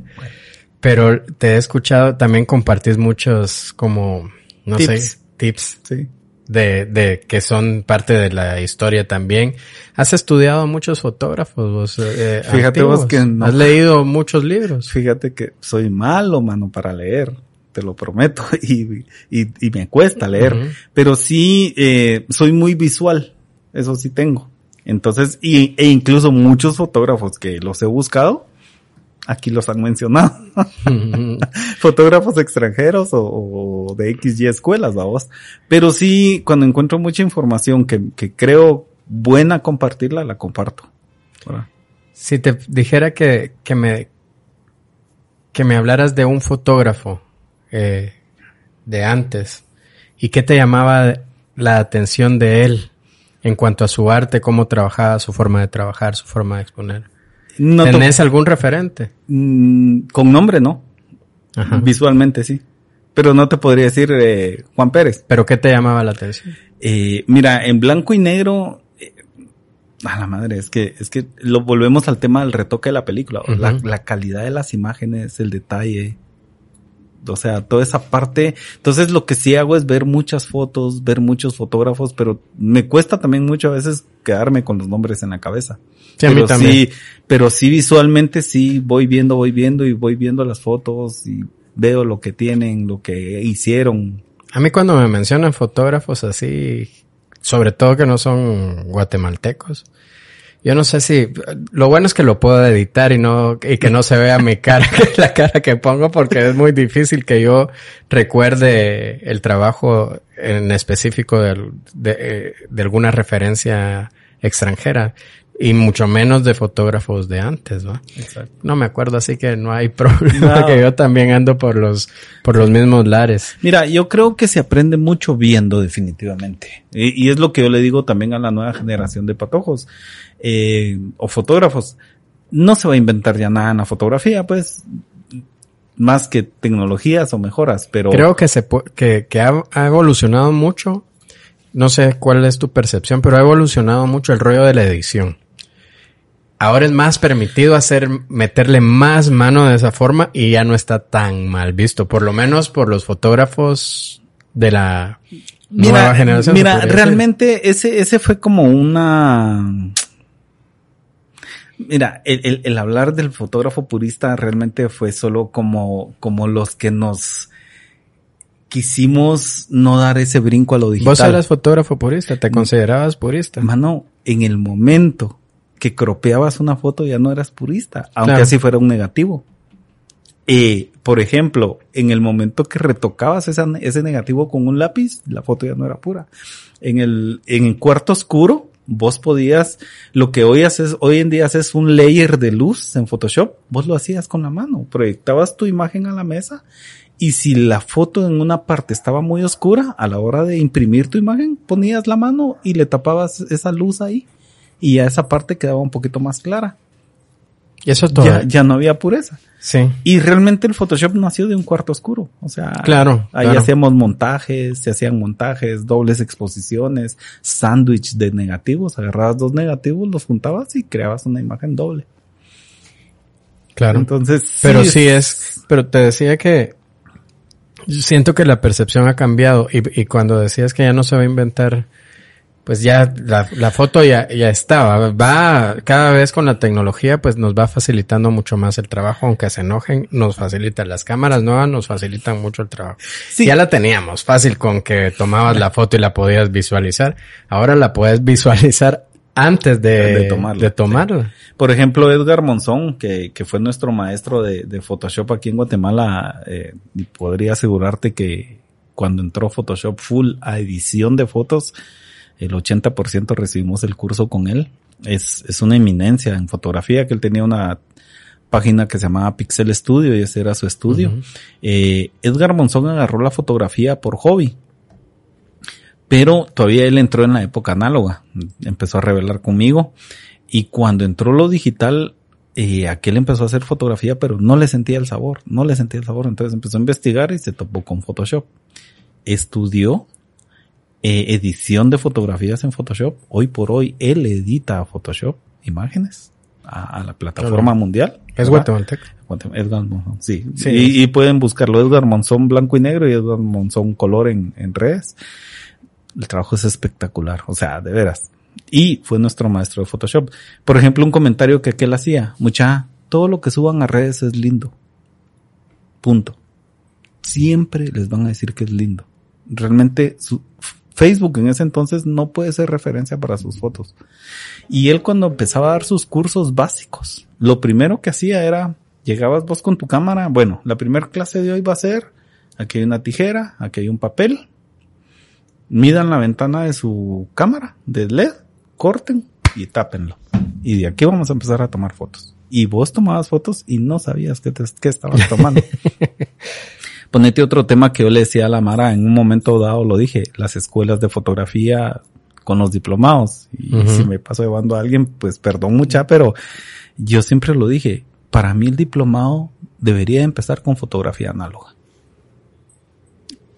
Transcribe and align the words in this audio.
pero 0.81 1.23
te 1.23 1.53
he 1.53 1.57
escuchado, 1.57 2.17
también 2.17 2.47
compartís 2.47 2.99
muchos 2.99 3.73
como 3.75 4.29
no 4.65 4.79
sé, 4.79 5.01
tips. 5.41 5.81
Sí. 5.83 6.09
De, 6.47 6.85
de 6.85 7.21
que 7.21 7.41
son 7.41 7.85
parte 7.87 8.13
de 8.13 8.31
la 8.31 8.61
historia 8.61 9.07
también. 9.07 9.55
Has 9.95 10.13
estudiado 10.13 10.67
muchos 10.67 11.01
fotógrafos, 11.01 11.71
vos, 11.71 11.99
eh, 12.01 12.43
Fíjate 12.45 12.83
vos 12.83 13.07
que 13.07 13.25
no. 13.25 13.47
Has 13.47 13.55
leído 13.55 14.05
muchos 14.05 14.45
libros. 14.45 14.91
Fíjate 14.91 15.33
que 15.33 15.53
soy 15.61 15.91
malo, 15.91 16.41
mano, 16.41 16.71
para 16.71 16.93
leer. 16.93 17.33
Te 17.73 17.83
lo 17.83 17.95
prometo. 17.95 18.45
Y, 18.63 19.05
y, 19.31 19.47
y 19.61 19.71
me 19.71 19.89
cuesta 19.89 20.27
leer. 20.29 20.73
Pero 20.93 21.15
sí, 21.15 21.73
eh, 21.77 22.27
soy 22.29 22.53
muy 22.53 22.75
visual. 22.75 23.33
Eso 23.73 23.95
sí 23.95 24.11
tengo. 24.11 24.51
Entonces, 24.85 25.39
y, 25.41 25.75
e 25.77 25.87
incluso 25.87 26.33
muchos 26.33 26.77
fotógrafos 26.77 27.39
que 27.39 27.61
los 27.61 27.81
he 27.83 27.87
buscado, 27.87 28.47
aquí 29.31 29.51
los 29.51 29.69
han 29.69 29.81
mencionado. 29.81 30.37
Fotógrafos 31.79 32.37
extranjeros 32.37 33.11
o, 33.13 33.95
de 33.97 34.11
X 34.11 34.41
y 34.41 34.47
escuelas, 34.47 34.95
vamos. 34.95 35.29
Pero 35.69 35.93
sí, 35.93 36.43
cuando 36.45 36.67
encuentro 36.67 36.99
mucha 36.99 37.23
información 37.23 37.85
que, 37.85 38.33
creo 38.35 38.89
buena 39.07 39.61
compartirla, 39.61 40.25
la 40.25 40.37
comparto. 40.37 40.85
Si 42.13 42.39
te 42.39 42.59
dijera 42.69 43.13
que, 43.13 43.53
que 43.63 43.75
me 43.75 44.09
que 45.53 45.65
me 45.65 45.77
hablaras 45.77 46.15
de 46.15 46.25
un 46.25 46.41
fotógrafo 46.41 47.21
eh, 47.73 48.15
de 48.85 49.05
antes 49.05 49.65
y 50.17 50.29
qué 50.29 50.43
te 50.43 50.55
llamaba 50.55 51.15
la 51.57 51.79
atención 51.79 52.39
de 52.39 52.65
él 52.65 52.91
en 53.43 53.57
cuanto 53.57 53.85
a 53.85 53.89
su 53.89 54.11
arte, 54.11 54.41
cómo 54.41 54.69
trabajaba, 54.69 55.19
su 55.19 55.33
forma 55.33 55.61
de 55.61 55.69
trabajar, 55.69 56.15
su 56.15 56.27
forma 56.27 56.57
de 56.57 56.63
exponer? 56.63 57.20
No 57.63 57.85
¿Tenés 57.85 58.19
algún 58.21 58.47
referente? 58.47 59.11
Mm, 59.27 60.07
con 60.13 60.33
nombre 60.33 60.63
no, 60.63 60.83
Ajá. 61.55 61.77
visualmente 61.77 62.43
sí. 62.43 62.63
Pero 63.13 63.35
no 63.35 63.51
te 63.51 63.59
podría 63.59 63.85
decir 63.85 64.11
eh, 64.13 64.65
Juan 64.75 64.91
Pérez. 64.91 65.27
¿Pero 65.29 65.45
qué 65.45 65.59
te 65.59 65.71
llamaba 65.71 66.03
la 66.03 66.13
atención? 66.13 66.55
Eh, 66.81 67.23
mira, 67.27 67.67
en 67.67 67.79
blanco 67.79 68.15
y 68.15 68.19
negro, 68.19 68.81
eh, 68.99 69.13
a 70.05 70.19
la 70.19 70.27
madre, 70.27 70.57
es 70.57 70.71
que, 70.71 70.95
es 70.99 71.11
que 71.11 71.27
lo 71.37 71.61
volvemos 71.61 72.09
al 72.09 72.17
tema 72.17 72.41
del 72.41 72.53
retoque 72.55 72.89
de 72.89 72.95
la 72.95 73.05
película. 73.05 73.43
La, 73.47 73.73
la 73.73 74.05
calidad 74.05 74.43
de 74.43 74.51
las 74.51 74.73
imágenes, 74.73 75.39
el 75.39 75.51
detalle. 75.51 76.17
O 77.27 77.37
sea, 77.37 77.63
toda 77.63 77.83
esa 77.83 78.11
parte. 78.11 78.55
Entonces 78.77 79.11
lo 79.11 79.27
que 79.27 79.35
sí 79.35 79.57
hago 79.57 79.77
es 79.77 79.87
ver 79.87 80.05
muchas 80.05 80.47
fotos, 80.47 81.05
ver 81.05 81.21
muchos 81.21 81.57
fotógrafos, 81.57 82.13
pero 82.13 82.41
me 82.59 82.87
cuesta 82.87 83.21
también 83.21 83.45
mucho 83.47 83.69
a 83.69 83.73
veces 83.73 84.05
quedarme 84.25 84.65
con 84.65 84.79
los 84.79 84.89
nombres 84.89 85.23
en 85.23 85.31
la 85.31 85.41
cabeza. 85.41 85.79
Sí, 86.17 86.27
a 86.27 86.31
mí 86.31 86.37
pero 86.37 86.47
también. 86.47 86.73
sí, 86.73 86.89
pero 87.27 87.51
sí 87.51 87.71
visualmente 87.71 88.43
sí 88.43 88.79
voy 88.79 89.07
viendo, 89.07 89.37
voy 89.37 89.53
viendo 89.53 89.87
y 89.87 89.93
voy 89.93 90.17
viendo 90.17 90.45
las 90.45 90.61
fotos 90.61 91.27
y 91.27 91.45
veo 91.75 92.05
lo 92.05 92.21
que 92.21 92.33
tienen, 92.33 92.87
lo 92.87 93.01
que 93.03 93.43
hicieron. 93.43 94.23
A 94.53 94.61
mí 94.61 94.71
cuando 94.71 94.97
me 94.97 95.09
mencionan 95.09 95.53
fotógrafos 95.53 96.25
así, 96.25 96.91
sobre 97.41 97.73
todo 97.73 97.97
que 97.97 98.07
no 98.07 98.19
son 98.19 98.85
guatemaltecos, 98.89 99.85
yo 100.63 100.75
no 100.75 100.85
sé 100.85 101.01
si, 101.01 101.33
lo 101.73 101.89
bueno 101.89 102.07
es 102.07 102.15
que 102.15 102.23
lo 102.23 102.39
puedo 102.41 102.65
editar 102.67 103.13
y 103.13 103.19
no, 103.19 103.59
y 103.63 103.79
que 103.79 103.91
no 103.91 104.03
se 104.03 104.17
vea 104.19 104.39
mi 104.39 104.57
cara, 104.59 104.87
la 105.17 105.33
cara 105.33 105.61
que 105.61 105.77
pongo, 105.77 106.11
porque 106.11 106.47
es 106.49 106.55
muy 106.55 106.73
difícil 106.73 107.25
que 107.25 107.41
yo 107.41 107.71
recuerde 108.11 109.21
el 109.31 109.41
trabajo 109.41 110.21
en 110.37 110.71
específico 110.73 111.41
del- 111.41 111.73
de, 111.95 112.17
eh, 112.19 112.55
de 112.69 112.83
alguna 112.83 113.11
referencia 113.11 114.11
extranjera 114.43 115.15
y 115.63 115.75
mucho 115.75 116.09
menos 116.09 116.43
de 116.43 116.55
fotógrafos 116.55 117.29
de 117.29 117.39
antes, 117.39 117.87
¿va? 117.87 118.01
No 118.63 118.77
me 118.77 118.87
acuerdo, 118.87 119.19
así 119.19 119.37
que 119.37 119.59
no 119.59 119.73
hay 119.73 119.89
problema 119.91 120.61
No. 120.61 120.67
que 120.67 120.81
yo 120.81 120.95
también 120.95 121.33
ando 121.33 121.59
por 121.59 121.77
los, 121.77 122.09
por 122.43 122.57
los 122.57 122.71
mismos 122.71 123.07
lares. 123.07 123.57
Mira, 123.61 123.85
yo 123.85 124.09
creo 124.09 124.37
que 124.37 124.49
se 124.49 124.59
aprende 124.59 124.97
mucho 124.97 125.37
viendo 125.37 125.83
definitivamente. 125.83 126.85
Y, 126.95 127.27
y 127.27 127.29
es 127.29 127.39
lo 127.39 127.53
que 127.53 127.61
yo 127.61 127.69
le 127.69 127.81
digo 127.83 128.07
también 128.07 128.33
a 128.33 128.39
la 128.39 128.51
nueva 128.51 128.73
generación 128.73 129.27
de 129.27 129.35
patojos 129.35 129.87
eh, 130.39 130.99
o 131.19 131.29
fotógrafos. 131.29 131.99
No 132.51 132.75
se 132.75 132.89
va 132.89 132.95
a 132.95 132.97
inventar 132.97 133.37
ya 133.37 133.51
nada 133.51 133.73
en 133.73 133.77
la 133.77 133.85
fotografía, 133.85 134.47
pues, 134.47 134.83
más 135.97 136.27
que 136.27 136.43
tecnologías 136.43 137.35
o 137.35 137.39
mejoras, 137.39 137.87
pero 137.87 138.09
Creo 138.11 138.35
que 138.35 138.49
se 138.49 138.67
que, 138.95 139.27
que 139.29 139.41
ha, 139.43 139.63
ha 139.73 139.87
evolucionado 139.87 140.53
mucho. 140.53 141.05
No 141.75 141.91
sé 141.91 142.17
cuál 142.19 142.47
es 142.47 142.59
tu 142.59 142.71
percepción, 142.71 143.21
pero 143.21 143.37
ha 143.37 143.41
evolucionado 143.41 144.07
mucho 144.07 144.33
el 144.33 144.41
rollo 144.41 144.63
de 144.65 144.73
la 144.73 144.85
edición. 144.85 145.37
Ahora 146.63 146.85
es 146.85 146.93
más 146.93 147.19
permitido 147.19 147.75
hacer, 147.75 148.11
meterle 148.29 148.83
más 148.83 149.31
mano 149.31 149.67
de 149.67 149.77
esa 149.77 149.93
forma 149.93 150.29
y 150.35 150.51
ya 150.51 150.63
no 150.63 150.75
está 150.75 150.99
tan 150.99 151.49
mal 151.49 151.73
visto, 151.73 152.07
por 152.07 152.21
lo 152.21 152.35
menos 152.35 152.69
por 152.69 152.91
los 152.91 153.07
fotógrafos 153.07 154.21
de 154.53 154.71
la 154.71 155.21
nueva 155.71 156.15
generación. 156.15 156.53
mira, 156.53 156.75
decir. 156.75 156.93
realmente 156.93 157.71
ese, 157.71 158.01
ese 158.01 158.19
fue 158.19 158.41
como 158.41 158.65
una, 158.65 159.73
mira, 161.79 162.21
el, 162.27 162.43
el, 162.45 162.61
el 162.65 162.77
hablar 162.77 163.15
del 163.15 163.33
fotógrafo 163.33 163.89
purista 163.89 164.37
realmente 164.37 164.91
fue 164.91 165.13
solo 165.13 165.47
como, 165.47 166.15
como 166.21 166.47
los 166.47 166.77
que 166.77 166.91
nos 166.91 167.49
quisimos 168.69 169.69
no 169.71 169.99
dar 169.99 170.19
ese 170.19 170.41
brinco 170.41 170.75
a 170.75 170.79
lo 170.79 170.91
digital. 170.91 171.11
Vos 171.11 171.21
eras 171.21 171.47
fotógrafo 171.47 171.99
purista, 171.99 172.37
te 172.37 172.51
considerabas 172.51 173.17
purista. 173.17 173.63
Mano, 173.63 174.05
en 174.27 174.43
el 174.43 174.59
momento 174.59 175.40
que 175.81 175.97
cropeabas 175.97 176.61
una 176.61 176.77
foto 176.77 177.05
ya 177.05 177.19
no 177.19 177.33
eras 177.33 177.51
purista, 177.51 178.09
aunque 178.15 178.31
Claro. 178.35 178.43
así 178.45 178.59
fuera 178.61 178.79
un 178.79 178.87
negativo. 178.87 179.43
Eh, 180.47 180.91
por 181.03 181.21
ejemplo, 181.21 181.79
en 181.93 182.11
el 182.11 182.21
momento 182.21 182.65
que 182.65 182.79
retocabas 182.79 183.49
esa- 183.49 183.67
ese 183.81 184.03
negativo 184.03 184.49
con 184.49 184.67
un 184.69 184.79
lápiz, 184.79 185.23
la 185.27 185.43
foto 185.43 185.67
ya 185.67 185.75
no 185.75 185.87
era 185.87 185.97
pura. 185.99 186.27
En 186.81 186.99
el, 186.99 187.41
en 187.47 187.67
el 187.67 187.79
cuarto 187.79 188.13
oscuro, 188.13 188.69
vos 188.87 189.19
podías, 189.21 189.79
lo 190.13 190.33
que 190.33 190.43
hoy 190.43 190.65
haces, 190.65 190.97
hoy 191.01 191.19
en 191.19 191.31
día 191.31 191.47
haces 191.47 191.75
un 191.75 191.95
layer 191.97 192.39
de 192.39 192.51
luz 192.51 192.97
en 192.97 193.07
Photoshop, 193.07 193.55
vos 193.69 193.87
lo 193.87 193.95
hacías 193.95 194.27
con 194.27 194.43
la 194.43 194.51
mano, 194.51 194.87
proyectabas 194.91 195.57
tu 195.57 195.67
imagen 195.67 196.07
a 196.07 196.13
la 196.13 196.25
mesa 196.25 196.65
y 197.17 197.33
si 197.33 197.55
la 197.55 197.81
foto 197.81 198.27
en 198.27 198.41
una 198.41 198.63
parte 198.65 198.93
estaba 198.93 199.21
muy 199.21 199.45
oscura, 199.45 199.95
a 199.97 200.09
la 200.09 200.19
hora 200.19 200.45
de 200.45 200.59
imprimir 200.59 201.07
tu 201.09 201.19
imagen, 201.19 201.57
ponías 201.57 202.09
la 202.09 202.17
mano 202.17 202.57
y 202.65 202.75
le 202.75 202.87
tapabas 202.87 203.41
esa 203.43 203.71
luz 203.71 204.01
ahí 204.01 204.27
y 204.81 204.95
ya 204.97 205.07
esa 205.07 205.29
parte 205.29 205.59
quedaba 205.59 205.79
un 205.79 205.91
poquito 205.91 206.21
más 206.21 206.41
clara. 206.41 206.77
Y 207.85 207.91
eso 207.91 208.09
todo. 208.09 208.27
Ya, 208.27 208.43
ya 208.43 208.63
no 208.63 208.75
había 208.75 208.99
pureza. 208.99 209.39
Sí. 209.59 209.89
Y 210.05 210.21
realmente 210.21 210.67
el 210.67 210.75
Photoshop 210.75 211.15
nació 211.15 211.49
de 211.49 211.57
un 211.57 211.63
cuarto 211.63 211.93
oscuro. 211.93 212.29
O 212.41 212.49
sea, 212.49 212.73
Claro, 212.85 213.29
ahí 213.33 213.47
claro. 213.47 213.61
hacíamos 213.61 213.93
montajes, 213.93 214.79
se 214.79 214.91
hacían 214.91 215.19
montajes, 215.19 215.87
dobles 215.87 216.21
exposiciones, 216.21 217.17
sándwich 217.41 218.17
de 218.17 218.33
negativos. 218.33 218.99
Agarrabas 218.99 219.39
dos 219.39 219.55
negativos, 219.55 220.09
los 220.09 220.27
juntabas 220.27 220.77
y 220.77 220.83
creabas 220.83 221.25
una 221.27 221.41
imagen 221.41 221.75
doble. 221.75 222.07
Claro. 223.75 223.99
Entonces, 223.99 224.43
Pero 224.61 224.85
sí 224.85 225.07
es, 225.07 225.63
pero 225.67 225.87
te 225.87 225.99
decía 225.99 226.37
que 226.37 226.75
siento 227.89 228.35
que 228.35 228.45
la 228.45 228.61
percepción 228.61 229.09
ha 229.09 229.17
cambiado 229.17 229.69
y, 229.73 230.01
y 230.01 230.05
cuando 230.05 230.39
decías 230.39 230.75
que 230.75 230.83
ya 230.83 230.93
no 230.93 231.03
se 231.03 231.17
va 231.17 231.23
a 231.23 231.27
inventar, 231.27 231.87
pues 232.71 232.83
ya 232.83 233.13
la, 233.27 233.49
la 233.57 233.73
foto 233.73 234.05
ya, 234.05 234.29
ya 234.29 234.49
estaba, 234.49 235.11
va 235.11 235.79
cada 235.83 236.13
vez 236.13 236.31
con 236.31 236.47
la 236.47 236.61
tecnología 236.61 237.21
pues 237.21 237.37
nos 237.37 237.53
va 237.53 237.67
facilitando 237.67 238.31
mucho 238.31 238.57
más 238.57 238.79
el 238.79 238.89
trabajo, 238.89 239.27
aunque 239.27 239.51
se 239.51 239.63
enojen, 239.63 240.07
nos 240.13 240.37
facilita 240.37 240.85
las 240.85 241.03
cámaras 241.03 241.43
nuevas, 241.43 241.69
nos 241.69 241.89
facilitan 241.89 242.41
mucho 242.41 242.63
el 242.63 242.69
trabajo. 242.69 242.99
Sí. 243.29 243.47
Ya 243.47 243.57
la 243.57 243.69
teníamos 243.69 244.23
fácil 244.23 244.57
con 244.57 244.83
que 244.83 245.11
tomabas 245.11 245.59
la 245.59 245.73
foto 245.73 245.97
y 245.97 245.99
la 245.99 246.15
podías 246.15 246.53
visualizar, 246.53 247.17
ahora 247.49 247.75
la 247.75 247.93
puedes 247.93 248.23
visualizar 248.23 249.09
antes 249.35 249.83
de, 249.83 250.21
De 250.21 250.25
tomarla, 250.29 250.63
de 250.63 250.71
tomarla. 250.71 251.33
Por 251.57 251.73
ejemplo, 251.73 252.13
Edgar 252.13 252.41
Monzón, 252.41 252.99
que, 252.99 253.33
que 253.33 253.45
fue 253.45 253.59
nuestro 253.59 253.91
maestro 253.91 254.43
de, 254.43 254.63
de 254.63 254.81
Photoshop 254.81 255.33
aquí 255.33 255.49
en 255.49 255.57
Guatemala, 255.57 256.45
eh, 256.47 256.75
podría 257.19 257.55
asegurarte 257.55 258.15
que 258.15 258.61
cuando 258.95 259.23
entró 259.23 259.51
Photoshop 259.51 259.99
full 259.99 260.35
a 260.41 260.61
edición 260.61 261.17
de 261.17 261.27
fotos, 261.27 261.75
el 262.41 262.53
80% 262.53 263.35
recibimos 263.35 263.85
el 263.85 263.97
curso 263.97 264.29
con 264.29 264.49
él. 264.49 264.69
Es, 265.05 265.45
es 265.47 265.63
una 265.63 265.77
eminencia 265.77 266.35
en 266.35 266.49
fotografía, 266.49 267.07
que 267.07 267.15
él 267.15 267.21
tenía 267.21 267.45
una 267.45 267.79
página 268.51 268.89
que 268.89 268.99
se 268.99 269.07
llamaba 269.07 269.37
Pixel 269.37 269.75
Studio 269.75 270.17
y 270.17 270.23
ese 270.23 270.41
era 270.41 270.55
su 270.55 270.67
estudio. 270.67 271.13
Eh, 271.63 272.11
Edgar 272.23 272.53
Monzón 272.53 272.89
agarró 272.89 273.21
la 273.21 273.31
fotografía 273.31 274.01
por 274.01 274.17
hobby. 274.17 274.57
Pero 276.09 276.47
todavía 276.53 276.87
él 276.87 276.99
entró 276.99 277.25
en 277.25 277.33
la 277.33 277.43
época 277.43 277.73
análoga. 277.73 278.25
Empezó 278.63 278.99
a 278.99 279.01
revelar 279.01 279.41
conmigo. 279.41 279.93
Y 280.49 280.65
cuando 280.65 281.05
entró 281.05 281.33
lo 281.33 281.49
digital, 281.49 282.17
eh, 282.57 282.89
aquel 282.89 283.17
empezó 283.17 283.45
a 283.45 283.47
hacer 283.47 283.63
fotografía, 283.63 284.19
pero 284.19 284.39
no 284.41 284.57
le 284.57 284.67
sentía 284.67 284.99
el 284.99 285.07
sabor. 285.07 285.41
No 285.47 285.65
le 285.65 285.77
sentía 285.77 286.01
el 286.01 286.07
sabor. 286.07 286.27
Entonces 286.27 286.53
empezó 286.53 286.79
a 286.79 286.81
investigar 286.81 287.31
y 287.31 287.39
se 287.39 287.53
topó 287.53 287.85
con 287.85 288.03
Photoshop. 288.03 288.45
Estudió 289.25 290.09
eh, 291.03 291.27
edición 291.35 291.91
de 291.91 291.99
fotografías 291.99 292.65
en 292.65 292.73
Photoshop. 292.73 293.17
Hoy 293.29 293.47
por 293.47 293.71
hoy 293.73 293.95
él 293.99 294.27
edita 294.27 294.81
a 294.81 294.85
Photoshop 294.85 295.37
imágenes 295.65 296.33
a, 296.65 296.99
a 297.01 297.05
la 297.05 297.15
plataforma 297.15 297.63
Claro. 297.73 297.77
mundial. 297.77 298.21
Es 298.37 298.49
guatemalteco. 298.49 299.03
Guatem- 299.29 299.53
Edgar 299.55 299.85
Monzón, 299.85 300.17
sí. 300.21 300.45
Sí. 300.57 300.71
Y, 300.71 301.03
y 301.03 301.07
pueden 301.09 301.39
buscarlo, 301.39 301.81
Edgar 301.81 302.05
Monzón 302.07 302.49
blanco 302.49 302.77
y 302.77 302.81
negro 302.81 303.09
y 303.09 303.13
Edgar 303.13 303.39
Monzón 303.39 303.95
color 303.95 304.29
en, 304.29 304.53
en 304.57 304.75
redes. 304.75 305.17
El 306.17 306.27
trabajo 306.27 306.57
es 306.57 306.65
espectacular, 306.65 307.43
o 307.47 307.55
sea, 307.55 307.81
de 307.81 307.93
veras. 307.93 308.31
Y 308.71 309.01
fue 309.05 309.19
nuestro 309.21 309.49
maestro 309.49 309.83
de 309.83 309.87
Photoshop. 309.89 310.31
Por 310.65 310.77
ejemplo, 310.77 311.05
un 311.05 311.13
comentario 311.13 311.63
que 311.63 311.71
aquel 311.71 311.93
hacía, 311.95 312.35
mucha, 312.41 312.89
todo 313.09 313.29
lo 313.29 313.41
que 313.41 313.51
suban 313.53 313.83
a 313.83 313.87
redes 313.87 314.23
es 314.25 314.35
lindo. 314.35 314.73
Punto. 316.01 316.37
Siempre 317.23 317.89
les 317.93 318.09
van 318.09 318.25
a 318.25 318.29
decir 318.29 318.55
que 318.55 318.65
es 318.65 318.71
lindo. 318.73 319.05
Realmente 319.49 320.17
su, 320.19 320.43
Facebook 321.01 321.39
en 321.39 321.49
ese 321.49 321.63
entonces 321.63 322.05
no 322.05 322.29
puede 322.29 322.53
ser 322.53 322.69
referencia 322.69 323.17
para 323.17 323.39
sus 323.39 323.59
fotos. 323.59 323.95
Y 324.69 324.91
él 324.91 325.01
cuando 325.01 325.29
empezaba 325.29 325.69
a 325.69 325.71
dar 325.71 325.85
sus 325.85 326.05
cursos 326.05 326.55
básicos, 326.55 327.27
lo 327.39 327.59
primero 327.63 328.03
que 328.03 328.11
hacía 328.11 328.45
era, 328.45 328.75
llegabas 329.03 329.47
vos 329.47 329.63
con 329.63 329.79
tu 329.79 329.87
cámara, 329.87 330.29
bueno, 330.29 330.61
la 330.63 330.77
primera 330.77 331.09
clase 331.09 331.41
de 331.41 331.53
hoy 331.53 331.63
va 331.63 331.73
a 331.73 331.77
ser, 331.77 332.13
aquí 332.59 332.77
hay 332.77 332.85
una 332.85 333.03
tijera, 333.03 333.55
aquí 333.59 333.81
hay 333.81 333.89
un 333.89 333.97
papel, 333.97 334.51
midan 335.71 336.11
la 336.11 336.19
ventana 336.19 336.65
de 336.65 336.75
su 336.75 337.29
cámara 337.35 337.77
de 337.87 338.07
LED, 338.07 338.33
corten 338.77 339.27
y 339.57 339.69
tápenlo. 339.69 340.19
Y 340.63 340.81
de 340.81 340.87
aquí 340.87 341.07
vamos 341.07 341.31
a 341.31 341.33
empezar 341.33 341.63
a 341.63 341.69
tomar 341.69 341.95
fotos. 341.95 342.37
Y 342.51 342.67
vos 342.67 342.93
tomabas 342.93 343.31
fotos 343.31 343.65
y 343.67 343.79
no 343.79 343.99
sabías 344.01 344.43
qué, 344.43 344.53
te, 344.53 344.65
qué 344.79 344.91
estabas 344.91 345.27
tomando. 345.31 345.63
Ponete 347.11 347.43
otro 347.43 347.67
tema 347.67 347.93
que 347.93 348.05
yo 348.05 348.11
le 348.11 348.21
decía 348.21 348.47
a 348.47 348.49
la 348.49 348.61
Mara, 348.61 348.93
en 348.93 349.05
un 349.05 349.15
momento 349.15 349.59
dado 349.59 349.85
lo 349.85 349.97
dije, 349.97 350.25
las 350.37 350.57
escuelas 350.57 351.01
de 351.01 351.09
fotografía 351.09 352.03
con 352.45 352.59
los 352.59 352.71
diplomados. 352.71 353.49
Y 353.57 353.73
si 353.89 354.05
me 354.05 354.19
paso 354.19 354.43
llevando 354.43 354.77
a 354.77 354.81
alguien, 354.81 355.07
pues 355.07 355.39
perdón 355.39 355.77
mucha, 355.77 356.07
pero 356.07 356.35
yo 356.97 357.23
siempre 357.23 357.55
lo 357.55 357.67
dije, 357.67 358.05
para 358.31 358.55
mí 358.55 358.69
el 358.69 358.77
diplomado 358.77 359.51
debería 359.79 360.23
empezar 360.23 360.63
con 360.63 360.77
fotografía 360.77 361.31
análoga 361.31 361.75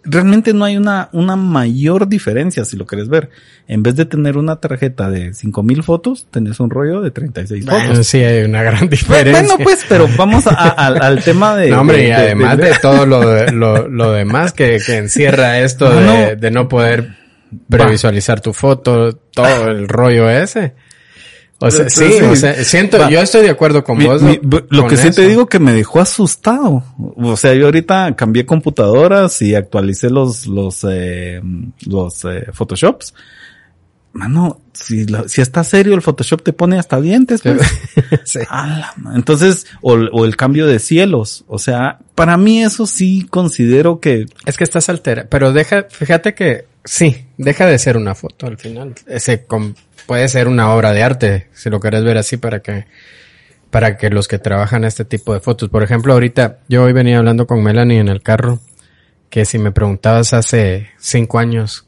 realmente 0.05 0.53
no 0.53 0.65
hay 0.65 0.77
una, 0.77 1.09
una 1.13 1.37
mayor 1.37 2.09
diferencia 2.09 2.65
si 2.65 2.77
lo 2.77 2.87
quieres 2.87 3.09
ver. 3.09 3.31
En 3.69 3.83
vez 3.83 3.97
de 3.97 4.05
tener 4.05 4.37
una 4.37 4.57
tarjeta 4.57 5.09
de 5.11 5.33
5000 5.35 5.83
fotos, 5.83 6.27
tenés 6.31 6.61
un 6.61 6.71
rollo 6.71 7.01
de 7.01 7.11
36 7.11 7.65
fotos. 7.65 8.07
Sí, 8.07 8.19
hay 8.19 8.45
una 8.45 8.63
gran 8.63 8.89
diferencia. 8.89 9.43
Bueno, 9.43 9.63
pues, 9.63 9.85
pero 9.89 10.09
vamos 10.17 10.45
al 10.47 11.23
tema 11.23 11.57
de. 11.57 11.71
No, 11.71 11.81
hombre, 11.81 12.09
y 12.09 12.11
además 12.11 12.59
de, 12.59 12.73
todo 12.81 13.07
lo, 13.07 13.47
lo, 13.51 13.89
lo, 13.89 14.13
demás 14.13 14.53
que, 14.53 14.79
que 14.85 14.97
encierra 14.97 15.61
esto 15.61 15.91
de, 15.91 16.37
de 16.37 16.51
no 16.51 16.69
poder 16.69 17.17
previsualizar 17.69 18.41
tu 18.41 18.53
foto, 18.53 19.13
todo 19.15 19.69
el 19.69 19.89
rollo 19.89 20.29
ese. 20.29 20.75
O 21.65 21.71
sea, 21.71 21.89
sí, 21.89 22.21
o 22.21 22.35
sea, 22.35 22.65
siento, 22.65 23.09
yo 23.09 23.21
estoy 23.21 23.43
de 23.43 23.51
acuerdo 23.51 23.85
con 23.85 24.03
vos. 24.03 24.21
lo 24.71 24.87
que 24.89 24.97
sí 24.97 25.11
te 25.11 25.27
digo 25.29 25.47
que 25.47 25.61
me 25.61 25.73
dejó 25.73 26.01
asustado. 26.01 26.83
O 27.17 27.37
sea, 27.37 27.55
yo 27.55 27.67
ahorita 27.67 28.17
cambié 28.17 28.45
computadoras 28.45 29.41
y 29.43 29.55
actualicé 29.55 30.11
los, 30.11 30.47
los, 30.49 30.85
eh, 30.91 31.41
los 31.87 32.25
eh, 32.25 32.47
Photoshops. 32.53 33.15
Mano, 34.13 34.61
si, 34.73 35.07
si 35.27 35.41
está 35.41 35.65
serio 35.65 35.95
el 35.95 36.03
Photoshop 36.03 36.43
te 36.43 36.53
pone 36.53 36.79
hasta 36.79 37.01
dientes, 37.01 37.41
pues. 37.43 37.61
sí. 38.25 38.41
Entonces, 39.15 39.67
o, 39.81 39.93
o, 39.95 40.25
el 40.25 40.37
cambio 40.37 40.67
de 40.67 40.81
cielos. 40.81 41.45
O 41.47 41.59
sea, 41.59 42.01
para 42.15 42.37
mí 42.37 42.63
eso 42.63 42.87
sí 42.87 43.27
considero 43.31 44.01
que... 44.01 44.27
Es 44.45 44.59
que 44.59 44.65
estás 44.65 44.89
altera. 44.89 45.29
Pero 45.31 45.53
deja, 45.53 45.87
fíjate 45.89 46.35
que 46.35 46.67
sí, 46.85 47.25
deja 47.39 47.67
de 47.67 47.79
ser 47.79 47.97
una 47.97 48.15
foto 48.15 48.47
al 48.47 48.59
final. 48.59 48.95
Ese, 49.07 49.47
puede 50.07 50.29
ser 50.29 50.49
una 50.49 50.73
obra 50.75 50.93
de 50.93 51.03
arte, 51.03 51.49
si 51.53 51.71
lo 51.71 51.81
querés 51.81 52.05
ver 52.05 52.19
así 52.19 52.37
para 52.37 52.61
que, 52.61 52.87
para 53.71 53.97
que 53.97 54.11
los 54.11 54.29
que 54.29 54.39
trabajan 54.39 54.85
este 54.85 55.05
tipo 55.05 55.35
de 55.35 55.41
fotos. 55.41 55.69
Por 55.69 55.83
ejemplo, 55.83 56.13
ahorita, 56.13 56.59
yo 56.69 56.85
hoy 56.85 56.93
venía 56.93 57.19
hablando 57.19 57.47
con 57.47 57.63
Melanie 57.63 58.01
en 58.01 58.09
el 58.09 58.23
carro, 58.23 58.61
que 59.31 59.45
si 59.45 59.59
me 59.59 59.73
preguntabas 59.73 60.33
hace 60.33 60.91
cinco 60.99 61.39
años 61.39 61.87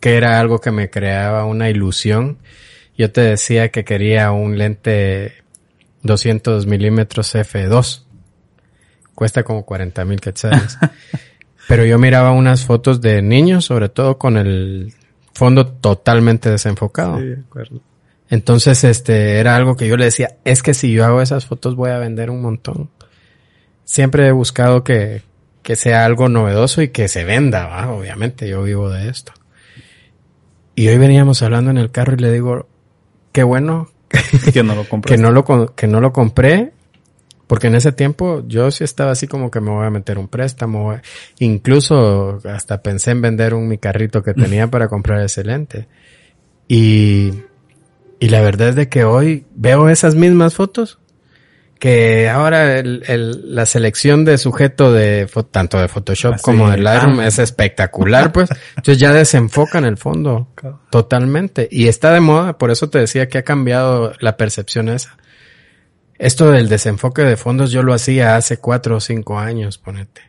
que 0.00 0.16
era 0.16 0.38
algo 0.38 0.60
que 0.60 0.70
me 0.70 0.90
creaba 0.90 1.44
una 1.44 1.70
ilusión, 1.70 2.38
yo 2.96 3.10
te 3.10 3.20
decía 3.20 3.70
que 3.70 3.84
quería 3.84 4.30
un 4.32 4.58
lente 4.58 5.32
200 6.02 6.66
milímetros 6.66 7.34
f2. 7.34 8.04
Cuesta 9.14 9.42
como 9.42 9.64
40 9.64 10.04
mil 10.04 10.20
quetzales. 10.20 10.78
Pero 11.68 11.84
yo 11.84 11.98
miraba 11.98 12.32
unas 12.32 12.64
fotos 12.64 13.00
de 13.00 13.20
niños, 13.20 13.66
sobre 13.66 13.88
todo 13.88 14.18
con 14.18 14.36
el 14.36 14.94
fondo 15.38 15.66
totalmente 15.66 16.50
desenfocado. 16.50 17.18
Sí, 17.18 17.26
de 17.26 17.40
acuerdo. 17.40 17.80
Entonces, 18.28 18.84
este, 18.84 19.38
era 19.38 19.56
algo 19.56 19.76
que 19.76 19.88
yo 19.88 19.96
le 19.96 20.04
decía, 20.04 20.36
es 20.44 20.62
que 20.62 20.74
si 20.74 20.92
yo 20.92 21.06
hago 21.06 21.22
esas 21.22 21.46
fotos 21.46 21.76
voy 21.76 21.90
a 21.90 21.98
vender 21.98 22.28
un 22.28 22.42
montón. 22.42 22.90
Siempre 23.84 24.26
he 24.26 24.32
buscado 24.32 24.84
que, 24.84 25.22
que 25.62 25.76
sea 25.76 26.04
algo 26.04 26.28
novedoso 26.28 26.82
y 26.82 26.88
que 26.88 27.08
se 27.08 27.24
venda, 27.24 27.66
¿va? 27.66 27.90
obviamente, 27.90 28.48
yo 28.48 28.62
vivo 28.64 28.90
de 28.90 29.08
esto. 29.08 29.32
Y 30.74 30.88
hoy 30.88 30.98
veníamos 30.98 31.40
hablando 31.42 31.70
en 31.70 31.78
el 31.78 31.90
carro 31.90 32.14
y 32.14 32.18
le 32.18 32.30
digo, 32.30 32.68
qué 33.32 33.44
bueno 33.44 33.90
que 34.52 34.62
no 34.62 34.74
lo 34.74 34.84
compré. 34.88 35.14
que 35.14 35.22
no 35.22 35.30
lo, 35.30 35.74
que 35.74 35.86
no 35.86 36.00
lo 36.00 36.12
compré 36.12 36.72
porque 37.48 37.68
en 37.68 37.74
ese 37.74 37.92
tiempo 37.92 38.44
yo 38.46 38.70
sí 38.70 38.84
estaba 38.84 39.10
así 39.10 39.26
como 39.26 39.50
que 39.50 39.60
me 39.60 39.70
voy 39.70 39.86
a 39.86 39.90
meter 39.90 40.18
un 40.18 40.28
préstamo. 40.28 41.00
Incluso 41.38 42.40
hasta 42.44 42.82
pensé 42.82 43.12
en 43.12 43.22
vender 43.22 43.54
un 43.54 43.66
mi 43.66 43.78
carrito 43.78 44.22
que 44.22 44.34
tenía 44.34 44.68
para 44.68 44.88
comprar 44.88 45.22
ese 45.22 45.42
lente. 45.42 45.88
Y, 46.68 47.32
y 48.20 48.28
la 48.28 48.42
verdad 48.42 48.68
es 48.68 48.76
de 48.76 48.90
que 48.90 49.04
hoy 49.04 49.46
veo 49.54 49.88
esas 49.88 50.14
mismas 50.14 50.54
fotos. 50.54 50.98
Que 51.78 52.28
ahora 52.28 52.76
el, 52.76 53.04
el, 53.06 53.54
la 53.54 53.64
selección 53.64 54.24
de 54.24 54.36
sujeto 54.36 54.92
de 54.92 55.28
tanto 55.52 55.78
de 55.80 55.86
Photoshop 55.86 56.34
ah, 56.34 56.40
como 56.42 56.68
de 56.68 56.78
Lightroom 56.78 57.20
es 57.20 57.38
espectacular, 57.38 58.32
pues. 58.32 58.50
Entonces 58.70 58.98
ya 58.98 59.12
desenfocan 59.12 59.84
el 59.84 59.96
fondo 59.96 60.48
totalmente. 60.90 61.68
Y 61.70 61.86
está 61.86 62.12
de 62.12 62.20
moda, 62.20 62.58
por 62.58 62.72
eso 62.72 62.90
te 62.90 62.98
decía 62.98 63.28
que 63.28 63.38
ha 63.38 63.44
cambiado 63.44 64.12
la 64.18 64.36
percepción 64.36 64.88
esa 64.88 65.16
esto 66.18 66.50
del 66.50 66.68
desenfoque 66.68 67.22
de 67.22 67.36
fondos 67.36 67.70
yo 67.70 67.82
lo 67.82 67.94
hacía 67.94 68.36
hace 68.36 68.58
cuatro 68.58 68.96
o 68.96 69.00
cinco 69.00 69.38
años, 69.38 69.78
ponete. 69.78 70.22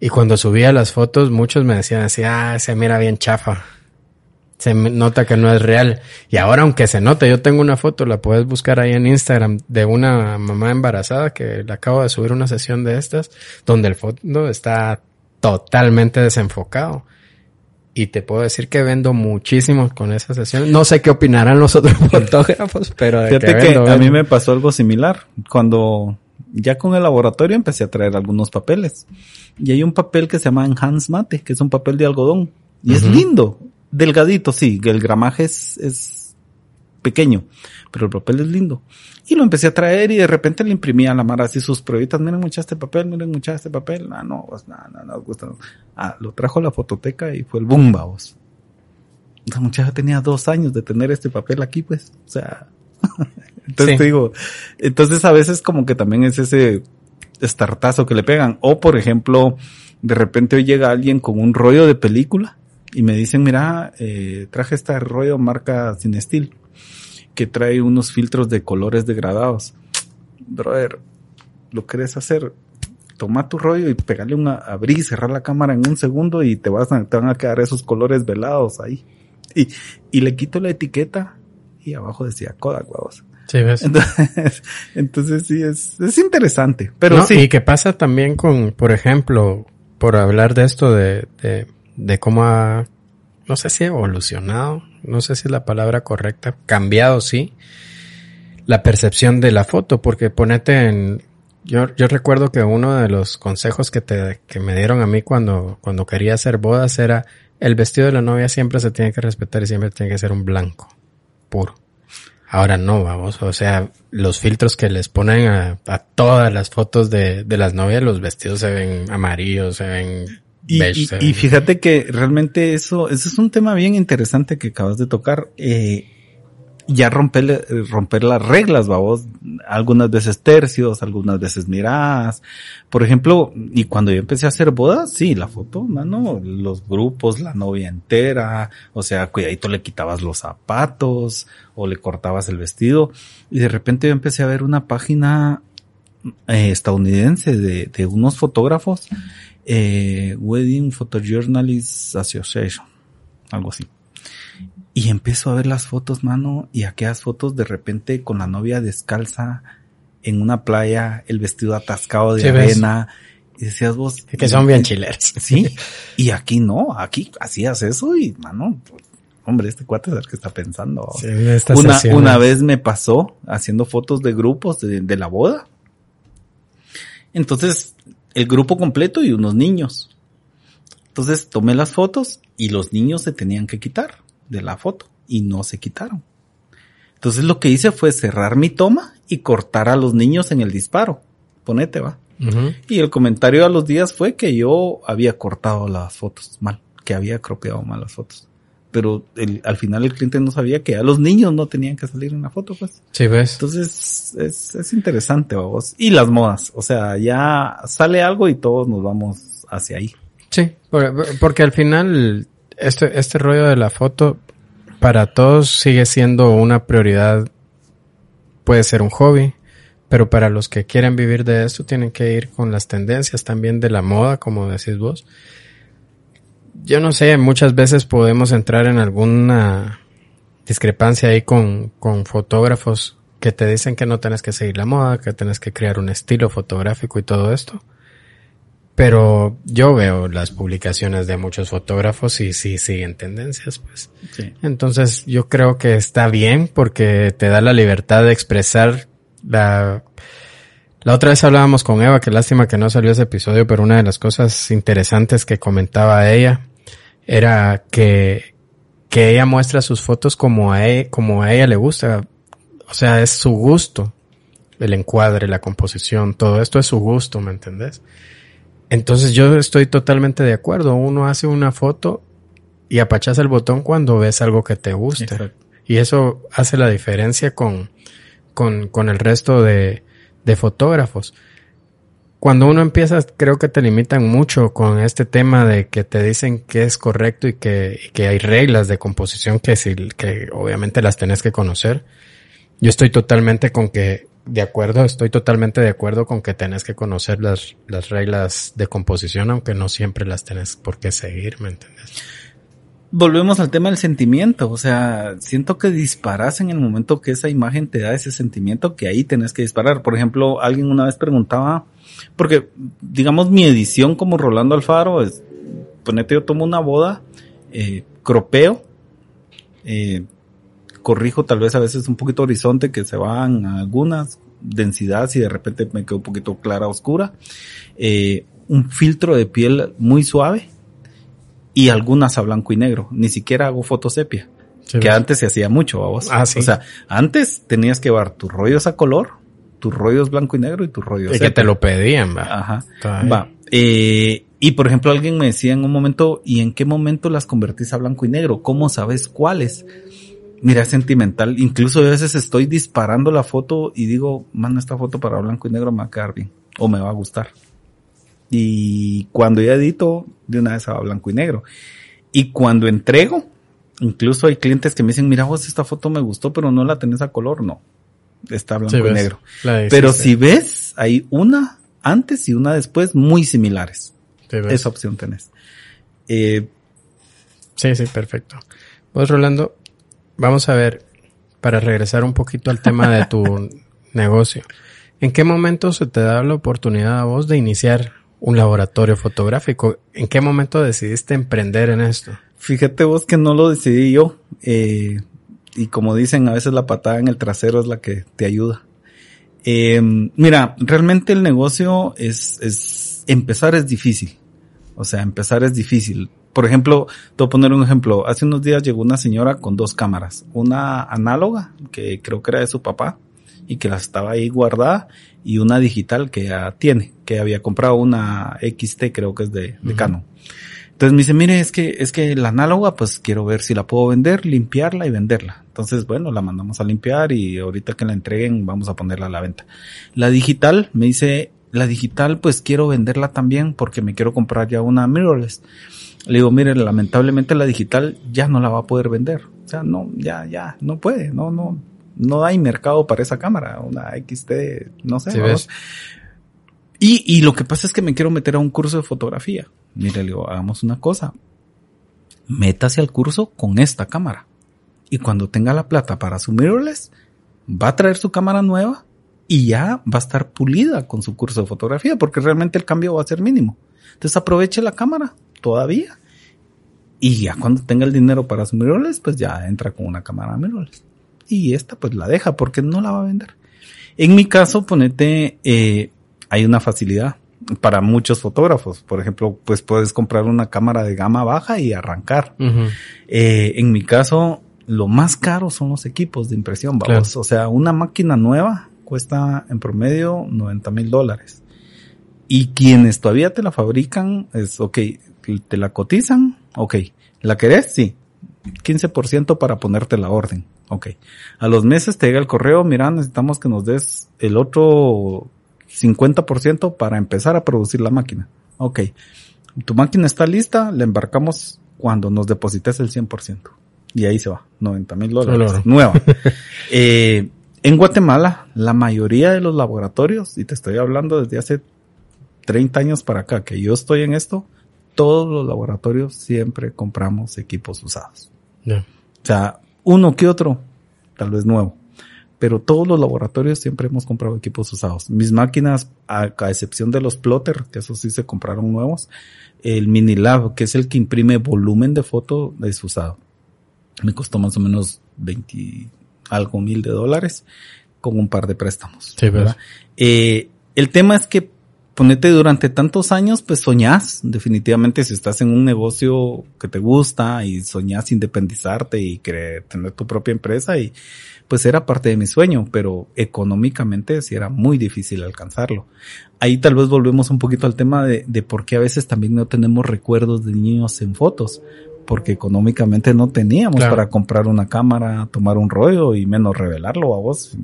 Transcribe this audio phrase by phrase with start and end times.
[0.00, 3.64] Y cuando subía las fotos, muchos me decían así, ah, se mira bien chafa.
[4.58, 6.00] Se nota que no es real.
[6.28, 9.58] Y ahora, aunque se note, yo tengo una foto, la puedes buscar ahí en Instagram,
[9.68, 13.30] de una mamá embarazada que le acabo de subir una sesión de estas,
[13.64, 15.00] donde el fondo está
[15.40, 17.04] totalmente desenfocado
[17.98, 20.70] y te puedo decir que vendo muchísimo con esa sesión.
[20.70, 24.70] No sé qué opinarán los otros fotógrafos, pero Fíjate que, a mí me pasó algo
[24.70, 25.26] similar.
[25.50, 26.16] Cuando
[26.52, 29.08] ya con el laboratorio empecé a traer algunos papeles.
[29.58, 32.50] Y hay un papel que se llama Enhanced Mate, que es un papel de algodón.
[32.84, 33.58] Y es lindo.
[33.90, 34.80] Delgadito, sí.
[34.84, 36.27] El gramaje es, es
[37.02, 37.44] pequeño.
[37.90, 38.82] Pero el papel es lindo.
[39.28, 41.82] Y lo empecé a traer y de repente le imprimía a la Mara así sus
[41.82, 42.20] pruebitas.
[42.20, 44.08] Miren mucha este papel, miren mucha este papel.
[44.10, 45.48] Ah, no, pues nada, nada, no, gusta.
[45.96, 48.36] Ah, lo trajo a la fototeca y fue el boom, vamos.
[49.46, 52.12] La muchacha tenía dos años de tener este papel aquí, pues.
[52.26, 52.68] O sea,
[53.66, 54.32] entonces te digo,
[54.78, 56.82] entonces a veces como que también es ese
[57.40, 58.58] estartazo que le pegan.
[58.62, 59.56] O por ejemplo,
[60.00, 62.56] de repente hoy llega alguien con un rollo de película
[62.94, 66.54] y me dicen, mira, eh, traje este rollo marca Cinestil
[67.38, 69.72] que trae unos filtros de colores degradados.
[70.44, 70.98] Brother,
[71.70, 72.52] lo querés hacer,
[73.16, 76.56] toma tu rollo y pegarle una, abrir y cerrar la cámara en un segundo y
[76.56, 79.04] te vas a, te van a quedar esos colores velados ahí.
[79.54, 79.68] Y,
[80.10, 81.36] y le quito la etiqueta
[81.80, 83.22] y abajo decía Kodak, vamos.
[83.46, 83.84] Sí, ves.
[83.84, 84.62] Entonces,
[84.96, 86.90] entonces sí, es, es interesante.
[86.98, 87.42] Pero sí.
[87.42, 89.64] Y que pasa también con, por ejemplo,
[89.98, 92.88] por hablar de esto de, de, de cómo ha,
[93.46, 97.54] no sé si evolucionado, no sé si es la palabra correcta, cambiado sí,
[98.66, 101.22] la percepción de la foto, porque ponete en,
[101.64, 105.22] yo, yo recuerdo que uno de los consejos que te, que me dieron a mí
[105.22, 107.26] cuando, cuando quería hacer bodas era,
[107.60, 110.32] el vestido de la novia siempre se tiene que respetar y siempre tiene que ser
[110.32, 110.88] un blanco,
[111.48, 111.74] puro.
[112.50, 117.10] Ahora no, vamos, o sea, los filtros que les ponen a, a todas las fotos
[117.10, 120.24] de, de las novias, los vestidos se ven amarillos, se ven
[120.68, 125.48] y, fíjate que realmente eso, eso es un tema bien interesante que acabas de tocar.
[125.56, 126.12] Eh,
[126.90, 129.26] ya romper, romper las reglas, vamos,
[129.66, 132.42] algunas veces tercios, algunas veces miradas.
[132.88, 137.40] Por ejemplo, y cuando yo empecé a hacer bodas, sí, la foto, mano, los grupos,
[137.40, 143.12] la novia entera, o sea, cuidadito le quitabas los zapatos o le cortabas el vestido.
[143.50, 145.60] Y de repente yo empecé a ver una página
[146.46, 149.08] eh, estadounidense de, de unos fotógrafos
[149.70, 152.86] eh, Wedding Photojournalists Association,
[153.50, 153.86] algo así.
[154.94, 158.80] Y empiezo a ver las fotos, mano, y aquellas fotos de repente con la novia
[158.80, 159.62] descalza
[160.22, 163.08] en una playa, el vestido atascado de arena.
[163.58, 164.24] Y decías vos.
[164.24, 165.34] Que son bien chileros.
[165.38, 165.76] Sí.
[166.16, 168.80] Y aquí no, aquí hacías eso y, mano,
[169.44, 171.12] hombre, este cuate es el que está pensando.
[171.76, 175.66] una, una vez me pasó haciendo fotos de grupos de, de la boda.
[177.34, 177.94] Entonces,
[178.38, 180.16] el grupo completo y unos niños.
[181.08, 184.18] Entonces tomé las fotos y los niños se tenían que quitar
[184.48, 186.22] de la foto y no se quitaron.
[187.14, 190.70] Entonces lo que hice fue cerrar mi toma y cortar a los niños en el
[190.70, 191.20] disparo.
[191.64, 192.18] Ponete, va.
[192.88, 197.14] Y el comentario a los días fue que yo había cortado las fotos mal, que
[197.14, 198.47] había cropeado mal las fotos.
[198.90, 199.26] Pero
[199.64, 202.42] al final el cliente no sabía que a los niños no tenían que salir en
[202.42, 203.02] la foto, pues.
[203.10, 203.54] Sí, ves.
[203.54, 205.94] Entonces es, es interesante, vamos.
[205.98, 210.12] Y las modas, o sea, ya sale algo y todos nos vamos hacia ahí.
[210.50, 210.72] Sí,
[211.40, 214.38] porque al final este, este rollo de la foto
[215.00, 217.48] para todos sigue siendo una prioridad.
[218.64, 219.54] Puede ser un hobby,
[220.08, 223.80] pero para los que quieren vivir de esto tienen que ir con las tendencias también
[223.80, 225.26] de la moda, como decís vos.
[226.84, 230.00] Yo no sé, muchas veces podemos entrar en alguna
[230.66, 235.18] discrepancia ahí con, con fotógrafos que te dicen que no tienes que seguir la moda,
[235.18, 237.82] que tienes que crear un estilo fotográfico y todo esto.
[238.94, 244.10] Pero yo veo las publicaciones de muchos fotógrafos y sí siguen tendencias, pues.
[244.60, 249.06] Entonces yo creo que está bien porque te da la libertad de expresar
[249.46, 250.02] la...
[251.02, 253.98] La otra vez hablábamos con Eva, que lástima que no salió ese episodio, pero una
[253.98, 256.67] de las cosas interesantes que comentaba ella
[257.28, 258.54] era que,
[259.10, 262.26] que ella muestra sus fotos como a, ella, como a ella le gusta.
[262.88, 264.14] O sea, es su gusto.
[264.80, 268.00] El encuadre, la composición, todo esto es su gusto, ¿me entendés?
[268.90, 270.94] Entonces yo estoy totalmente de acuerdo.
[270.94, 272.22] Uno hace una foto
[272.88, 275.52] y apachas el botón cuando ves algo que te gusta.
[275.84, 277.90] Y eso hace la diferencia con,
[278.54, 280.02] con, con el resto de,
[280.44, 281.34] de fotógrafos.
[282.40, 286.60] Cuando uno empieza, creo que te limitan mucho con este tema de que te dicen
[286.60, 291.02] que es correcto y que, y que hay reglas de composición que, si, que obviamente
[291.02, 292.04] las tenés que conocer.
[292.80, 296.94] Yo estoy totalmente con que de acuerdo, estoy totalmente de acuerdo con que tenés que
[296.94, 301.68] conocer las, las reglas de composición, aunque no siempre las tenés por qué seguir, ¿me
[301.68, 302.22] entiendes?
[303.10, 307.48] Volvemos al tema del sentimiento, o sea, siento que disparas en el momento que esa
[307.48, 310.02] imagen te da ese sentimiento que ahí tenés que disparar.
[310.02, 311.86] Por ejemplo, alguien una vez preguntaba,
[312.36, 312.68] porque
[313.00, 315.42] digamos mi edición como Rolando Alfaro es,
[316.04, 317.22] ponete yo tomo una boda,
[317.72, 318.82] eh, cropeo,
[319.84, 320.24] eh,
[321.00, 325.48] corrijo tal vez a veces un poquito horizonte que se van algunas densidades y de
[325.48, 327.32] repente me quedo un poquito clara oscura.
[327.96, 330.68] Eh, un filtro de piel muy suave
[331.78, 333.06] y algunas a blanco y negro.
[333.12, 334.48] Ni siquiera hago fotosepia.
[335.00, 336.28] que antes se hacía mucho, vos.
[336.28, 336.58] Ah, sí.
[336.58, 339.34] O sea, antes tenías que ver tus rollos a color,
[339.78, 342.42] tus rollos blanco y negro y tus rollos Y que te lo pedían, va.
[342.42, 342.84] Ajá.
[343.30, 343.48] Va.
[343.70, 347.46] Eh, y por ejemplo, alguien me decía en un momento, ¿y en qué momento las
[347.46, 348.60] convertís a blanco y negro?
[348.60, 349.86] ¿Cómo sabes cuáles?
[350.60, 351.60] Mira, es sentimental.
[351.60, 355.70] Incluso a veces estoy disparando la foto y digo, manda esta foto para blanco y
[355.70, 356.50] negro me va a quedar bien.
[356.80, 357.50] O me va a gustar.
[358.50, 361.64] Y cuando ya edito, de una vez a blanco y negro.
[362.32, 363.46] Y cuando entrego,
[364.00, 366.98] incluso hay clientes que me dicen, mira vos, esta foto me gustó, pero no la
[366.98, 367.62] tenés a color.
[367.62, 367.80] No.
[368.50, 369.40] Está blanco y negro.
[369.62, 374.14] Pero si ves, hay una antes y una después muy similares.
[374.50, 375.50] Esa opción tenés.
[376.28, 376.68] Eh,
[377.74, 378.58] sí, sí, perfecto.
[379.12, 379.76] Pues Rolando,
[380.36, 381.04] vamos a ver,
[381.60, 383.68] para regresar un poquito al tema de tu
[384.12, 384.62] negocio,
[385.20, 389.98] ¿en qué momento se te da la oportunidad a vos de iniciar un laboratorio fotográfico?
[390.12, 392.32] ¿En qué momento decidiste emprender en esto?
[392.56, 394.36] Fíjate vos que no lo decidí yo.
[394.62, 395.20] Eh,
[395.74, 398.82] y como dicen, a veces la patada en el trasero es la que te ayuda.
[399.64, 404.38] Eh, mira, realmente el negocio es, es, empezar es difícil.
[404.96, 406.30] O sea, empezar es difícil.
[406.52, 408.26] Por ejemplo, te voy a poner un ejemplo.
[408.26, 410.44] Hace unos días llegó una señora con dos cámaras.
[410.52, 413.18] Una análoga, que creo que era de su papá,
[413.68, 415.06] y que la estaba ahí guardada,
[415.44, 419.76] y una digital que ya tiene, que había comprado una XT, creo que es de,
[419.80, 420.24] de Canon.
[420.98, 423.86] Entonces me dice, mire, es que, es que la análoga, pues quiero ver si la
[423.86, 425.62] puedo vender, limpiarla y venderla.
[425.68, 429.28] Entonces, bueno, la mandamos a limpiar y ahorita que la entreguen vamos a ponerla a
[429.28, 429.64] la venta.
[430.16, 434.82] La digital, me dice, la digital, pues quiero venderla también porque me quiero comprar ya
[434.82, 435.62] una mirrorless.
[436.26, 439.42] Le digo, mire, lamentablemente la digital ya no la va a poder vender.
[439.64, 441.78] O sea, no, ya, ya, no puede, no, no,
[442.18, 445.40] no hay mercado para esa cámara, una XT, no sé.
[446.98, 449.68] Y, y lo que pasa es que me quiero meter a un curso de fotografía.
[449.94, 451.32] Mire, le digo, hagamos una cosa.
[452.48, 454.46] Métase al curso con esta cámara.
[455.10, 457.12] Y cuando tenga la plata para su mirrorless,
[457.70, 459.04] va a traer su cámara nueva
[459.46, 463.14] y ya va a estar pulida con su curso de fotografía, porque realmente el cambio
[463.14, 463.76] va a ser mínimo.
[464.14, 466.18] Entonces aproveche la cámara todavía.
[467.20, 470.56] Y ya cuando tenga el dinero para su mirrorless, pues ya entra con una cámara
[470.56, 471.04] mirrorless.
[471.48, 473.56] Y esta pues la deja porque no la va a vender.
[474.16, 476.10] En mi caso, ponete, eh,
[476.50, 477.36] hay una facilidad
[477.80, 479.02] para muchos fotógrafos.
[479.02, 482.54] Por ejemplo, pues puedes comprar una cámara de gama baja y arrancar.
[483.28, 487.36] eh, en mi caso, lo más caro son los equipos de impresión, vamos.
[487.36, 491.62] O sea, una máquina nueva cuesta en promedio 90 mil dólares.
[492.48, 494.98] Y quienes todavía te la fabrican es, ok,
[495.68, 496.96] te la cotizan, ok.
[497.42, 497.94] ¿La querés?
[497.94, 498.16] Sí.
[498.64, 500.64] 15% para ponerte la orden.
[500.88, 501.08] Ok.
[501.58, 505.48] A los meses te llega el correo, mira, necesitamos que nos des el otro
[505.88, 508.48] 50% para empezar a producir la máquina.
[508.78, 509.00] Ok.
[509.84, 513.58] Tu máquina está lista, la embarcamos cuando nos deposites el 100%.
[514.14, 515.84] Y ahí se va, 90 mil dólares.
[515.84, 516.14] Nueva.
[516.90, 517.48] eh,
[517.82, 521.80] en Guatemala, la mayoría de los laboratorios, y te estoy hablando desde hace
[522.66, 524.66] 30 años para acá que yo estoy en esto,
[525.18, 528.52] todos los laboratorios siempre compramos equipos usados.
[528.84, 529.04] Yeah.
[529.42, 530.80] O sea, uno que otro,
[531.36, 531.96] tal vez nuevo.
[532.60, 535.28] Pero todos los laboratorios siempre hemos comprado equipos usados.
[535.28, 539.28] Mis máquinas, a, a excepción de los plotter, que esos sí se compraron nuevos,
[539.82, 543.38] el Minilab, que es el que imprime volumen de foto, es usado.
[544.22, 546.10] Me costó más o menos 20
[546.48, 547.64] algo mil de dólares
[548.20, 549.34] con un par de préstamos.
[549.36, 549.76] Sí, ¿verdad?
[550.16, 551.72] Eh, el tema es que
[552.18, 557.64] ponete durante tantos años, pues soñás, definitivamente si estás en un negocio que te gusta
[557.64, 561.12] y soñás independizarte y querer tener tu propia empresa y
[561.68, 566.06] pues era parte de mi sueño, pero económicamente sí era muy difícil alcanzarlo.
[566.58, 569.54] Ahí tal vez volvemos un poquito al tema de, de por qué a veces también
[569.54, 571.82] no tenemos recuerdos de niños en fotos,
[572.26, 574.16] porque económicamente no teníamos Claro.
[574.16, 577.78] para comprar una cámara, tomar un rollo y menos revelarlo a vos.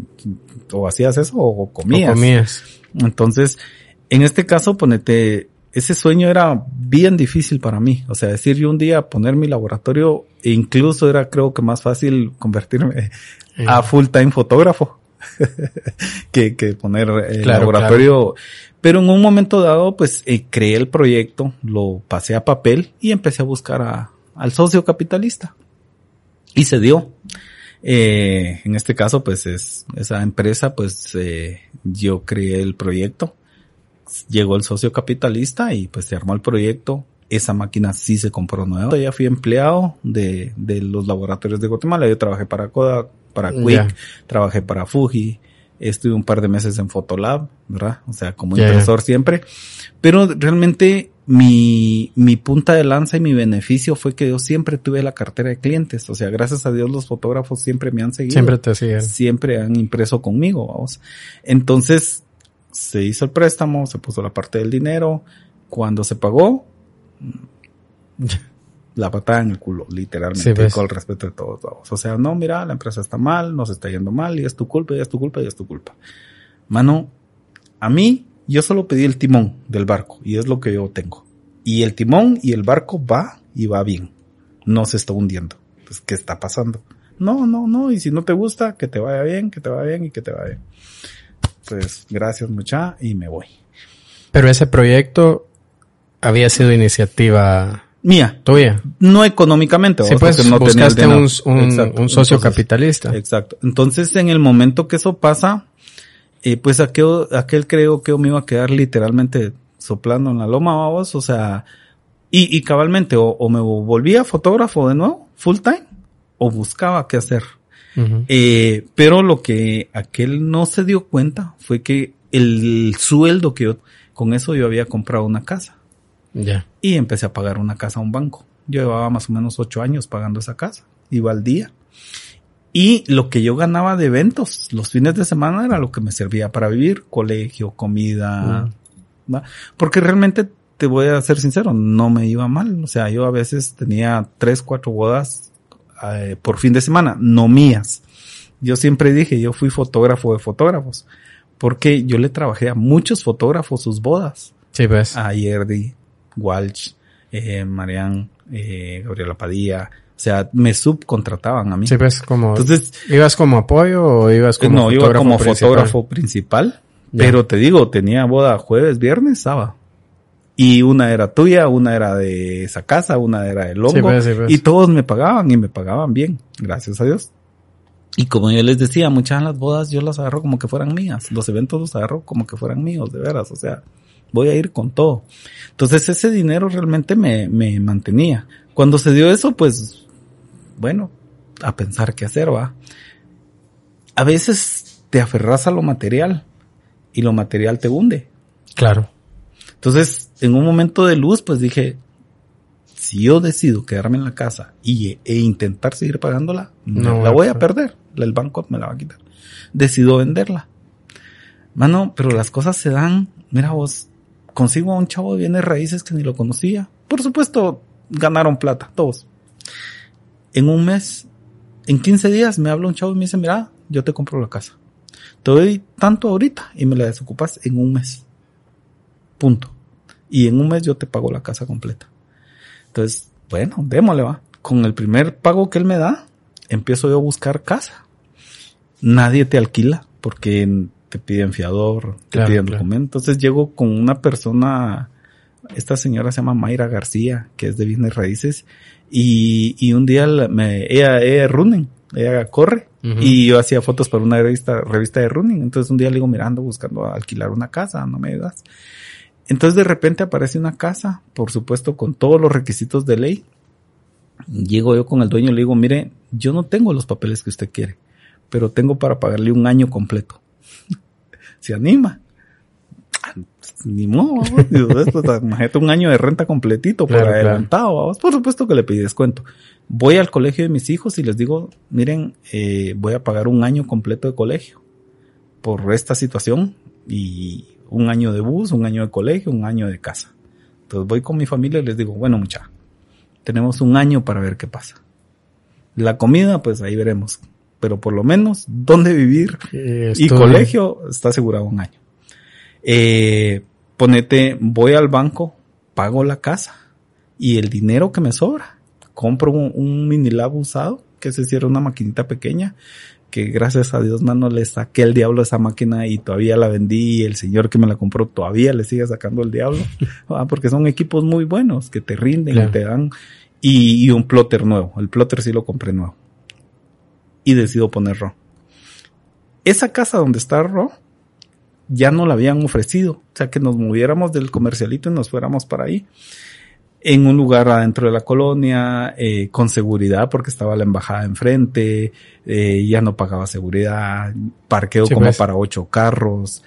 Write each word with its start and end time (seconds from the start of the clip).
O 0.72 0.88
hacías 0.88 1.18
eso 1.18 1.36
o 1.36 1.72
comías. 1.72 2.10
O 2.10 2.14
comías. 2.14 2.64
Entonces, 2.94 3.58
en 4.10 4.22
este 4.22 4.46
caso, 4.46 4.76
ponete, 4.76 5.48
ese 5.72 5.94
sueño 5.94 6.28
era 6.28 6.64
bien 6.76 7.16
difícil 7.16 7.60
para 7.60 7.80
mí. 7.80 8.04
O 8.08 8.14
sea, 8.14 8.28
decir 8.28 8.56
yo 8.56 8.70
un 8.70 8.78
día 8.78 9.08
poner 9.08 9.36
mi 9.36 9.46
laboratorio, 9.48 10.24
e 10.42 10.50
incluso 10.50 11.08
era 11.10 11.30
creo 11.30 11.52
que 11.52 11.62
más 11.62 11.82
fácil 11.82 12.32
convertirme 12.38 13.10
a 13.66 13.82
full 13.82 14.06
time 14.06 14.30
fotógrafo 14.30 14.98
que, 16.32 16.54
que 16.56 16.74
poner 16.74 17.08
el 17.28 17.42
Claro, 17.42 17.60
laboratorio. 17.60 18.34
Pero 18.80 19.00
en 19.00 19.08
un 19.08 19.22
momento 19.22 19.62
dado, 19.62 19.96
pues 19.96 20.22
eh, 20.26 20.44
creé 20.50 20.76
el 20.76 20.88
proyecto, 20.88 21.54
lo 21.62 22.02
pasé 22.06 22.34
a 22.34 22.44
papel 22.44 22.92
y 23.00 23.12
empecé 23.12 23.42
a 23.42 23.46
buscar 23.46 23.80
a, 23.82 24.10
al 24.34 24.52
socio 24.52 24.84
capitalista. 24.84 25.54
Y 26.54 26.64
se 26.64 26.78
dio. 26.78 27.10
Eh, 27.82 28.60
en 28.64 28.76
este 28.76 28.94
caso, 28.94 29.24
pues 29.24 29.46
es 29.46 29.86
esa 29.96 30.22
empresa, 30.22 30.74
pues 30.74 31.14
eh, 31.14 31.62
yo 31.82 32.24
creé 32.24 32.60
el 32.62 32.74
proyecto. 32.76 33.34
Llegó 34.28 34.56
el 34.56 34.62
socio 34.62 34.92
capitalista 34.92 35.74
y 35.74 35.88
pues 35.88 36.06
se 36.06 36.16
armó 36.16 36.34
el 36.34 36.40
proyecto. 36.40 37.04
Esa 37.30 37.54
máquina 37.54 37.92
sí 37.92 38.18
se 38.18 38.30
compró 38.30 38.66
nueva. 38.66 38.96
Ya 38.96 39.12
fui 39.12 39.26
empleado 39.26 39.96
de, 40.02 40.52
de 40.56 40.82
los 40.82 41.06
laboratorios 41.06 41.60
de 41.60 41.68
Guatemala. 41.68 42.08
Yo 42.08 42.18
trabajé 42.18 42.46
para 42.46 42.68
Kodak, 42.68 43.08
para 43.32 43.52
Quick, 43.52 43.94
trabajé 44.26 44.62
para 44.62 44.86
Fuji. 44.86 45.40
Estuve 45.80 46.12
un 46.14 46.22
par 46.22 46.40
de 46.40 46.48
meses 46.48 46.78
en 46.78 46.88
Photolab, 46.88 47.48
¿verdad? 47.68 48.00
O 48.06 48.12
sea, 48.12 48.34
como 48.34 48.56
impresor 48.56 49.02
siempre. 49.02 49.42
Pero 50.00 50.26
realmente 50.26 51.10
mi, 51.26 52.12
mi 52.14 52.36
punta 52.36 52.74
de 52.74 52.84
lanza 52.84 53.16
y 53.16 53.20
mi 53.20 53.32
beneficio 53.32 53.96
fue 53.96 54.14
que 54.14 54.28
yo 54.28 54.38
siempre 54.38 54.78
tuve 54.78 55.02
la 55.02 55.12
cartera 55.12 55.48
de 55.48 55.58
clientes. 55.58 56.08
O 56.10 56.14
sea, 56.14 56.30
gracias 56.30 56.66
a 56.66 56.72
Dios 56.72 56.90
los 56.90 57.06
fotógrafos 57.06 57.60
siempre 57.60 57.90
me 57.90 58.02
han 58.02 58.12
seguido. 58.12 58.34
Siempre 58.34 58.58
te 58.58 58.74
siguen. 58.74 59.02
Siempre 59.02 59.60
han 59.60 59.76
impreso 59.76 60.20
conmigo, 60.20 60.66
vamos. 60.66 61.00
Entonces, 61.42 62.23
se 62.74 63.02
hizo 63.02 63.24
el 63.24 63.30
préstamo, 63.30 63.86
se 63.86 63.98
puso 63.98 64.20
la 64.20 64.34
parte 64.34 64.58
del 64.58 64.68
dinero. 64.68 65.22
Cuando 65.70 66.02
se 66.02 66.16
pagó, 66.16 66.66
la 68.96 69.10
patada 69.10 69.40
en 69.42 69.52
el 69.52 69.58
culo, 69.58 69.86
literalmente, 69.90 70.42
Sí, 70.42 70.54
pues. 70.54 70.74
con 70.74 70.82
el 70.84 70.88
respeto 70.90 71.26
de 71.26 71.32
todos, 71.32 71.62
vamos. 71.62 71.90
O 71.90 71.96
sea, 71.96 72.16
no, 72.18 72.34
mira, 72.34 72.64
la 72.66 72.72
empresa 72.72 73.00
está 73.00 73.16
mal, 73.16 73.54
nos 73.54 73.70
está 73.70 73.88
yendo 73.88 74.10
mal, 74.10 74.38
y 74.38 74.44
es 74.44 74.56
tu 74.56 74.66
culpa, 74.66 74.94
y 74.94 75.00
es 75.00 75.08
tu 75.08 75.18
culpa, 75.18 75.40
y 75.40 75.46
es 75.46 75.54
tu 75.54 75.66
culpa. 75.66 75.94
Mano, 76.68 77.08
a 77.78 77.88
mí, 77.88 78.26
yo 78.46 78.60
solo 78.60 78.88
pedí 78.88 79.04
el 79.04 79.18
timón 79.18 79.54
del 79.68 79.84
barco, 79.84 80.18
y 80.24 80.36
es 80.36 80.48
lo 80.48 80.58
que 80.60 80.72
yo 80.74 80.90
tengo. 80.90 81.24
Y 81.62 81.82
el 81.82 81.94
timón 81.94 82.38
y 82.42 82.52
el 82.52 82.62
barco 82.62 83.04
va 83.04 83.40
y 83.54 83.66
va 83.66 83.82
bien. 83.84 84.10
No 84.66 84.84
se 84.84 84.96
está 84.96 85.12
hundiendo. 85.12 85.56
Pues, 85.86 86.00
¿qué 86.00 86.14
está 86.14 86.40
pasando? 86.40 86.82
No, 87.18 87.46
no, 87.46 87.66
no, 87.68 87.92
y 87.92 88.00
si 88.00 88.10
no 88.10 88.24
te 88.24 88.32
gusta, 88.32 88.76
que 88.76 88.88
te 88.88 88.98
vaya 88.98 89.22
bien, 89.22 89.50
que 89.50 89.60
te 89.60 89.68
vaya 89.68 89.88
bien 89.88 90.04
y 90.04 90.10
que 90.10 90.22
te 90.22 90.32
vaya 90.32 90.44
bien. 90.46 90.60
Pues, 91.68 92.06
gracias 92.10 92.50
mucha, 92.50 92.96
y 93.00 93.14
me 93.14 93.28
voy. 93.28 93.46
Pero 94.32 94.48
ese 94.48 94.66
proyecto 94.66 95.46
había 96.20 96.48
sido 96.50 96.72
iniciativa 96.72 97.84
Mía, 98.02 98.40
tuya. 98.44 98.82
no 98.98 99.24
económicamente, 99.24 100.02
Sí, 100.04 100.14
pues 100.18 100.36
porque 100.36 100.50
no 100.50 100.58
tenía 100.58 100.84
buscaste 100.86 101.02
dinero. 101.02 101.18
un, 101.44 101.52
un- 101.58 101.64
Exacto. 101.70 102.02
un 102.02 102.08
socio 102.08 102.36
Entonces, 102.36 102.54
capitalista. 102.56 103.16
Exacto. 103.16 103.58
Entonces, 103.62 104.14
en 104.16 104.28
el 104.28 104.38
momento 104.38 104.88
que 104.88 104.96
eso 104.96 105.16
pasa, 105.18 105.66
eh, 106.42 106.56
pues 106.56 106.80
aquel, 106.80 107.26
aquel 107.32 107.66
creo 107.66 108.02
que 108.02 108.16
me 108.18 108.28
iba 108.28 108.40
a 108.40 108.44
quedar 108.46 108.70
literalmente 108.70 109.52
soplando 109.78 110.30
en 110.30 110.38
la 110.38 110.46
loma, 110.46 110.74
vamos, 110.76 111.14
o 111.14 111.20
sea, 111.22 111.64
y, 112.30 112.54
y 112.56 112.62
cabalmente, 112.62 113.16
o, 113.16 113.24
o 113.28 113.48
me 113.48 113.60
volvía 113.60 114.24
fotógrafo 114.24 114.88
de 114.88 114.94
nuevo, 114.96 115.28
full 115.36 115.58
time, 115.58 115.84
o 116.38 116.50
buscaba 116.50 117.06
qué 117.08 117.16
hacer. 117.18 117.42
Eh, 118.28 118.86
pero 118.94 119.22
lo 119.22 119.40
que 119.42 119.88
aquel 119.92 120.50
no 120.50 120.66
se 120.66 120.84
dio 120.84 121.06
cuenta 121.06 121.54
fue 121.58 121.82
que 121.82 122.14
el 122.32 122.94
sueldo 122.98 123.54
que 123.54 123.64
yo, 123.64 123.76
con 124.12 124.34
eso 124.34 124.54
yo 124.54 124.66
había 124.66 124.86
comprado 124.86 125.24
una 125.24 125.44
casa 125.44 125.76
Ya. 126.32 126.66
y 126.80 126.94
empecé 126.94 127.26
a 127.26 127.32
pagar 127.32 127.58
una 127.58 127.76
casa 127.76 128.00
a 128.00 128.02
un 128.02 128.10
banco. 128.12 128.44
Yo 128.66 128.80
llevaba 128.82 129.10
más 129.10 129.28
o 129.30 129.32
menos 129.32 129.58
ocho 129.60 129.82
años 129.82 130.06
pagando 130.06 130.40
esa 130.40 130.56
casa. 130.56 130.84
Iba 131.10 131.30
al 131.30 131.44
día. 131.44 131.70
Y 132.72 133.04
lo 133.06 133.30
que 133.30 133.42
yo 133.42 133.54
ganaba 133.54 133.96
de 133.96 134.06
eventos 134.06 134.72
los 134.72 134.90
fines 134.90 135.14
de 135.14 135.24
semana 135.24 135.64
era 135.64 135.78
lo 135.78 135.92
que 135.92 136.00
me 136.00 136.10
servía 136.10 136.50
para 136.50 136.68
vivir, 136.68 137.04
colegio, 137.08 137.70
comida. 137.70 138.68
Porque 139.76 140.00
realmente 140.00 140.48
te 140.76 140.86
voy 140.86 141.06
a 141.06 141.20
ser 141.20 141.38
sincero, 141.38 141.72
no 141.72 142.10
me 142.10 142.26
iba 142.26 142.48
mal. 142.48 142.82
O 142.82 142.86
sea, 142.88 143.08
yo 143.10 143.24
a 143.26 143.30
veces 143.30 143.74
tenía 143.74 144.26
tres, 144.38 144.60
cuatro 144.62 144.90
bodas 144.90 145.52
eh, 146.12 146.36
por 146.40 146.58
fin 146.58 146.72
de 146.72 146.80
semana, 146.80 147.16
no 147.18 147.48
mías. 147.48 148.02
Yo 148.60 148.76
siempre 148.76 149.12
dije, 149.12 149.40
yo 149.40 149.52
fui 149.52 149.70
fotógrafo 149.70 150.32
de 150.32 150.38
fotógrafos. 150.38 151.06
Porque 151.58 152.04
yo 152.04 152.18
le 152.18 152.28
trabajé 152.28 152.68
a 152.68 152.74
muchos 152.74 153.22
fotógrafos 153.22 153.82
sus 153.82 154.00
bodas 154.02 154.54
Sí, 154.72 154.88
pues. 154.88 155.16
a 155.16 155.32
Yerdi, 155.32 155.94
Walsh, 156.36 156.92
eh, 157.30 157.64
Marian, 157.64 158.28
eh, 158.52 159.02
Gabriela 159.04 159.34
Padilla. 159.34 159.90
O 160.16 160.18
sea, 160.24 160.48
me 160.52 160.74
subcontrataban 160.74 161.72
a 161.72 161.76
mí. 161.76 161.86
Sí, 161.86 161.96
pues, 161.96 162.22
como... 162.22 162.50
Entonces, 162.50 162.92
¿Ibas 163.08 163.36
como 163.36 163.58
apoyo 163.58 164.04
o 164.04 164.30
ibas 164.30 164.58
como 164.58 164.74
no, 164.78 164.92
iba 164.92 165.02
fotógrafo 165.02 165.18
como 165.24 165.36
principal? 165.38 165.68
fotógrafo 165.68 166.08
principal, 166.08 166.80
Pero 167.16 167.46
te 167.46 167.56
digo, 167.56 167.88
tenía 167.90 168.24
boda 168.24 168.58
jueves, 168.58 168.98
viernes, 168.98 169.42
sábado. 169.42 169.76
Y 170.56 170.82
una 170.82 171.12
era 171.12 171.32
tuya, 171.32 171.66
una 171.68 171.96
era 171.96 172.14
de 172.14 172.64
esa 172.64 172.82
casa, 172.82 173.18
una 173.18 173.46
era 173.46 173.66
de 173.66 173.74
Longo. 173.74 174.00
pues, 174.00 174.24
sí, 174.24 174.30
pues. 174.36 174.50
Y 174.52 174.58
todos 174.58 174.88
me 174.88 175.02
pagaban 175.02 175.50
y 175.50 175.56
me 175.56 175.68
pagaban 175.68 176.14
bien, 176.14 176.38
gracias 176.58 177.00
a 177.00 177.04
Dios. 177.04 177.30
Y 178.16 178.26
como 178.26 178.50
yo 178.52 178.62
les 178.62 178.78
decía, 178.78 179.10
muchas 179.10 179.40
de 179.40 179.46
las 179.46 179.58
bodas 179.58 179.90
yo 179.90 180.00
las 180.00 180.18
agarro 180.20 180.40
como 180.40 180.58
que 180.58 180.68
fueran 180.68 180.94
mías. 180.94 181.32
Los 181.32 181.48
eventos 181.48 181.80
los 181.80 181.96
agarro 181.96 182.20
como 182.20 182.46
que 182.46 182.56
fueran 182.56 182.84
míos, 182.84 183.10
de 183.12 183.18
veras. 183.18 183.50
O 183.50 183.56
sea, 183.56 183.82
voy 184.30 184.48
a 184.48 184.54
ir 184.54 184.70
con 184.70 184.90
todo. 184.90 185.24
Entonces 185.70 186.08
ese 186.08 186.30
dinero 186.30 186.68
realmente 186.68 187.16
me, 187.16 187.48
me 187.48 187.80
mantenía. 187.80 188.46
Cuando 188.72 188.98
se 188.98 189.12
dio 189.12 189.30
eso, 189.30 189.56
pues, 189.56 190.06
bueno, 190.76 191.10
a 191.62 191.74
pensar 191.74 192.14
qué 192.14 192.24
hacer, 192.24 192.52
va. 192.52 192.74
A 194.14 194.22
veces 194.22 195.02
te 195.10 195.20
aferras 195.20 195.66
a 195.66 195.72
lo 195.72 195.82
material 195.82 196.44
y 197.12 197.22
lo 197.22 197.32
material 197.32 197.80
te 197.80 197.88
hunde. 197.88 198.28
Claro. 198.76 199.08
Entonces, 199.74 200.23
en 200.44 200.54
un 200.54 200.64
momento 200.64 201.06
de 201.06 201.16
luz, 201.16 201.40
pues 201.40 201.58
dije, 201.58 201.96
si 202.94 203.22
yo 203.22 203.40
decido 203.40 203.86
quedarme 203.86 204.18
en 204.18 204.24
la 204.24 204.34
casa 204.34 204.74
y, 204.82 205.18
e 205.24 205.36
intentar 205.36 205.94
seguir 205.94 206.20
pagándola, 206.20 206.70
No, 206.84 207.22
la 207.22 207.30
voy 207.30 207.48
a 207.48 207.58
perder. 207.58 207.96
El 208.16 208.32
banco 208.32 208.66
me 208.68 208.78
la 208.78 208.88
va 208.88 208.92
a 208.92 208.98
quitar. 208.98 209.18
Decido 209.72 210.18
venderla. 210.18 210.68
Mano, 211.74 212.12
pero 212.14 212.30
las 212.30 212.50
cosas 212.50 212.76
se 212.76 212.90
dan, 212.90 213.28
mira 213.50 213.72
vos, 213.72 214.08
consigo 214.52 214.92
a 214.92 214.98
un 214.98 215.06
chavo 215.06 215.32
de 215.32 215.40
bienes 215.40 215.64
raíces 215.64 216.02
que 216.02 216.14
ni 216.14 216.22
lo 216.22 216.36
conocía. 216.36 216.90
Por 217.08 217.22
supuesto, 217.22 217.82
ganaron 218.10 218.58
plata, 218.58 218.90
todos. 218.94 219.26
En 220.52 220.68
un 220.68 220.84
mes, 220.84 221.26
en 221.86 222.00
15 222.00 222.30
días, 222.30 222.58
me 222.58 222.68
habla 222.68 222.88
un 222.88 222.94
chavo 222.94 223.12
y 223.12 223.14
me 223.14 223.22
dice, 223.22 223.38
mira, 223.38 223.70
yo 223.88 224.04
te 224.04 224.12
compro 224.12 224.38
la 224.40 224.48
casa. 224.48 224.74
Te 225.42 225.50
doy 225.50 225.82
tanto 225.98 226.28
ahorita 226.28 226.70
y 226.74 226.84
me 226.84 226.96
la 226.96 227.06
desocupas 227.06 227.58
en 227.64 227.78
un 227.78 227.94
mes. 227.94 228.26
Punto. 229.38 229.73
Y 230.30 230.48
en 230.48 230.60
un 230.60 230.68
mes 230.68 230.82
yo 230.82 230.96
te 230.96 231.06
pago 231.06 231.30
la 231.30 231.42
casa 231.42 231.66
completa. 231.66 232.08
Entonces, 232.86 233.30
bueno, 233.50 233.76
démosle 233.78 234.22
va. 234.22 234.40
Con 234.62 234.84
el 234.84 234.94
primer 234.94 235.36
pago 235.36 235.68
que 235.70 235.78
él 235.78 235.84
me 235.84 235.98
da, 235.98 236.26
empiezo 236.68 237.08
yo 237.08 237.16
a 237.16 237.20
buscar 237.20 237.62
casa. 237.62 238.06
Nadie 239.00 239.44
te 239.44 239.58
alquila 239.58 240.06
porque 240.20 240.86
te 241.10 241.18
piden 241.18 241.52
fiador, 241.52 242.16
te 242.30 242.38
Claro, 242.38 242.48
piden 242.48 242.64
claro. 242.66 242.78
documento. 242.78 243.18
Entonces 243.18 243.38
llego 243.38 243.74
con 243.74 243.88
una 243.88 244.20
persona, 244.22 245.10
esta 245.76 245.96
señora 245.96 246.32
se 246.32 246.36
llama 246.40 246.54
Mayra 246.54 246.88
García, 246.88 247.48
que 247.56 247.68
es 247.68 247.76
de 247.76 247.84
bienes 247.84 248.14
raíces, 248.14 248.64
y, 249.10 249.76
y 249.78 249.92
un 249.92 250.06
día 250.06 250.26
me, 250.26 250.86
ella, 250.92 251.20
ella 251.20 251.44
es 251.44 251.50
running, 251.50 251.88
ella 252.14 252.46
corre, 252.46 252.88
y 253.20 253.46
yo 253.48 253.58
hacía 253.58 253.82
fotos 253.82 254.08
para 254.08 254.24
una 254.24 254.40
revista, 254.40 254.80
revista 254.80 255.20
de 255.20 255.28
running. 255.28 255.60
Entonces 255.62 255.90
un 255.90 255.98
día 255.98 256.08
le 256.08 256.14
digo, 256.14 256.26
mirando, 256.26 256.62
buscando 256.62 257.04
alquilar 257.04 257.50
una 257.50 257.70
casa, 257.70 258.06
no 258.06 258.18
me 258.18 258.30
ayudas. 258.30 258.64
Entonces 259.48 259.74
de 259.76 259.84
repente 259.84 260.22
aparece 260.22 260.58
una 260.58 260.76
casa, 260.76 261.22
por 261.34 261.50
supuesto 261.50 261.96
con 261.96 262.14
todos 262.14 262.40
los 262.40 262.50
requisitos 262.50 263.04
de 263.06 263.16
ley. 263.18 263.44
Llego 264.48 264.94
yo 264.96 265.06
con 265.06 265.22
el 265.22 265.28
dueño 265.28 265.50
y 265.50 265.52
le 265.52 265.60
digo, 265.60 265.74
mire, 265.74 266.10
yo 266.32 266.52
no 266.52 266.64
tengo 266.64 266.92
los 266.92 267.06
papeles 267.06 267.42
que 267.42 267.50
usted 267.50 267.70
quiere, 267.70 267.96
pero 268.50 268.70
tengo 268.70 268.98
para 268.98 269.20
pagarle 269.20 269.52
un 269.52 269.66
año 269.66 269.88
completo. 269.90 270.40
Se 271.60 271.74
anima. 271.74 272.20
Ah, 273.22 273.32
pues, 273.34 273.86
Ni 273.86 274.06
modo, 274.06 274.42
pues, 274.70 275.42
imagínate 275.42 275.78
un 275.78 275.90
año 275.90 276.10
de 276.10 276.18
renta 276.18 276.46
completito 276.46 277.06
por 277.06 277.16
Claro, 277.16 277.30
claro. 277.30 277.48
adelantado. 277.48 277.94
vamos. 277.96 278.18
Por 278.18 278.32
supuesto 278.32 278.66
que 278.66 278.74
le 278.74 278.82
pedí 278.82 278.98
descuento. 278.98 279.44
Voy 279.88 280.16
al 280.16 280.30
colegio 280.30 280.64
de 280.64 280.70
mis 280.70 280.88
hijos 280.90 281.18
y 281.18 281.22
les 281.22 281.36
digo, 281.36 281.70
miren, 281.90 282.34
eh, 282.52 282.94
voy 282.96 283.12
a 283.14 283.22
pagar 283.22 283.46
un 283.48 283.62
año 283.62 283.86
completo 283.86 284.28
de 284.28 284.34
colegio 284.34 284.82
por 285.60 285.92
esta 285.94 286.14
situación 286.14 286.74
y 287.06 287.66
un 287.90 288.08
año 288.08 288.32
de 288.32 288.40
bus, 288.40 288.72
un 288.72 288.86
año 288.86 289.02
de 289.02 289.10
colegio, 289.10 289.52
un 289.52 289.64
año 289.64 289.88
de 289.88 290.00
casa. 290.00 290.32
Entonces 290.82 291.08
voy 291.08 291.20
con 291.20 291.36
mi 291.36 291.46
familia 291.46 291.80
y 291.80 291.84
les 291.84 291.96
digo, 291.96 292.12
bueno 292.12 292.38
mucha, 292.38 292.70
tenemos 293.42 293.80
un 293.80 293.96
año 293.96 294.24
para 294.24 294.40
ver 294.40 294.56
qué 294.56 294.66
pasa. 294.66 294.96
La 295.96 296.18
comida, 296.18 296.62
pues 296.62 296.82
ahí 296.82 296.96
veremos. 296.96 297.40
Pero 297.80 298.00
por 298.00 298.14
lo 298.14 298.24
menos, 298.24 298.64
dónde 298.66 299.12
vivir 299.14 299.58
Y, 299.70 300.24
y 300.24 300.28
colegio 300.28 301.08
está 301.08 301.28
asegurado 301.28 301.64
un 301.64 301.80
año. 301.80 302.00
Eh, 302.82 303.62
ponete, 303.96 304.56
voy 304.60 304.94
al 304.94 305.08
banco, 305.08 305.54
pago 305.94 306.24
la 306.24 306.40
casa 306.40 306.74
y 307.38 307.58
el 307.58 307.68
dinero 307.68 308.12
que 308.12 308.20
me 308.20 308.32
sobra, 308.32 308.78
compro 309.12 309.52
un, 309.52 309.72
un 309.74 310.08
mini 310.08 310.30
lab 310.30 310.54
usado, 310.54 311.02
que 311.20 311.32
se 311.32 311.44
cierra 311.44 311.66
una 311.66 311.80
maquinita 311.80 312.26
pequeña, 312.26 312.74
que 313.34 313.46
gracias 313.46 313.94
a 313.94 314.00
Dios, 314.00 314.22
mano, 314.22 314.48
le 314.48 314.64
saqué 314.64 315.02
el 315.02 315.12
diablo 315.12 315.40
a 315.40 315.42
esa 315.42 315.58
máquina 315.58 316.06
y 316.06 316.18
todavía 316.18 316.56
la 316.56 316.68
vendí 316.68 317.22
y 317.22 317.24
el 317.24 317.34
señor 317.34 317.68
que 317.68 317.78
me 317.78 317.88
la 317.88 317.96
compró 317.96 318.28
todavía 318.28 318.72
le 318.72 318.84
sigue 318.84 319.04
sacando 319.08 319.42
el 319.42 319.50
diablo, 319.50 319.80
ah, 320.28 320.46
porque 320.46 320.68
son 320.68 320.86
equipos 320.86 321.24
muy 321.24 321.44
buenos 321.44 321.90
que 321.90 322.00
te 322.00 322.14
rinden 322.14 322.54
Claro. 322.54 322.68
y 322.68 322.72
te 322.72 322.84
dan, 322.84 323.10
y, 323.60 324.04
y 324.04 324.10
un 324.10 324.28
plotter 324.28 324.64
nuevo, 324.64 324.92
el 324.98 325.08
plotter 325.08 325.42
sí 325.42 325.52
lo 325.52 325.64
compré 325.64 325.92
nuevo. 325.92 326.14
Y 327.42 327.54
decido 327.54 327.90
poner 327.90 328.18
RAW 328.20 328.34
esa 329.64 329.92
casa 329.92 330.18
donde 330.18 330.38
está 330.38 330.62
Ro 330.62 330.92
ya 331.88 332.10
no 332.10 332.26
la 332.26 332.34
habían 332.34 332.64
ofrecido. 332.64 333.12
O 333.12 333.22
sea, 333.34 333.50
que 333.50 333.60
nos 333.60 333.76
moviéramos 333.76 334.32
del 334.32 334.50
comercialito 334.50 335.10
y 335.10 335.12
nos 335.12 335.28
fuéramos 335.28 335.66
para 335.66 335.84
ahí. 335.84 336.06
En 337.06 337.26
un 337.26 337.36
lugar 337.36 337.68
adentro 337.68 338.06
de 338.06 338.12
la 338.14 338.22
colonia, 338.22 339.14
eh, 339.18 339.50
con 339.50 339.68
seguridad, 339.68 340.30
porque 340.30 340.48
estaba 340.50 340.74
la 340.74 340.84
embajada 340.84 341.24
enfrente, 341.24 342.12
eh, 342.46 342.86
ya 342.88 343.02
no 343.02 343.14
pagaba 343.14 343.46
seguridad, 343.46 344.34
parqueo 344.68 345.04
Sí, 345.06 345.12
como 345.12 345.26
pues. 345.26 345.36
para 345.36 345.54
ocho 345.54 345.84
carros. 345.90 346.62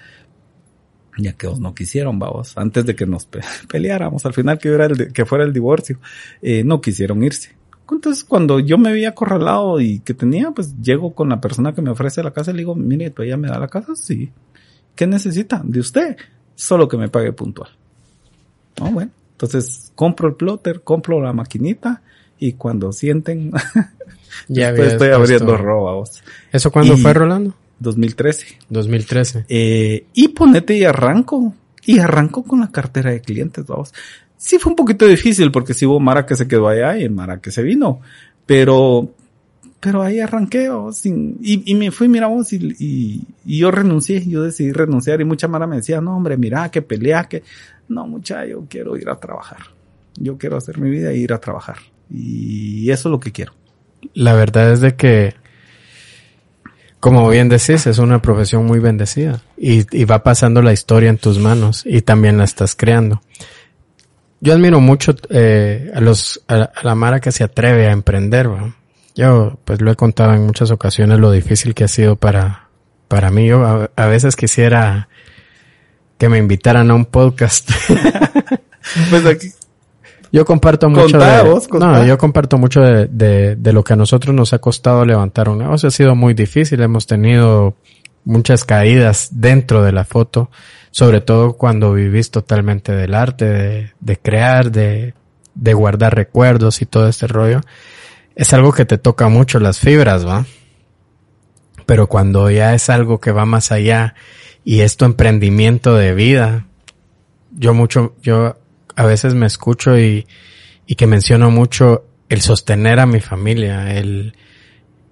Ya 1.16 1.32
que 1.32 1.48
no 1.58 1.74
quisieron, 1.74 2.20
vamos, 2.20 2.56
antes 2.56 2.86
de 2.86 2.94
que 2.94 3.04
nos 3.04 3.26
pe- 3.26 3.40
peleáramos, 3.68 4.24
al 4.26 4.32
final 4.32 4.58
que, 4.58 4.68
el 4.68 5.12
que 5.12 5.26
fuera 5.26 5.42
el 5.44 5.52
divorcio, 5.52 5.98
eh, 6.40 6.62
no 6.62 6.80
quisieron 6.80 7.24
irse. 7.24 7.56
Entonces, 7.90 8.22
cuando 8.22 8.60
yo 8.60 8.78
me 8.78 8.90
había 8.90 9.08
acorralado 9.08 9.80
y 9.80 9.98
que 10.00 10.14
tenía, 10.14 10.52
pues 10.52 10.76
llego 10.80 11.14
con 11.14 11.30
la 11.30 11.40
persona 11.40 11.74
que 11.74 11.82
me 11.82 11.90
ofrece 11.90 12.22
la 12.22 12.30
casa 12.32 12.52
y 12.52 12.54
le 12.54 12.58
digo, 12.58 12.76
mire, 12.76 13.10
¿todavía 13.10 13.36
me 13.36 13.48
da 13.48 13.58
la 13.58 13.66
casa? 13.66 13.96
Sí. 13.96 14.30
¿Qué 14.94 15.06
necesita? 15.08 15.60
De 15.64 15.80
usted. 15.80 16.16
Solo 16.54 16.86
que 16.86 16.96
me 16.98 17.08
pague 17.08 17.32
puntual. 17.32 17.70
No, 18.78 18.90
bueno. 18.92 19.10
Entonces, 19.40 19.92
compro 19.94 20.26
el 20.28 20.34
plotter, 20.34 20.80
compro 20.82 21.22
la 21.22 21.32
maquinita 21.32 22.02
y 22.40 22.54
cuando 22.54 22.90
sienten, 22.92 23.52
Ya 24.48 24.72
después 24.72 24.92
estoy 24.94 25.10
abriendo 25.10 25.56
robos. 25.56 26.22
¿Eso 26.52 26.70
cuándo 26.72 26.94
Y- 26.94 26.96
fue, 27.00 27.14
Rolando? 27.14 27.54
2013. 27.78 28.58
2013. 28.68 29.44
Eh, 29.48 30.06
y 30.12 30.28
ponete 30.28 30.76
y 30.76 30.84
arranco. 30.84 31.54
Y 31.86 32.00
arranco 32.00 32.42
con 32.42 32.60
la 32.60 32.70
cartera 32.72 33.12
de 33.12 33.20
clientes, 33.20 33.64
vamos. 33.66 33.94
Sí 34.36 34.58
fue 34.58 34.70
un 34.70 34.76
poquito 34.76 35.06
difícil 35.06 35.50
porque 35.52 35.72
sí 35.74 35.86
hubo 35.86 36.00
Mara 36.00 36.26
que 36.26 36.34
se 36.36 36.46
quedó 36.48 36.66
allá 36.68 36.98
y 36.98 37.08
Mara 37.08 37.40
que 37.40 37.50
se 37.52 37.62
vino. 37.62 38.00
Pero, 38.44 39.12
pero 39.80 40.02
ahí 40.02 40.20
arranqué, 40.20 40.68
sin, 40.92 41.38
y, 41.40 41.70
y 41.70 41.74
me 41.76 41.90
fui, 41.90 42.08
mira 42.08 42.26
vos, 42.26 42.52
y, 42.52 42.74
y, 42.78 43.22
y 43.46 43.58
yo 43.58 43.70
renuncié, 43.70 44.26
yo 44.26 44.42
decidí 44.42 44.72
renunciar 44.72 45.20
y 45.20 45.24
mucha 45.24 45.46
Mara 45.46 45.66
me 45.66 45.76
decía, 45.76 46.00
no 46.00 46.16
hombre, 46.16 46.36
mira, 46.36 46.68
que 46.70 46.82
pelea, 46.82 47.24
que, 47.24 47.44
no 47.88 48.06
mucha, 48.06 48.44
yo 48.44 48.66
quiero 48.68 48.96
ir 48.96 49.08
a 49.08 49.16
trabajar. 49.16 49.58
Yo 50.16 50.36
quiero 50.36 50.56
hacer 50.56 50.78
mi 50.78 50.90
vida 50.90 51.10
e 51.10 51.16
ir 51.16 51.32
a 51.32 51.38
trabajar. 51.38 51.76
Y 52.10 52.90
eso 52.90 53.08
es 53.08 53.10
lo 53.12 53.20
que 53.20 53.30
quiero. 53.30 53.52
La 54.14 54.34
verdad 54.34 54.72
es 54.72 54.80
de 54.80 54.96
que, 54.96 55.34
como 56.98 57.28
bien 57.28 57.48
decís, 57.48 57.86
es 57.86 57.98
una 57.98 58.20
profesión 58.20 58.66
muy 58.66 58.80
bendecida 58.80 59.42
y, 59.56 59.86
y 59.96 60.04
va 60.04 60.24
pasando 60.24 60.60
la 60.60 60.72
historia 60.72 61.08
en 61.10 61.18
tus 61.18 61.38
manos 61.38 61.84
y 61.86 62.02
también 62.02 62.36
la 62.36 62.44
estás 62.44 62.74
creando. 62.74 63.22
Yo 64.40 64.54
admiro 64.54 64.80
mucho 64.80 65.14
eh, 65.30 65.90
a 65.94 66.00
los 66.00 66.42
a, 66.48 66.70
a 66.74 66.84
la 66.84 66.94
Mara 66.94 67.20
que 67.20 67.32
se 67.32 67.44
atreve 67.44 67.86
a 67.88 67.92
emprender. 67.92 68.50
¿va? 68.50 68.74
Yo 69.18 69.58
pues 69.64 69.80
lo 69.80 69.90
he 69.90 69.96
contado 69.96 70.32
en 70.32 70.46
muchas 70.46 70.70
ocasiones 70.70 71.18
lo 71.18 71.32
difícil 71.32 71.74
que 71.74 71.82
ha 71.82 71.88
sido 71.88 72.14
para 72.14 72.68
para 73.08 73.32
mí. 73.32 73.48
Yo 73.48 73.66
a, 73.66 73.90
a 73.96 74.06
veces 74.06 74.36
quisiera 74.36 75.08
que 76.18 76.28
me 76.28 76.38
invitaran 76.38 76.88
a 76.90 76.94
un 76.94 77.04
podcast. 77.04 77.68
Pues 79.10 79.26
aquí, 79.26 79.48
Yo 80.32 80.46
comparto 80.46 80.88
mucho 80.88 81.18
Contá, 81.18 81.42
de, 81.42 81.50
vos, 81.50 81.68
no, 81.70 82.06
yo 82.06 82.16
comparto 82.16 82.56
mucho 82.56 82.80
de, 82.80 83.06
de, 83.06 83.54
de 83.54 83.72
lo 83.74 83.84
que 83.84 83.92
a 83.92 83.96
nosotros 83.96 84.34
nos 84.34 84.54
ha 84.54 84.60
costado 84.60 85.04
levantar 85.04 85.50
un 85.50 85.58
negocio. 85.58 85.88
Ha 85.88 85.92
sido 85.92 86.14
muy 86.14 86.32
difícil. 86.32 86.80
Hemos 86.80 87.06
tenido 87.06 87.74
muchas 88.24 88.64
caídas 88.64 89.28
dentro 89.32 89.82
de 89.82 89.92
la 89.92 90.04
foto, 90.04 90.50
sobre 90.90 91.20
todo 91.20 91.52
cuando 91.58 91.92
vivís 91.92 92.30
totalmente 92.30 92.92
del 92.92 93.14
arte, 93.14 93.44
de, 93.44 93.92
de 94.00 94.16
crear, 94.16 94.70
de, 94.70 95.12
de 95.54 95.74
guardar 95.74 96.14
recuerdos 96.14 96.80
y 96.80 96.86
todo 96.86 97.08
este 97.08 97.26
rollo. 97.26 97.60
Es 98.38 98.52
algo 98.54 98.72
que 98.72 98.84
te 98.84 98.98
toca 98.98 99.28
mucho 99.28 99.58
las 99.58 99.80
fibras, 99.80 100.24
¿va? 100.24 100.46
Pero 101.86 102.06
cuando 102.06 102.48
ya 102.52 102.72
es 102.72 102.88
algo 102.88 103.18
que 103.20 103.32
va 103.32 103.44
más 103.44 103.72
allá 103.72 104.14
y 104.64 104.82
es 104.82 104.96
tu 104.96 105.04
emprendimiento 105.04 105.96
de 105.96 106.14
vida, 106.14 106.66
yo 107.50 107.74
mucho, 107.74 108.14
yo 108.22 108.56
a 108.94 109.06
veces 109.06 109.34
me 109.34 109.46
escucho 109.46 109.98
y, 109.98 110.28
y 110.86 110.94
que 110.94 111.08
menciono 111.08 111.50
mucho 111.50 112.04
el 112.28 112.40
sostener 112.40 113.00
a 113.00 113.06
mi 113.06 113.18
familia, 113.18 113.96
el, 113.96 114.34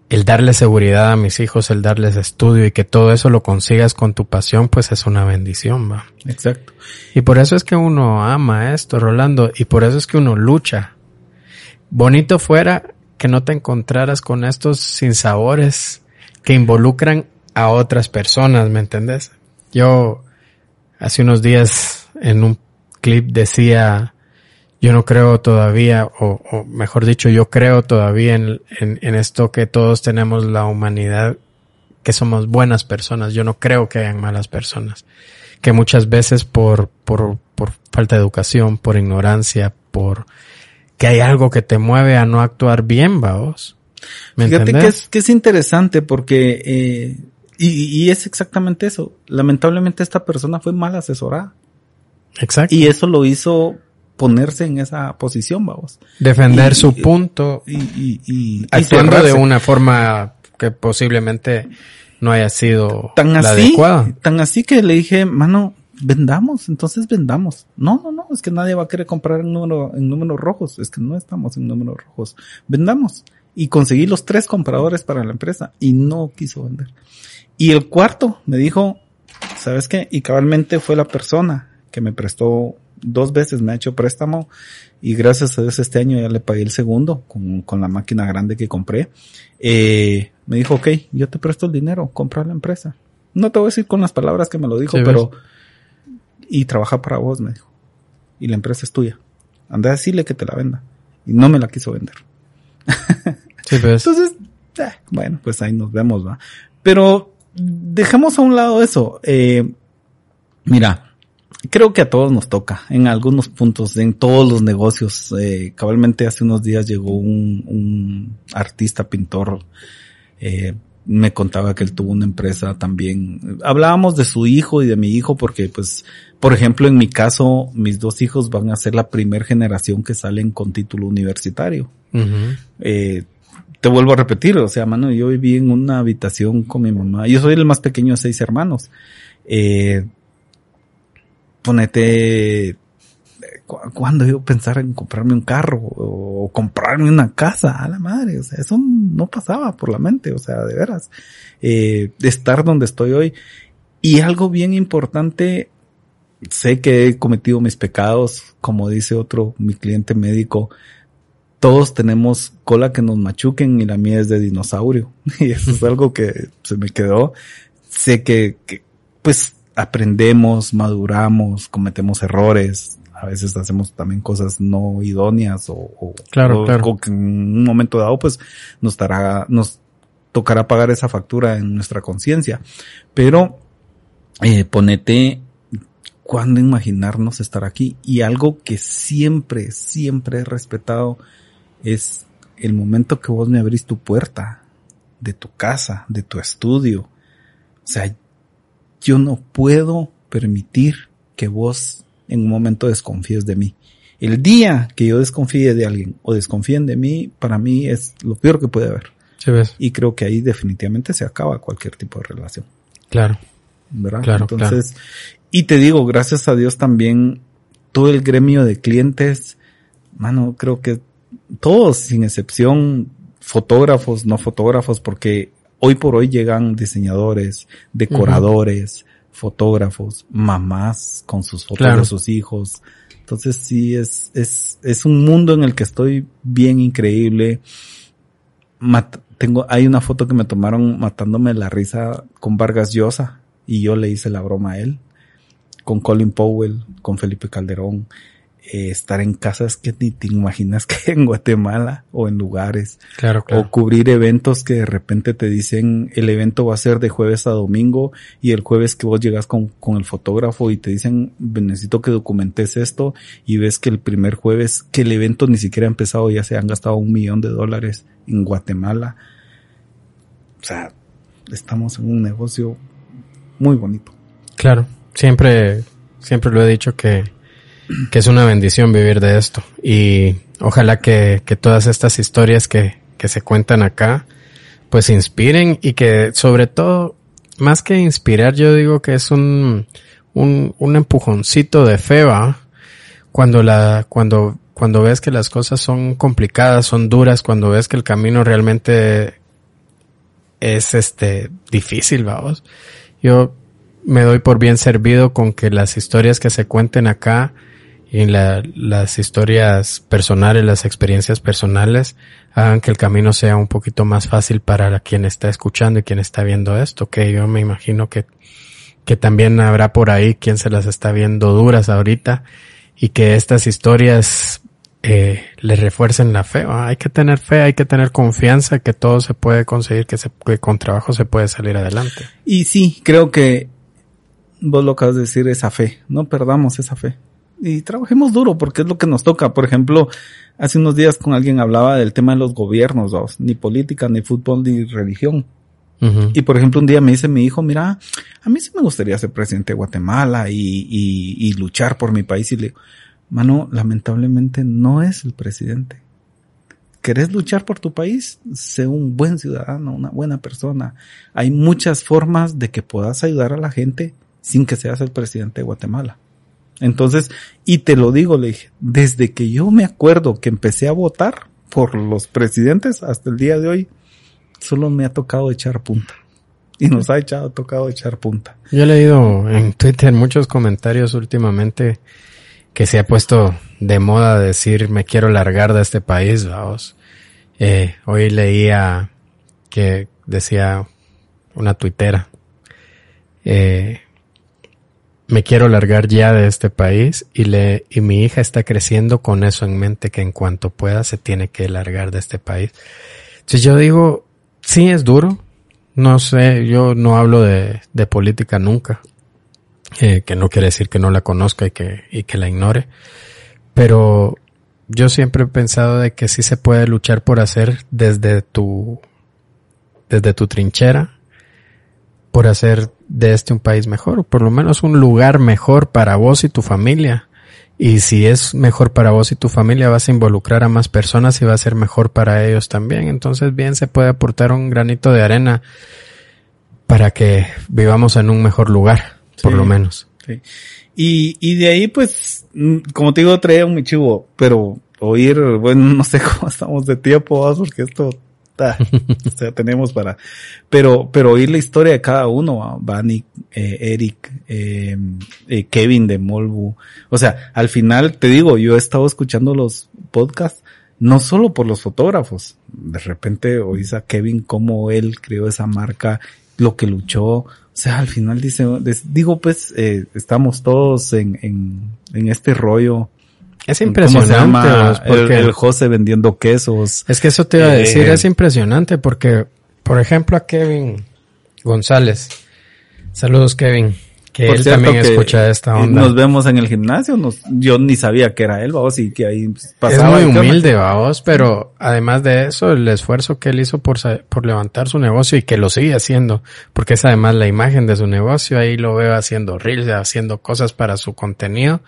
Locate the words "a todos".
112.02-112.30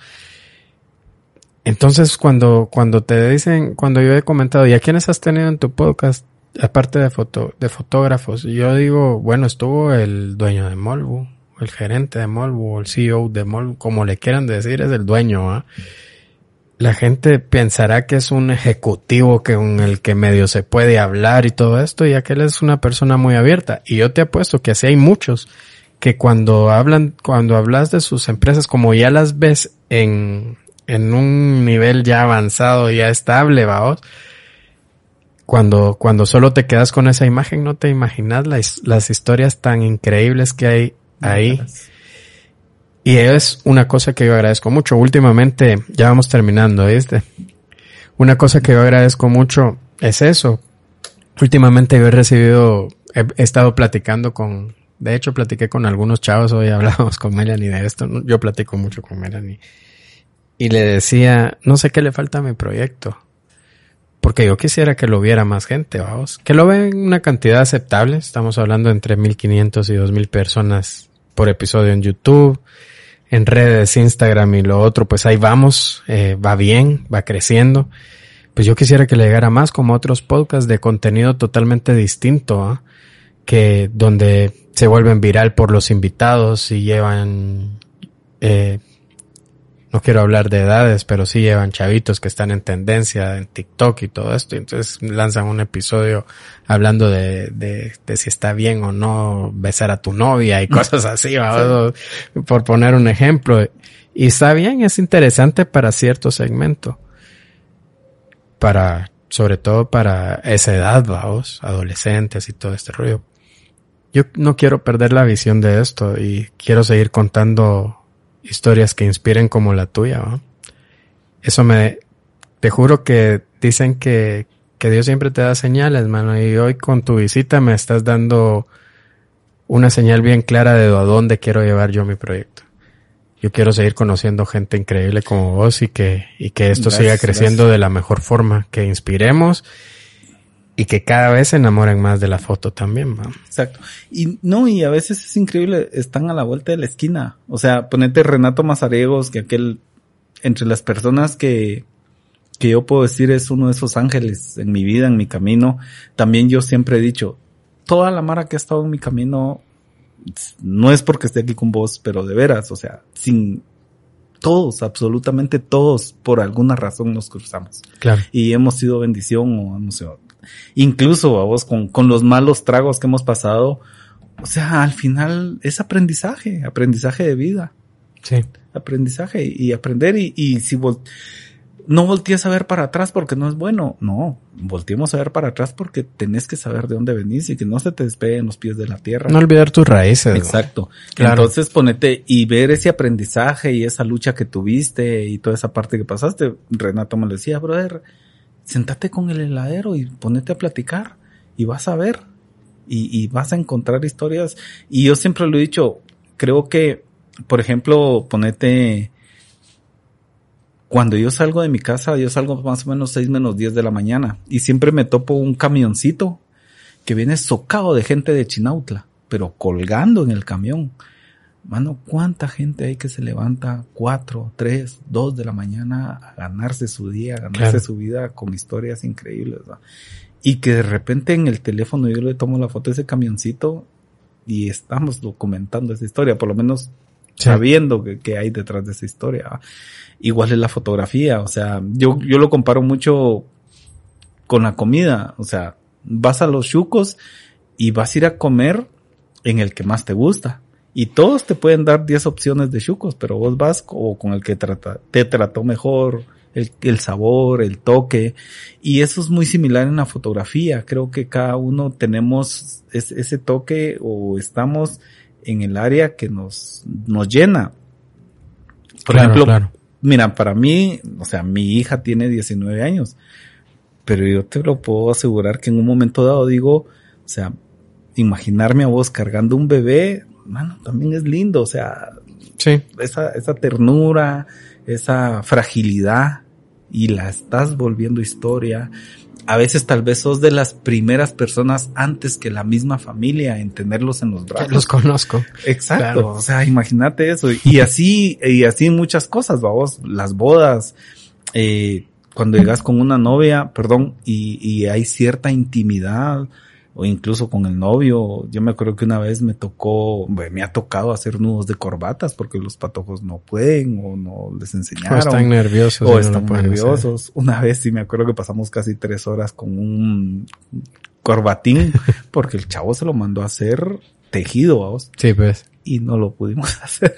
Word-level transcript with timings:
Entonces, 1.69 2.16
cuando, 2.16 2.70
cuando 2.73 3.03
te 3.03 3.28
dicen, 3.28 3.74
cuando 3.74 4.01
yo 4.01 4.15
he 4.15 4.23
comentado, 4.23 4.66
¿y 4.66 4.73
a 4.73 4.81
quiénes 4.81 5.11
has 5.11 5.20
tenido 5.20 5.49
en 5.49 5.59
tu 5.59 5.70
podcast? 5.70 6.24
Aparte 6.59 6.99
de 6.99 7.11
foto, 7.11 7.53
de 7.61 7.69
fotógrafos, 7.69 8.45
yo 8.45 8.74
digo, 8.74 9.20
bueno, 9.20 9.47
estuvo 9.47 9.93
el 9.93 10.39
dueño 10.39 10.70
de 10.70 10.77
Molbu, 10.77 11.28
el 11.61 11.70
gerente 11.70 12.20
de 12.20 12.27
Molbu 12.27 12.81
el 12.81 12.86
CEO 12.86 13.28
de 13.28 13.45
Molbu, 13.45 13.77
como 13.77 14.07
le 14.07 14.16
quieran 14.16 14.47
decir, 14.47 14.81
es 14.81 14.90
el 14.90 15.05
dueño. 15.05 15.51
¿ah? 15.51 15.66
La 16.78 16.95
gente 16.95 17.39
pensará 17.39 18.07
que 18.07 18.16
es 18.16 18.31
un 18.31 18.51
ejecutivo 18.51 19.43
con 19.43 19.81
el 19.81 20.01
que 20.01 20.15
medio 20.15 20.49
se 20.49 20.62
puede 20.62 20.99
hablar 20.99 21.45
y 21.45 21.51
todo 21.51 21.82
esto, 21.82 22.07
y 22.07 22.15
aquel 22.15 22.40
es 22.40 22.62
una 22.62 22.81
persona 22.81 23.19
muy 23.19 23.35
abierta. 23.35 23.82
Y 23.85 23.97
yo 23.97 24.11
te 24.12 24.23
apuesto 24.23 24.62
que 24.62 24.70
así 24.70 24.86
hay 24.86 24.97
muchos 24.97 25.49
que 26.01 26.16
cuando 26.16 26.70
hablan, 26.70 27.12
cuando 27.23 27.59
hablas 27.59 27.90
de 27.90 28.01
sus 28.01 28.31
empresas, 28.31 28.66
como 28.66 28.95
ya 28.95 29.11
las 29.11 29.39
ves 29.39 29.73
en, 29.90 30.57
en 30.89 31.15
un 31.15 31.65
nivel 31.65 32.02
ya 32.02 32.23
avanzado, 32.23 32.90
ya 32.90 33.10
estable, 33.10 33.66
vamos, 33.66 34.01
cuando, 35.47 35.94
cuando 35.94 36.27
solo 36.27 36.52
te 36.52 36.66
quedas 36.66 36.93
con 36.93 37.09
esa 37.09 37.27
imagen, 37.27 37.62
no 37.62 37.77
te 37.77 37.89
imaginas 37.89 38.47
las, 38.47 38.81
las 38.85 39.10
historias 39.10 39.60
tan 39.60 39.82
increíbles 39.82 40.52
que 40.52 40.66
hay 40.66 40.94
ahí. 41.20 41.62
Y 43.05 43.16
es 43.16 43.60
una 43.65 43.86
cosa 43.86 44.12
que 44.12 44.27
yo 44.27 44.35
agradezco 44.35 44.70
mucho. 44.70 44.97
Últimamente, 44.97 45.78
ya 45.89 46.09
vamos 46.09 46.28
terminando, 46.28 46.86
¿viste? 46.86 47.23
Una 48.16 48.36
cosa 48.36 48.60
que 48.60 48.73
yo 48.73 48.82
agradezco 48.82 49.28
mucho 49.28 49.78
es 50.01 50.20
eso. 50.20 50.60
Últimamente 51.40 51.98
yo 51.98 52.06
he 52.09 52.10
recibido, 52.10 52.89
he, 53.15 53.20
he 53.36 53.43
estado 53.43 53.74
platicando 53.74 54.35
con, 54.35 54.74
de 54.98 55.15
hecho 55.15 55.32
platiqué 55.32 55.69
con 55.69 55.86
algunos 55.86 56.20
chavos, 56.20 56.52
hoy 56.52 56.69
hablamos 56.69 57.19
con 57.19 57.35
Melanie 57.35 57.70
de 57.70 57.86
esto, 57.86 58.06
yo 58.24 58.40
platico 58.40 58.77
mucho 58.77 59.01
con 59.01 59.20
Melanie. 59.20 59.60
Y 60.59 60.70
le 60.70 60.82
decía, 60.82 61.56
no 61.62 61.76
sé 61.76 61.90
qué 61.90 62.02
le 62.02 62.12
falta 62.12 62.39
a 62.39 62.43
mi 62.43 62.52
proyecto. 62.52 63.16
Porque 64.20 64.44
yo 64.44 64.56
quisiera 64.56 64.97
que 64.97 65.06
lo 65.06 65.20
viera 65.20 65.44
más 65.44 65.66
gente, 65.66 66.01
vamos. 66.01 66.39
Que 66.39 66.52
lo 66.52 66.66
vean 66.66 66.97
una 66.97 67.20
cantidad 67.20 67.60
aceptable. 67.60 68.16
Estamos 68.16 68.59
hablando 68.59 68.90
entre 68.90 69.16
1500 69.16 69.89
y 69.90 69.94
2000 69.94 70.28
personas 70.28 71.09
por 71.39 71.48
episodio 71.48 71.93
en 71.93 72.02
YouTube, 72.02 72.60
en 73.30 73.47
redes, 73.47 73.97
Instagram 73.97 74.56
y 74.56 74.62
lo 74.62 74.80
otro, 74.80 75.06
pues 75.06 75.24
ahí 75.24 75.36
vamos, 75.36 76.02
eh, 76.09 76.35
va 76.35 76.56
bien, 76.56 77.06
va 77.14 77.22
creciendo. 77.22 77.89
Pues 78.55 78.66
yo 78.66 78.74
quisiera 78.74 79.06
que 79.06 79.14
le 79.14 79.24
llegara 79.26 79.51
más 79.51 79.70
como 79.70 79.94
otros 79.94 80.20
podcasts 80.20 80.66
de 80.66 80.80
contenido 80.80 81.36
totalmente 81.36 81.94
distinto, 81.94 82.72
¿eh? 82.72 82.78
que 83.44 83.89
donde 83.93 84.52
se 84.74 84.89
vuelven 84.89 85.20
viral 85.20 85.55
por 85.55 85.70
los 85.70 85.93
invitados 85.93 86.72
y 86.72 86.82
llevan, 86.82 87.78
eh, 88.40 88.80
no 89.90 90.02
quiero 90.02 90.20
hablar 90.20 90.51
de 90.51 90.60
edades, 90.60 91.05
pero 91.05 91.24
sí 91.24 91.40
llevan 91.40 91.73
chavitos 91.73 92.20
que 92.20 92.28
están 92.28 92.51
en 92.51 92.60
tendencia 92.60 93.39
en 93.39 93.47
TikTok 93.47 94.02
y 94.02 94.09
todo 94.09 94.35
esto. 94.35 94.55
Y 94.55 94.59
entonces 94.59 95.01
lanzan 95.01 95.47
un 95.47 95.60
episodio 95.60 96.27
hablando 96.66 97.10
de, 97.10 97.48
de, 97.48 97.94
de 98.06 98.16
si 98.16 98.28
está 98.28 98.52
bien 98.52 98.85
o 98.85 98.93
no 98.93 99.51
besar 99.55 99.90
a 99.90 100.02
tu 100.02 100.12
novia 100.12 100.62
y 100.62 100.69
cosas 100.69 101.05
así, 101.06 101.36
por 102.47 102.65
poner 102.65 102.94
un 102.94 103.09
ejemplo. 103.09 103.66
Y 104.15 104.27
está 104.27 104.52
bien, 104.52 104.82
es 104.82 104.98
interesante 104.98 105.65
para 105.65 105.90
cierto 105.90 106.31
segmento. 106.31 106.98
Para, 108.59 109.10
sobre 109.31 109.56
todo 109.56 109.89
para 109.89 110.35
esa 110.44 110.74
edad, 110.74 111.05
vamos, 111.06 111.60
adolescentes 111.62 112.48
y 112.51 112.52
todo 112.52 112.74
este 112.74 112.93
rollo. 112.93 113.23
Yo 114.12 114.24
no 114.35 114.56
quiero 114.56 114.85
perder 114.85 115.12
la 115.12 115.24
visión 115.24 115.60
de 115.60 115.81
esto 115.81 116.19
y 116.19 116.51
quiero 116.59 116.82
seguir 116.85 117.10
contando 117.10 117.98
historias 118.49 118.95
que 118.95 119.05
inspiren 119.05 119.49
como 119.49 119.75
la 119.75 119.87
tuya. 119.87 120.19
¿no? 120.19 120.41
Eso 121.43 121.65
me, 121.65 121.99
te 122.61 122.70
juro 122.70 123.05
que 123.05 123.43
dicen 123.61 123.97
que, 123.97 124.47
que 124.79 124.91
Dios 124.91 125.07
siempre 125.07 125.31
te 125.31 125.43
da 125.43 125.55
señales, 125.55 126.07
mano, 126.07 126.41
y 126.41 126.57
hoy 126.57 126.75
con 126.75 127.03
tu 127.03 127.16
visita 127.16 127.61
me 127.61 127.75
estás 127.75 128.05
dando 128.05 128.66
una 129.66 129.91
señal 129.91 130.23
bien 130.23 130.43
clara 130.43 130.75
de 130.75 130.87
a 130.87 131.03
dónde 131.03 131.39
quiero 131.39 131.62
llevar 131.62 131.91
yo 131.91 132.05
mi 132.05 132.15
proyecto. 132.15 132.62
Yo 133.41 133.53
quiero 133.53 133.73
seguir 133.73 133.95
conociendo 133.95 134.47
gente 134.47 134.77
increíble 134.77 135.23
como 135.23 135.55
vos 135.55 135.83
y 135.83 135.89
que, 135.89 136.27
y 136.39 136.51
que 136.51 136.70
esto 136.73 136.91
siga 136.91 137.16
creciendo 137.19 137.69
de 137.69 137.79
la 137.79 137.89
mejor 137.89 138.20
forma, 138.20 138.66
que 138.73 138.85
inspiremos 138.85 139.65
y 140.78 140.84
que 140.84 141.02
cada 141.02 141.30
vez 141.30 141.48
se 141.48 141.56
enamoren 141.56 142.00
más 142.00 142.20
de 142.20 142.28
la 142.28 142.38
foto 142.38 142.72
también, 142.72 143.18
¿va? 143.18 143.24
Exacto. 143.44 143.80
Y 144.12 144.38
no, 144.42 144.68
y 144.68 144.84
a 144.84 144.90
veces 144.90 145.24
es 145.24 145.36
increíble, 145.36 145.88
están 145.92 146.30
a 146.30 146.34
la 146.34 146.44
vuelta 146.44 146.70
de 146.70 146.78
la 146.78 146.86
esquina. 146.86 147.36
O 147.48 147.59
sea, 147.59 147.88
ponete 147.88 148.22
Renato 148.22 148.62
Mazariegos, 148.62 149.32
que 149.32 149.40
aquel, 149.40 149.80
entre 150.40 150.66
las 150.66 150.82
personas 150.82 151.34
que, 151.34 151.84
que 152.60 152.68
yo 152.68 152.86
puedo 152.86 153.02
decir 153.02 153.32
es 153.32 153.50
uno 153.50 153.66
de 153.66 153.72
esos 153.72 153.96
ángeles 153.96 154.56
en 154.56 154.70
mi 154.70 154.84
vida, 154.84 155.09
en 155.09 155.16
mi 155.16 155.26
camino. 155.26 155.78
También 156.14 156.48
yo 156.48 156.62
siempre 156.62 156.98
he 156.98 157.00
dicho, 157.00 157.36
toda 157.84 158.12
la 158.12 158.22
mara 158.22 158.44
que 158.44 158.55
ha 158.55 158.59
estado 158.59 158.84
en 158.84 158.90
mi 158.90 159.00
camino, 159.00 159.60
no 160.62 160.92
es 160.92 161.02
porque 161.02 161.26
esté 161.26 161.40
aquí 161.40 161.56
con 161.56 161.72
vos, 161.72 161.98
pero 161.98 162.24
de 162.24 162.36
veras, 162.36 162.70
o 162.70 162.76
sea, 162.76 163.02
sin 163.14 163.64
todos, 164.38 164.84
absolutamente 164.84 165.59
todos, 165.59 166.14
por 166.22 166.40
alguna 166.40 166.76
razón 166.76 167.12
nos 167.12 167.28
cruzamos. 167.28 167.82
Claro. 167.98 168.22
Y 168.30 168.52
hemos 168.52 168.76
sido 168.76 169.00
bendición 169.00 169.59
o 169.59 169.76
hemos 169.76 169.96
sido 169.96 170.20
incluso 170.75 171.41
a 171.41 171.45
vos 171.45 171.65
con, 171.65 171.89
con 171.89 172.09
los 172.09 172.23
malos 172.23 172.65
tragos 172.65 172.99
que 172.99 173.07
hemos 173.07 173.23
pasado, 173.23 173.81
o 174.41 174.47
sea, 174.47 174.83
al 174.83 174.93
final 174.93 175.59
es 175.62 175.81
aprendizaje, 175.81 176.62
aprendizaje 176.65 177.27
de 177.27 177.35
vida. 177.35 177.73
Sí. 178.23 178.45
Aprendizaje 178.73 179.45
y, 179.45 179.73
aprender 179.73 180.16
y, 180.16 180.33
y 180.37 180.61
si 180.61 180.79
no 181.89 182.07
voltees 182.07 182.45
a 182.45 182.51
ver 182.51 182.66
para 182.66 182.85
atrás 182.85 183.12
porque 183.12 183.35
no 183.35 183.49
es 183.49 183.55
bueno. 183.55 183.97
No, 184.01 184.39
volteemos 184.53 185.15
a 185.15 185.19
ver 185.19 185.33
para 185.33 185.49
atrás 185.49 185.73
porque 185.73 186.05
tenés 186.05 186.47
que 186.47 186.57
saber 186.57 186.87
de 186.87 186.95
dónde 186.95 187.15
venís 187.15 187.49
y 187.49 187.57
que 187.57 187.65
no 187.65 187.81
se 187.81 187.93
te 187.93 188.05
despeguen 188.05 188.47
los 188.47 188.59
pies 188.59 188.77
de 188.77 188.87
la 188.87 188.99
tierra. 188.99 189.31
No 189.31 189.39
olvidar 189.39 189.70
tus 189.70 189.89
raíces. 189.89 190.37
Exacto. 190.37 190.91
Entonces 191.16 191.70
ponete 191.70 192.25
y 192.27 192.45
ver 192.45 192.70
ese 192.70 192.91
aprendizaje 192.91 193.73
y 193.73 193.85
esa 193.85 194.05
lucha 194.05 194.35
que 194.35 194.45
tuviste 194.45 195.25
y 195.25 195.39
toda 195.39 195.55
esa 195.55 195.73
parte 195.73 195.97
que 195.97 196.05
pasaste. 196.05 196.55
Renato 196.70 197.16
me 197.16 197.27
lo 197.27 197.33
decía, 197.33 197.59
brother, 197.59 198.03
sentate 198.69 199.09
con 199.11 199.31
el 199.31 199.40
heladero 199.40 199.97
y 199.97 200.05
ponete 200.05 200.53
a 200.53 200.59
platicar 200.59 201.16
y 201.57 201.65
vas 201.65 201.89
a 201.89 201.97
ver 201.97 202.20
y, 202.86 203.27
vas 203.28 203.53
a 203.53 203.57
encontrar 203.57 204.05
historias. 204.05 204.57
Y 204.89 205.05
yo 205.05 205.16
siempre 205.16 205.47
lo 205.47 205.59
he 205.59 205.61
dicho, 205.61 205.99
creo 206.36 206.69
que, 206.69 207.05
por 207.47 207.61
ejemplo, 207.61 208.27
ponete, 208.28 209.11
cuando 210.89 211.16
yo 211.16 211.31
salgo 211.31 211.62
de 211.62 211.69
mi 211.69 211.78
casa, 211.78 212.16
yo 212.16 212.31
salgo 212.31 212.62
más 212.62 212.86
o 212.86 212.90
menos 212.90 213.12
seis 213.12 213.28
menos 213.28 213.57
diez 213.57 213.74
de 213.74 213.82
la 213.82 213.90
mañana 213.90 214.39
y 214.49 214.61
siempre 214.61 214.93
me 214.93 215.05
topo 215.05 215.35
un 215.35 215.55
camioncito 215.55 216.39
que 217.05 217.15
viene 217.15 217.36
socado 217.36 217.95
de 217.95 218.05
gente 218.05 218.32
de 218.32 218.47
Chinautla, 218.47 219.07
pero 219.28 219.55
colgando 219.57 220.23
en 220.24 220.31
el 220.31 220.45
camión. 220.45 220.93
Mano, 221.69 221.99
¿cuánta 222.07 222.49
gente 222.49 222.86
hay 222.86 222.97
que 222.97 223.11
se 223.11 223.20
levanta 223.20 223.85
cuatro, 223.93 224.53
tres, 224.57 225.01
dos 225.07 225.36
de 225.36 225.45
la 225.45 225.53
mañana 225.53 226.12
a 226.12 226.35
ganarse 226.35 226.89
su 226.89 227.11
día, 227.11 227.35
a 227.35 227.40
ganarse 227.40 227.78
su 227.78 227.95
vida 227.95 228.31
con 228.31 228.55
historias 228.55 229.05
increíbles? 229.05 229.61
Y 230.43 230.57
que 230.57 230.77
de 230.77 230.82
repente 230.82 231.35
en 231.35 231.47
el 231.47 231.61
teléfono 231.61 232.09
yo 232.09 232.23
le 232.23 232.32
tomo 232.32 232.59
la 232.59 232.70
foto 232.70 232.89
de 232.89 232.93
ese 232.95 233.05
camioncito 233.05 233.85
y 234.47 234.70
estamos 234.70 235.20
documentando 235.20 235.93
esa 235.93 236.07
historia, 236.07 236.39
por 236.39 236.49
lo 236.49 236.55
menos 236.55 236.90
sabiendo 237.35 238.03
que, 238.03 238.39
hay 238.39 238.49
detrás 238.49 238.86
de 238.86 238.93
esa 238.93 239.05
historia. 239.05 239.61
Igual 240.20 240.53
es 240.53 240.59
la 240.59 240.70
fotografía, 240.70 241.43
o 241.43 241.49
sea, 241.49 241.82
yo, 241.85 242.19
yo 242.20 242.39
lo 242.39 242.49
comparo 242.49 242.81
mucho 242.81 243.45
con 244.47 244.62
la 244.62 244.74
comida, 244.74 245.35
o 245.36 245.45
sea, 245.45 245.77
vas 246.03 246.40
a 246.40 246.47
los 246.47 246.66
chucos 246.66 247.19
y 247.77 247.90
vas 247.90 248.15
a 248.15 248.19
ir 248.19 248.24
a 248.24 248.39
comer 248.39 248.89
en 249.45 249.59
el 249.59 249.74
que 249.74 249.85
más 249.85 250.07
te 250.07 250.15
gusta 250.15 250.62
y 251.01 251.07
todos 251.07 251.45
te 251.45 251.55
pueden 251.55 251.85
dar 251.85 252.07
10 252.07 252.27
opciones 252.27 252.73
de 252.73 252.81
chucos, 252.81 253.15
pero 253.15 253.39
vos 253.39 253.57
vas 253.57 253.85
o 253.87 254.19
con 254.19 254.33
el 254.33 254.43
que 254.43 254.57
trata, 254.57 254.99
te 255.12 255.25
trató 255.25 255.62
mejor, 255.62 256.25
el, 256.55 256.73
el, 256.81 256.99
sabor, 256.99 257.62
el 257.62 257.79
toque. 257.79 258.35
Y 258.83 259.03
eso 259.03 259.20
es 259.20 259.31
muy 259.31 259.47
similar 259.47 259.87
en 259.87 259.95
la 259.95 260.07
fotografía. 260.07 260.85
Creo 260.85 261.12
que 261.12 261.29
cada 261.29 261.55
uno 261.55 261.93
tenemos 261.93 262.83
ese 262.91 263.39
toque 263.39 263.97
o 264.01 264.41
estamos 264.41 264.99
en 265.45 265.62
el 265.62 265.77
área 265.77 266.16
que 266.16 266.29
nos, 266.29 266.83
nos 267.07 267.29
llena. 267.29 267.70
Por 269.07 269.19
ejemplo, 269.19 269.47
mira, 270.01 270.35
para 270.35 270.53
mí, 270.53 270.99
o 271.20 271.25
sea, 271.25 271.45
mi 271.45 271.75
hija 271.75 272.03
tiene 272.03 272.29
19 272.29 272.83
años, 272.83 273.16
pero 274.05 274.27
yo 274.27 274.45
te 274.45 274.65
lo 274.65 274.83
puedo 274.83 275.12
asegurar 275.12 275.61
que 275.61 275.70
en 275.70 275.79
un 275.79 275.87
momento 275.87 276.27
dado 276.27 276.45
digo, 276.45 276.75
o 277.25 277.29
sea, 277.29 277.53
imaginarme 278.16 278.83
a 278.83 278.89
vos 278.89 279.11
cargando 279.11 279.55
un 279.55 279.69
bebé, 279.69 280.25
mano, 280.49 280.79
también 280.83 281.12
es 281.12 281.23
lindo, 281.23 281.62
o 281.62 281.66
sea, 281.66 282.11
sí. 282.57 282.83
esa, 282.99 283.29
esa 283.31 283.55
ternura, 283.55 284.47
esa 284.87 285.43
fragilidad, 285.43 286.41
y 286.91 287.09
la 287.09 287.29
estás 287.29 287.77
volviendo 287.77 288.20
historia. 288.20 288.91
A 289.47 289.57
veces 289.57 289.87
tal 289.87 290.03
vez 290.03 290.20
sos 290.20 290.41
de 290.41 290.51
las 290.51 290.75
primeras 290.75 291.33
personas 291.33 291.91
antes 291.95 292.37
que 292.37 292.51
la 292.51 292.65
misma 292.65 292.99
familia 292.99 293.59
en 293.59 293.70
tenerlos 293.70 294.23
en 294.23 294.31
los 294.31 294.45
brazos. 294.45 294.70
Los 294.70 294.87
conozco. 294.87 295.43
Exacto. 295.65 296.29
O 296.29 296.41
sea, 296.41 296.65
imagínate 296.65 297.31
eso. 297.31 297.49
Y 297.65 297.81
así, 297.81 298.39
y 298.43 298.65
así 298.65 298.91
muchas 298.91 299.27
cosas, 299.27 299.61
vamos, 299.61 300.01
las 300.05 300.35
bodas, 300.35 300.95
eh, 301.55 302.07
cuando 302.35 302.59
llegas 302.59 302.83
con 302.83 303.01
una 303.01 303.16
novia, 303.16 303.73
perdón, 303.73 304.15
y, 304.25 304.59
y 304.61 304.87
hay 304.87 305.05
cierta 305.07 305.51
intimidad, 305.51 306.47
o 307.01 307.05
incluso 307.05 307.49
con 307.49 307.65
el 307.65 307.79
novio. 307.79 308.49
Yo 308.51 308.61
me 308.61 308.73
acuerdo 308.73 308.97
que 308.97 309.05
una 309.05 309.20
vez 309.20 309.41
me 309.41 309.55
tocó, 309.55 310.27
me 310.27 310.65
ha 310.65 310.73
tocado 310.73 311.12
hacer 311.12 311.41
nudos 311.41 311.69
de 311.69 311.77
corbatas 311.77 312.35
porque 312.35 312.59
los 312.59 312.77
patojos 312.77 313.23
no 313.23 313.39
pueden 313.39 314.01
o 314.05 314.16
no 314.16 314.51
les 314.59 314.75
enseñaron. 314.75 315.19
O 315.19 315.20
están 315.20 315.49
nerviosos. 315.49 316.11
O 316.11 316.19
están 316.19 316.45
nerviosos. 316.47 317.31
Una 317.35 317.61
vez 317.61 317.79
sí 317.79 317.93
me 317.93 318.01
acuerdo 318.01 318.27
que 318.27 318.35
pasamos 318.35 318.69
casi 318.69 318.97
tres 318.97 319.29
horas 319.29 319.53
con 319.53 319.79
un 319.79 320.47
corbatín 321.23 321.93
porque 322.33 322.57
el 322.57 322.66
chavo 322.66 322.93
se 322.95 323.05
lo 323.05 323.12
mandó 323.12 323.43
a 323.43 323.47
hacer 323.47 324.01
tejido, 324.31 324.81
vamos. 324.81 325.12
Sí, 325.16 325.35
pues. 325.35 325.66
Y 325.85 326.01
no 326.01 326.19
lo 326.19 326.33
pudimos 326.33 326.79
hacer. 326.83 327.15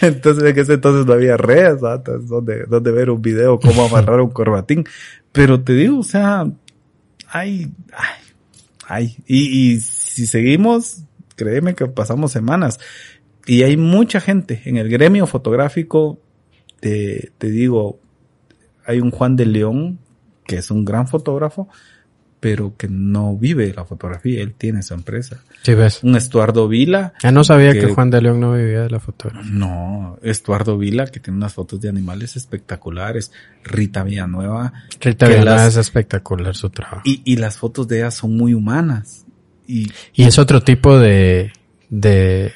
entonces, 0.00 0.42
en 0.42 0.58
ese 0.58 0.72
entonces 0.74 1.06
no 1.06 1.12
había 1.12 1.36
redes, 1.36 1.80
donde, 1.80 2.64
donde 2.64 2.90
ver 2.90 3.08
un 3.08 3.22
video 3.22 3.60
cómo 3.60 3.84
amarrar 3.84 4.20
un 4.20 4.30
corbatín. 4.30 4.84
Pero 5.30 5.60
te 5.60 5.74
digo, 5.74 6.00
o 6.00 6.02
sea, 6.02 6.44
hay, 7.28 7.72
hay 8.92 9.04
Ay, 9.04 9.16
y, 9.26 9.72
y 9.74 9.80
si 9.80 10.26
seguimos, 10.26 11.04
créeme 11.34 11.74
que 11.74 11.86
pasamos 11.86 12.32
semanas. 12.32 12.78
Y 13.46 13.62
hay 13.62 13.76
mucha 13.76 14.20
gente 14.20 14.62
en 14.66 14.76
el 14.76 14.88
gremio 14.88 15.26
fotográfico, 15.26 16.20
te, 16.80 17.32
te 17.38 17.50
digo, 17.50 17.98
hay 18.84 19.00
un 19.00 19.10
Juan 19.10 19.36
de 19.36 19.46
León, 19.46 19.98
que 20.44 20.56
es 20.56 20.70
un 20.70 20.84
gran 20.84 21.08
fotógrafo, 21.08 21.68
pero 22.42 22.76
que 22.76 22.88
no 22.88 23.36
vive 23.36 23.72
la 23.72 23.84
fotografía, 23.84 24.42
él 24.42 24.54
tiene 24.54 24.82
su 24.82 24.94
empresa. 24.94 25.44
Sí, 25.62 25.74
ves. 25.74 26.02
Un 26.02 26.16
Estuardo 26.16 26.66
Vila. 26.66 27.12
Ya 27.22 27.30
no 27.30 27.44
sabía 27.44 27.72
que, 27.72 27.86
Juan 27.86 28.10
de 28.10 28.20
León 28.20 28.40
no 28.40 28.54
vivía 28.54 28.80
de 28.80 28.90
la 28.90 28.98
fotografía. 28.98 29.48
No, 29.48 30.18
Estuardo 30.22 30.76
Vila, 30.76 31.06
que 31.06 31.20
tiene 31.20 31.36
unas 31.36 31.54
fotos 31.54 31.80
de 31.80 31.88
animales 31.88 32.34
espectaculares. 32.34 33.30
Rita 33.62 34.02
Villanueva. 34.02 34.72
Rita 35.00 35.28
Villanueva 35.28 35.68
es 35.68 35.76
espectacular 35.76 36.56
su 36.56 36.68
trabajo. 36.70 37.02
Y, 37.04 37.22
y 37.24 37.36
las 37.36 37.58
fotos 37.58 37.86
de 37.86 37.98
ella 37.98 38.10
son 38.10 38.36
muy 38.36 38.54
humanas. 38.54 39.24
Y, 39.68 39.92
y 40.12 40.24
es 40.24 40.36
otro 40.40 40.62
tipo 40.62 40.98
de, 40.98 41.52
de, 41.90 42.50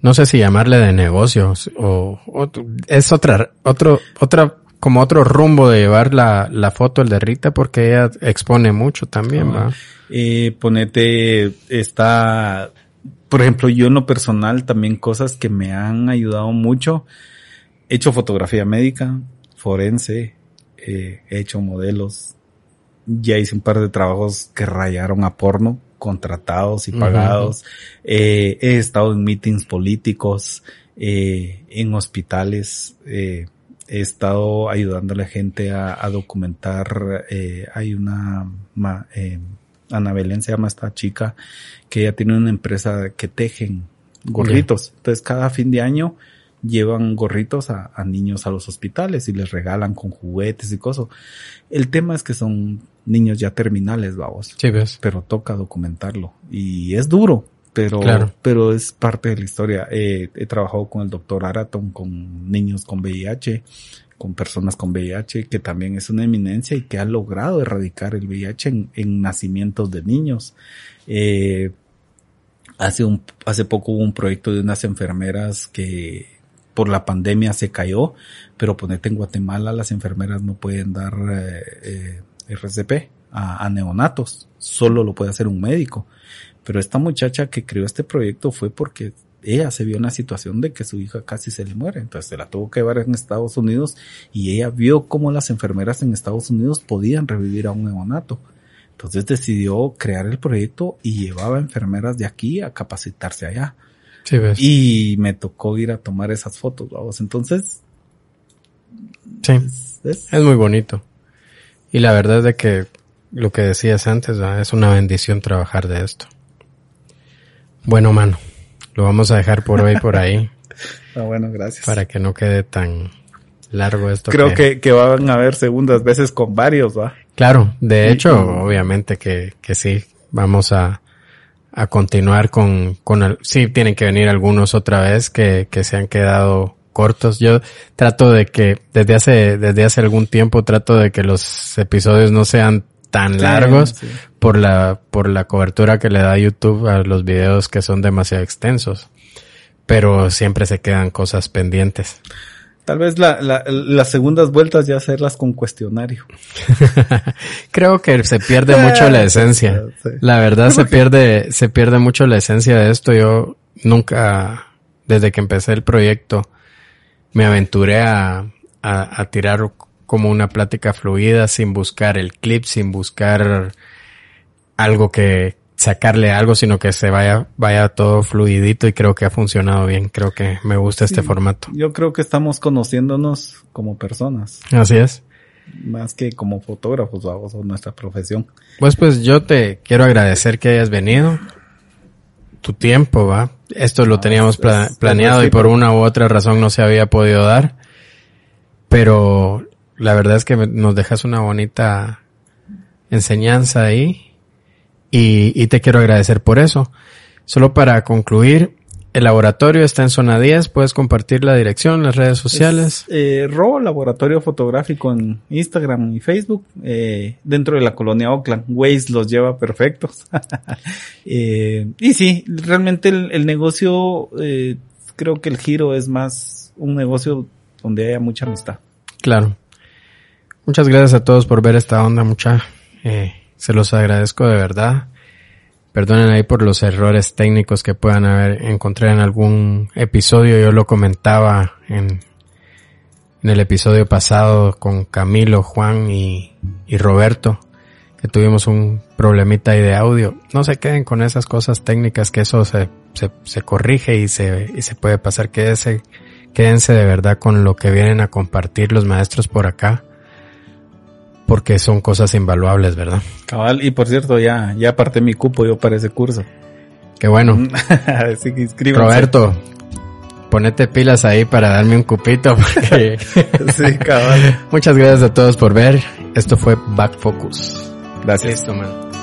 no 0.00 0.14
sé 0.14 0.24
si 0.24 0.38
llamarle 0.38 0.78
de 0.78 0.94
negocios 0.94 1.70
o, 1.76 2.18
o 2.24 2.50
es 2.86 3.12
otra, 3.12 3.50
otro, 3.64 4.00
otra 4.18 4.63
como 4.84 5.00
otro 5.00 5.24
rumbo 5.24 5.70
de 5.70 5.80
llevar 5.80 6.12
la, 6.12 6.50
la 6.52 6.70
foto 6.70 7.00
el 7.00 7.08
de 7.08 7.18
Rita 7.18 7.54
porque 7.54 7.86
ella 7.86 8.10
expone 8.20 8.70
mucho 8.70 9.06
también, 9.06 9.50
¿va? 9.50 9.72
Eh, 10.10 10.54
ponete, 10.60 11.54
está, 11.70 12.70
por 13.30 13.40
ejemplo, 13.40 13.70
yo 13.70 13.86
en 13.86 13.94
lo 13.94 14.04
personal 14.04 14.66
también 14.66 14.96
cosas 14.96 15.36
que 15.36 15.48
me 15.48 15.72
han 15.72 16.10
ayudado 16.10 16.52
mucho. 16.52 17.06
He 17.88 17.94
hecho 17.94 18.12
fotografía 18.12 18.66
médica, 18.66 19.18
forense, 19.56 20.34
eh, 20.76 21.22
he 21.30 21.38
hecho 21.38 21.62
modelos, 21.62 22.34
ya 23.06 23.38
hice 23.38 23.54
un 23.54 23.62
par 23.62 23.80
de 23.80 23.88
trabajos 23.88 24.50
que 24.54 24.66
rayaron 24.66 25.24
a 25.24 25.38
porno, 25.38 25.78
contratados 25.98 26.88
y 26.88 26.92
pagados, 26.92 27.64
eh, 28.04 28.58
he 28.60 28.76
estado 28.76 29.14
en 29.14 29.24
meetings 29.24 29.64
políticos, 29.64 30.62
eh, 30.94 31.64
en 31.70 31.94
hospitales, 31.94 32.96
eh, 33.06 33.46
he 33.88 34.00
estado 34.00 34.70
ayudando 34.70 35.14
a 35.14 35.16
la 35.16 35.26
gente 35.26 35.70
a, 35.70 36.08
documentar, 36.10 37.26
eh, 37.30 37.66
hay 37.74 37.94
una, 37.94 38.50
eh, 39.14 39.38
Ana 39.90 40.12
Belén 40.12 40.42
se 40.42 40.52
llama 40.52 40.68
esta 40.68 40.92
chica, 40.94 41.34
que 41.88 42.02
ella 42.02 42.16
tiene 42.16 42.36
una 42.36 42.50
empresa 42.50 43.10
que 43.10 43.28
tejen 43.28 43.84
gorritos. 44.24 44.92
Entonces 44.96 45.22
cada 45.22 45.50
fin 45.50 45.70
de 45.70 45.80
año 45.80 46.16
llevan 46.62 47.14
gorritos 47.14 47.70
a, 47.70 47.90
niños 48.04 48.46
a 48.46 48.50
los 48.50 48.68
hospitales 48.68 49.28
y 49.28 49.32
les 49.32 49.50
regalan 49.50 49.94
con 49.94 50.10
juguetes 50.10 50.72
y 50.72 50.78
cosas. 50.78 51.06
El 51.70 51.88
tema 51.88 52.14
es 52.14 52.22
que 52.22 52.34
son 52.34 52.80
niños 53.04 53.38
ya 53.38 53.50
terminales, 53.50 54.16
vamos. 54.16 54.54
Sí, 54.56 54.70
ves. 54.70 54.98
Pero 55.00 55.22
toca 55.22 55.54
documentarlo. 55.54 56.32
Y 56.50 56.94
es 56.94 57.08
duro, 57.08 57.46
pero, 57.74 58.00
pero 58.40 58.72
es 58.72 58.92
parte 58.92 59.30
de 59.30 59.36
la 59.36 59.44
historia. 59.44 59.88
he 59.90 60.46
trabajado 60.46 60.88
con 60.88 61.02
el 61.02 61.10
doctor 61.10 61.44
Araton, 61.44 61.90
con 61.90 62.50
niños 62.50 62.84
con 62.84 63.00
VIH, 63.00 63.62
con 64.18 64.34
personas 64.34 64.76
con 64.76 64.90
VIH, 64.90 65.48
que 65.48 65.58
también 65.58 65.96
es 65.96 66.10
una 66.10 66.24
eminencia 66.24 66.76
y 66.76 66.82
que 66.82 66.98
ha 66.98 67.04
logrado 67.04 67.60
erradicar 67.60 68.14
el 68.14 68.26
VIH 68.26 68.88
en, 68.94 69.20
nacimientos 69.20 69.90
de 69.90 70.02
niños. 70.02 70.54
Eh, 71.06 71.72
hace 72.78 73.04
un, 73.04 73.22
hace 73.44 73.64
poco 73.64 73.92
hubo 73.92 74.02
un 74.02 74.14
proyecto 74.14 74.52
de 74.52 74.60
unas 74.60 74.84
enfermeras 74.84 75.66
que 75.68 76.26
por 76.74 76.88
la 76.88 77.04
pandemia 77.04 77.52
se 77.52 77.70
cayó, 77.70 78.14
pero 78.56 78.76
ponete 78.76 79.08
en 79.08 79.16
Guatemala 79.16 79.72
las 79.72 79.92
enfermeras 79.92 80.42
no 80.42 80.54
pueden 80.54 80.92
dar 80.92 81.14
eh, 81.30 81.62
eh 81.82 82.22
RCP 82.46 83.10
a, 83.30 83.64
a, 83.64 83.70
neonatos, 83.70 84.48
solo 84.58 85.02
lo 85.02 85.14
puede 85.14 85.30
hacer 85.30 85.48
un 85.48 85.60
médico. 85.60 86.06
Pero 86.64 86.80
esta 86.80 86.98
muchacha 86.98 87.46
que 87.48 87.64
creó 87.64 87.84
este 87.84 88.04
proyecto 88.04 88.50
fue 88.50 88.70
porque 88.70 89.12
ella 89.42 89.70
se 89.70 89.84
vio 89.84 89.96
en 89.96 90.02
la 90.02 90.10
situación 90.10 90.60
de 90.60 90.72
que 90.72 90.84
su 90.84 90.98
hija 91.00 91.22
casi 91.22 91.50
se 91.50 91.64
le 91.64 91.74
muere, 91.74 92.00
entonces 92.00 92.28
se 92.28 92.36
la 92.36 92.48
tuvo 92.48 92.70
que 92.70 92.80
llevar 92.80 92.98
en 92.98 93.14
Estados 93.14 93.56
Unidos 93.56 93.96
y 94.32 94.52
ella 94.52 94.70
vio 94.70 95.06
cómo 95.06 95.30
las 95.30 95.50
enfermeras 95.50 96.02
en 96.02 96.12
Estados 96.12 96.50
Unidos 96.50 96.80
podían 96.80 97.28
revivir 97.28 97.66
a 97.66 97.72
un 97.72 97.84
neonato. 97.84 98.40
Entonces 98.92 99.26
decidió 99.26 99.94
crear 99.98 100.26
el 100.26 100.38
proyecto 100.38 100.98
y 101.02 101.26
llevaba 101.26 101.58
enfermeras 101.58 102.16
de 102.16 102.26
aquí 102.26 102.60
a 102.60 102.72
capacitarse 102.72 103.46
allá. 103.46 103.74
Sí, 104.22 104.38
ves. 104.38 104.58
Y 104.58 105.16
me 105.18 105.34
tocó 105.34 105.76
ir 105.76 105.90
a 105.92 105.98
tomar 105.98 106.30
esas 106.30 106.56
fotos, 106.58 106.88
vamos. 106.88 107.20
Entonces. 107.20 107.80
Sí. 109.42 109.52
Es, 110.04 110.32
muy 110.32 110.54
bonito. 110.54 111.02
Y 111.90 111.98
la 111.98 112.12
verdad 112.12 112.38
es 112.38 112.44
de 112.44 112.56
que 112.56 112.86
lo 113.32 113.50
que 113.50 113.62
decías 113.62 114.06
antes, 114.06 114.38
es 114.38 114.72
una 114.72 114.94
bendición 114.94 115.40
trabajar 115.40 115.88
de 115.88 116.04
esto. 116.04 116.26
Bueno, 117.84 118.12
mano. 118.12 118.38
Lo 118.94 119.04
vamos 119.04 119.30
a 119.30 119.36
dejar 119.36 119.64
por 119.64 119.80
hoy 119.80 119.96
por 119.96 120.16
ahí. 120.16 120.50
ah, 121.16 121.22
bueno, 121.22 121.50
gracias. 121.52 121.84
Para 121.84 122.06
que 122.06 122.18
no 122.18 122.32
quede 122.32 122.62
tan 122.62 123.10
largo 123.70 124.10
esto. 124.10 124.30
Creo 124.30 124.54
que, 124.54 124.80
que, 124.80 124.92
van 124.92 125.28
a 125.28 125.34
haber 125.34 125.54
segundas 125.54 126.02
veces 126.04 126.32
con 126.32 126.54
varios, 126.54 126.96
¿va? 126.96 127.14
Claro, 127.34 127.74
de 127.80 128.10
hecho, 128.12 128.38
obviamente 128.38 129.16
que, 129.16 129.54
que 129.60 129.74
sí, 129.74 130.04
vamos 130.30 130.70
a, 130.70 131.00
a 131.72 131.88
continuar 131.88 132.50
con, 132.50 132.96
con 133.02 133.24
el, 133.24 133.38
sí 133.42 133.66
tienen 133.66 133.96
que 133.96 134.04
venir 134.04 134.28
algunos 134.28 134.74
otra 134.74 135.00
vez 135.00 135.30
que, 135.30 135.66
que 135.68 135.82
se 135.82 135.96
han 135.96 136.06
quedado 136.06 136.76
cortos. 136.92 137.40
Yo 137.40 137.60
trato 137.96 138.30
de 138.30 138.46
que 138.46 138.78
desde 138.92 139.14
hace, 139.14 139.58
desde 139.58 139.84
hace 139.84 140.00
algún 140.00 140.28
tiempo 140.28 140.62
trato 140.62 140.96
de 140.96 141.10
que 141.10 141.24
los 141.24 141.76
episodios 141.76 142.30
no 142.30 142.44
sean 142.44 142.84
tan 143.10 143.40
largos 143.40 143.96
por 144.44 144.58
la 144.58 145.00
por 145.10 145.30
la 145.30 145.44
cobertura 145.44 145.98
que 145.98 146.10
le 146.10 146.18
da 146.18 146.36
YouTube 146.36 146.86
a 146.86 146.98
los 146.98 147.24
videos 147.24 147.70
que 147.70 147.80
son 147.80 148.02
demasiado 148.02 148.44
extensos. 148.44 149.08
Pero 149.86 150.30
siempre 150.30 150.66
se 150.66 150.82
quedan 150.82 151.10
cosas 151.10 151.48
pendientes. 151.48 152.20
Tal 152.84 152.98
vez 152.98 153.18
la, 153.18 153.40
la, 153.40 153.64
las 153.66 154.10
segundas 154.10 154.50
vueltas 154.50 154.86
ya 154.86 154.98
hacerlas 154.98 155.38
con 155.38 155.54
cuestionario. 155.54 156.26
Creo 157.70 158.02
que 158.02 158.22
se 158.24 158.38
pierde 158.38 158.76
mucho 158.76 159.08
la 159.08 159.22
esencia. 159.22 159.82
La 160.20 160.38
verdad 160.40 160.68
se 160.68 160.84
pierde, 160.84 161.50
se 161.50 161.70
pierde 161.70 161.98
mucho 161.98 162.26
la 162.26 162.36
esencia 162.36 162.76
de 162.76 162.90
esto. 162.90 163.14
Yo 163.14 163.56
nunca, 163.82 164.66
desde 165.06 165.32
que 165.32 165.40
empecé 165.40 165.72
el 165.72 165.82
proyecto, 165.82 166.42
me 167.32 167.46
aventuré 167.46 168.02
a, 168.02 168.44
a, 168.82 169.20
a 169.22 169.24
tirar 169.30 169.72
como 170.04 170.28
una 170.28 170.50
plática 170.50 170.92
fluida 170.92 171.48
sin 171.48 171.72
buscar 171.72 172.18
el 172.18 172.34
clip, 172.34 172.64
sin 172.64 172.92
buscar 172.92 173.72
algo 174.76 175.10
que 175.10 175.56
sacarle 175.76 176.30
algo, 176.30 176.54
sino 176.54 176.78
que 176.78 176.92
se 176.92 177.10
vaya, 177.10 177.48
vaya 177.56 177.88
todo 177.90 178.22
fluidito 178.22 178.86
y 178.86 178.92
creo 178.92 179.14
que 179.14 179.24
ha 179.24 179.30
funcionado 179.30 179.86
bien. 179.86 180.08
Creo 180.08 180.32
que 180.32 180.58
me 180.64 180.76
gusta 180.76 181.04
este 181.04 181.22
formato. 181.22 181.68
Yo 181.72 181.92
creo 181.92 182.12
que 182.12 182.22
estamos 182.22 182.60
conociéndonos 182.60 183.64
como 183.72 183.96
personas. 183.98 184.60
Así 184.72 184.96
es. 184.96 185.22
Más 185.82 186.14
que 186.14 186.32
como 186.32 186.60
fotógrafos, 186.60 187.24
o 187.24 187.64
nuestra 187.64 187.92
profesión. 187.92 188.46
Pues 188.78 188.96
pues 188.96 189.22
yo 189.22 189.42
te 189.42 189.80
quiero 189.82 190.04
agradecer 190.04 190.58
que 190.58 190.70
hayas 190.70 190.90
venido. 190.90 191.38
Tu 192.60 192.72
tiempo, 192.72 193.26
va. 193.26 193.50
Esto 193.70 194.06
lo 194.06 194.20
teníamos 194.20 194.58
planeado 194.58 195.44
y 195.44 195.50
por 195.50 195.66
una 195.66 195.92
u 195.92 195.96
otra 195.96 196.28
razón 196.28 196.60
no 196.60 196.70
se 196.70 196.82
había 196.82 197.06
podido 197.06 197.44
dar. 197.44 197.76
Pero 198.88 199.66
la 199.96 200.14
verdad 200.14 200.36
es 200.36 200.44
que 200.44 200.56
nos 200.56 200.94
dejas 200.94 201.24
una 201.24 201.40
bonita 201.40 202.20
enseñanza 203.10 203.84
ahí 203.84 204.33
y, 205.16 205.52
y, 205.54 205.66
te 205.68 205.80
quiero 205.80 206.00
agradecer 206.00 206.42
por 206.42 206.58
eso. 206.58 206.90
Solo 207.44 207.74
para 207.74 208.02
concluir, 208.04 208.76
el 209.12 209.24
laboratorio 209.24 209.84
está 209.84 210.02
en 210.02 210.10
zona 210.10 210.40
10, 210.40 210.70
puedes 210.70 210.92
compartir 210.92 211.44
la 211.44 211.54
dirección, 211.54 212.02
las 212.02 212.16
redes 212.16 212.38
sociales. 212.38 213.04
eh, 213.08 213.46
RO, 213.48 213.78
Laboratorio 213.78 214.40
Fotográfico 214.40 215.12
en 215.12 215.40
Instagram 215.50 216.14
y 216.14 216.20
Facebook, 216.20 216.64
eh, 216.82 217.36
dentro 217.44 217.76
de 217.76 217.82
la 217.82 217.94
colonia 217.94 218.32
Oakland. 218.32 218.64
Waze 218.66 219.12
los 219.12 219.28
lleva 219.28 219.56
perfectos. 219.56 220.26
eh, 221.24 221.86
y 222.00 222.14
sí, 222.14 222.44
realmente 222.48 223.10
el, 223.10 223.30
el 223.30 223.46
negocio, 223.46 224.30
eh, 224.40 224.78
creo 225.14 225.40
que 225.40 225.48
el 225.48 225.58
giro 225.58 225.94
es 225.94 226.08
más 226.08 226.72
un 226.76 226.96
negocio 226.96 227.46
donde 227.82 228.08
haya 228.08 228.18
mucha 228.18 228.46
amistad. 228.46 228.80
Claro. 229.22 229.56
Muchas 230.66 230.88
gracias 230.88 231.14
a 231.14 231.22
todos 231.22 231.46
por 231.46 231.62
ver 231.62 231.76
esta 231.76 232.02
onda, 232.04 232.24
mucha. 232.24 232.64
Eh, 233.04 233.32
se 233.64 233.72
los 233.72 233.94
agradezco 233.94 234.46
de 234.46 234.56
verdad. 234.56 235.06
Perdonen 235.90 236.28
ahí 236.28 236.42
por 236.42 236.60
los 236.60 236.82
errores 236.82 237.34
técnicos 237.34 237.82
que 237.82 237.94
puedan 237.94 238.26
haber 238.26 238.62
encontrado 238.62 239.14
en 239.14 239.20
algún 239.20 239.88
episodio. 239.94 240.60
Yo 240.60 240.70
lo 240.70 240.84
comentaba 240.84 241.76
en, 241.88 242.20
el 243.42 243.60
episodio 243.60 244.04
pasado 244.04 244.74
con 244.78 245.06
Camilo, 245.06 245.62
Juan 245.62 246.10
y, 246.10 246.54
y 246.86 246.98
Roberto, 246.98 247.58
que 248.20 248.28
tuvimos 248.28 248.66
un 248.66 249.00
problemita 249.16 249.70
ahí 249.70 249.80
de 249.80 249.94
audio. 249.94 250.34
No 250.52 250.62
se 250.62 250.76
queden 250.76 251.04
con 251.04 251.22
esas 251.22 251.46
cosas 251.46 251.84
técnicas, 251.84 252.30
que 252.30 252.42
eso 252.42 252.66
se, 252.66 252.90
se, 253.14 253.30
se 253.44 253.62
corrige 253.62 254.16
y 254.16 254.28
se, 254.28 254.70
y 254.76 254.82
se 254.82 254.94
puede 254.94 255.16
pasar. 255.16 255.48
Quédense, 255.48 256.02
quédense 256.52 256.92
de 256.92 257.06
verdad 257.06 257.38
con 257.38 257.64
lo 257.64 257.76
que 257.76 257.90
vienen 257.90 258.20
a 258.20 258.28
compartir 258.28 258.92
los 258.92 259.06
maestros 259.06 259.48
por 259.48 259.66
acá 259.66 260.04
porque 261.46 261.78
son 261.78 262.00
cosas 262.00 262.34
invaluables, 262.34 262.96
¿verdad? 262.96 263.22
Cabal, 263.46 263.84
y 263.84 263.90
por 263.90 264.08
cierto, 264.08 264.38
ya, 264.38 264.74
ya 264.76 264.90
aparté 264.90 265.20
mi 265.20 265.34
cupo 265.34 265.66
yo 265.66 265.78
para 265.78 265.96
ese 265.96 266.10
curso. 266.10 266.44
Qué 267.18 267.28
bueno. 267.28 267.56
Así 268.06 268.52
que 268.52 268.92
Roberto, 268.92 269.54
ponete 270.50 270.88
pilas 270.88 271.24
ahí 271.24 271.44
para 271.44 271.68
darme 271.70 271.96
un 271.96 272.02
cupito. 272.02 272.56
Porque... 272.74 273.18
sí, 273.72 273.98
cabal. 273.98 274.60
Muchas 274.70 274.96
gracias 274.96 275.22
a 275.22 275.34
todos 275.34 275.56
por 275.56 275.74
ver. 275.74 276.02
Esto 276.34 276.56
fue 276.56 276.76
Back 276.88 277.18
Focus. 277.18 277.92
Gracias. 278.24 278.52
Listo, 278.52 278.74
man. 278.74 279.13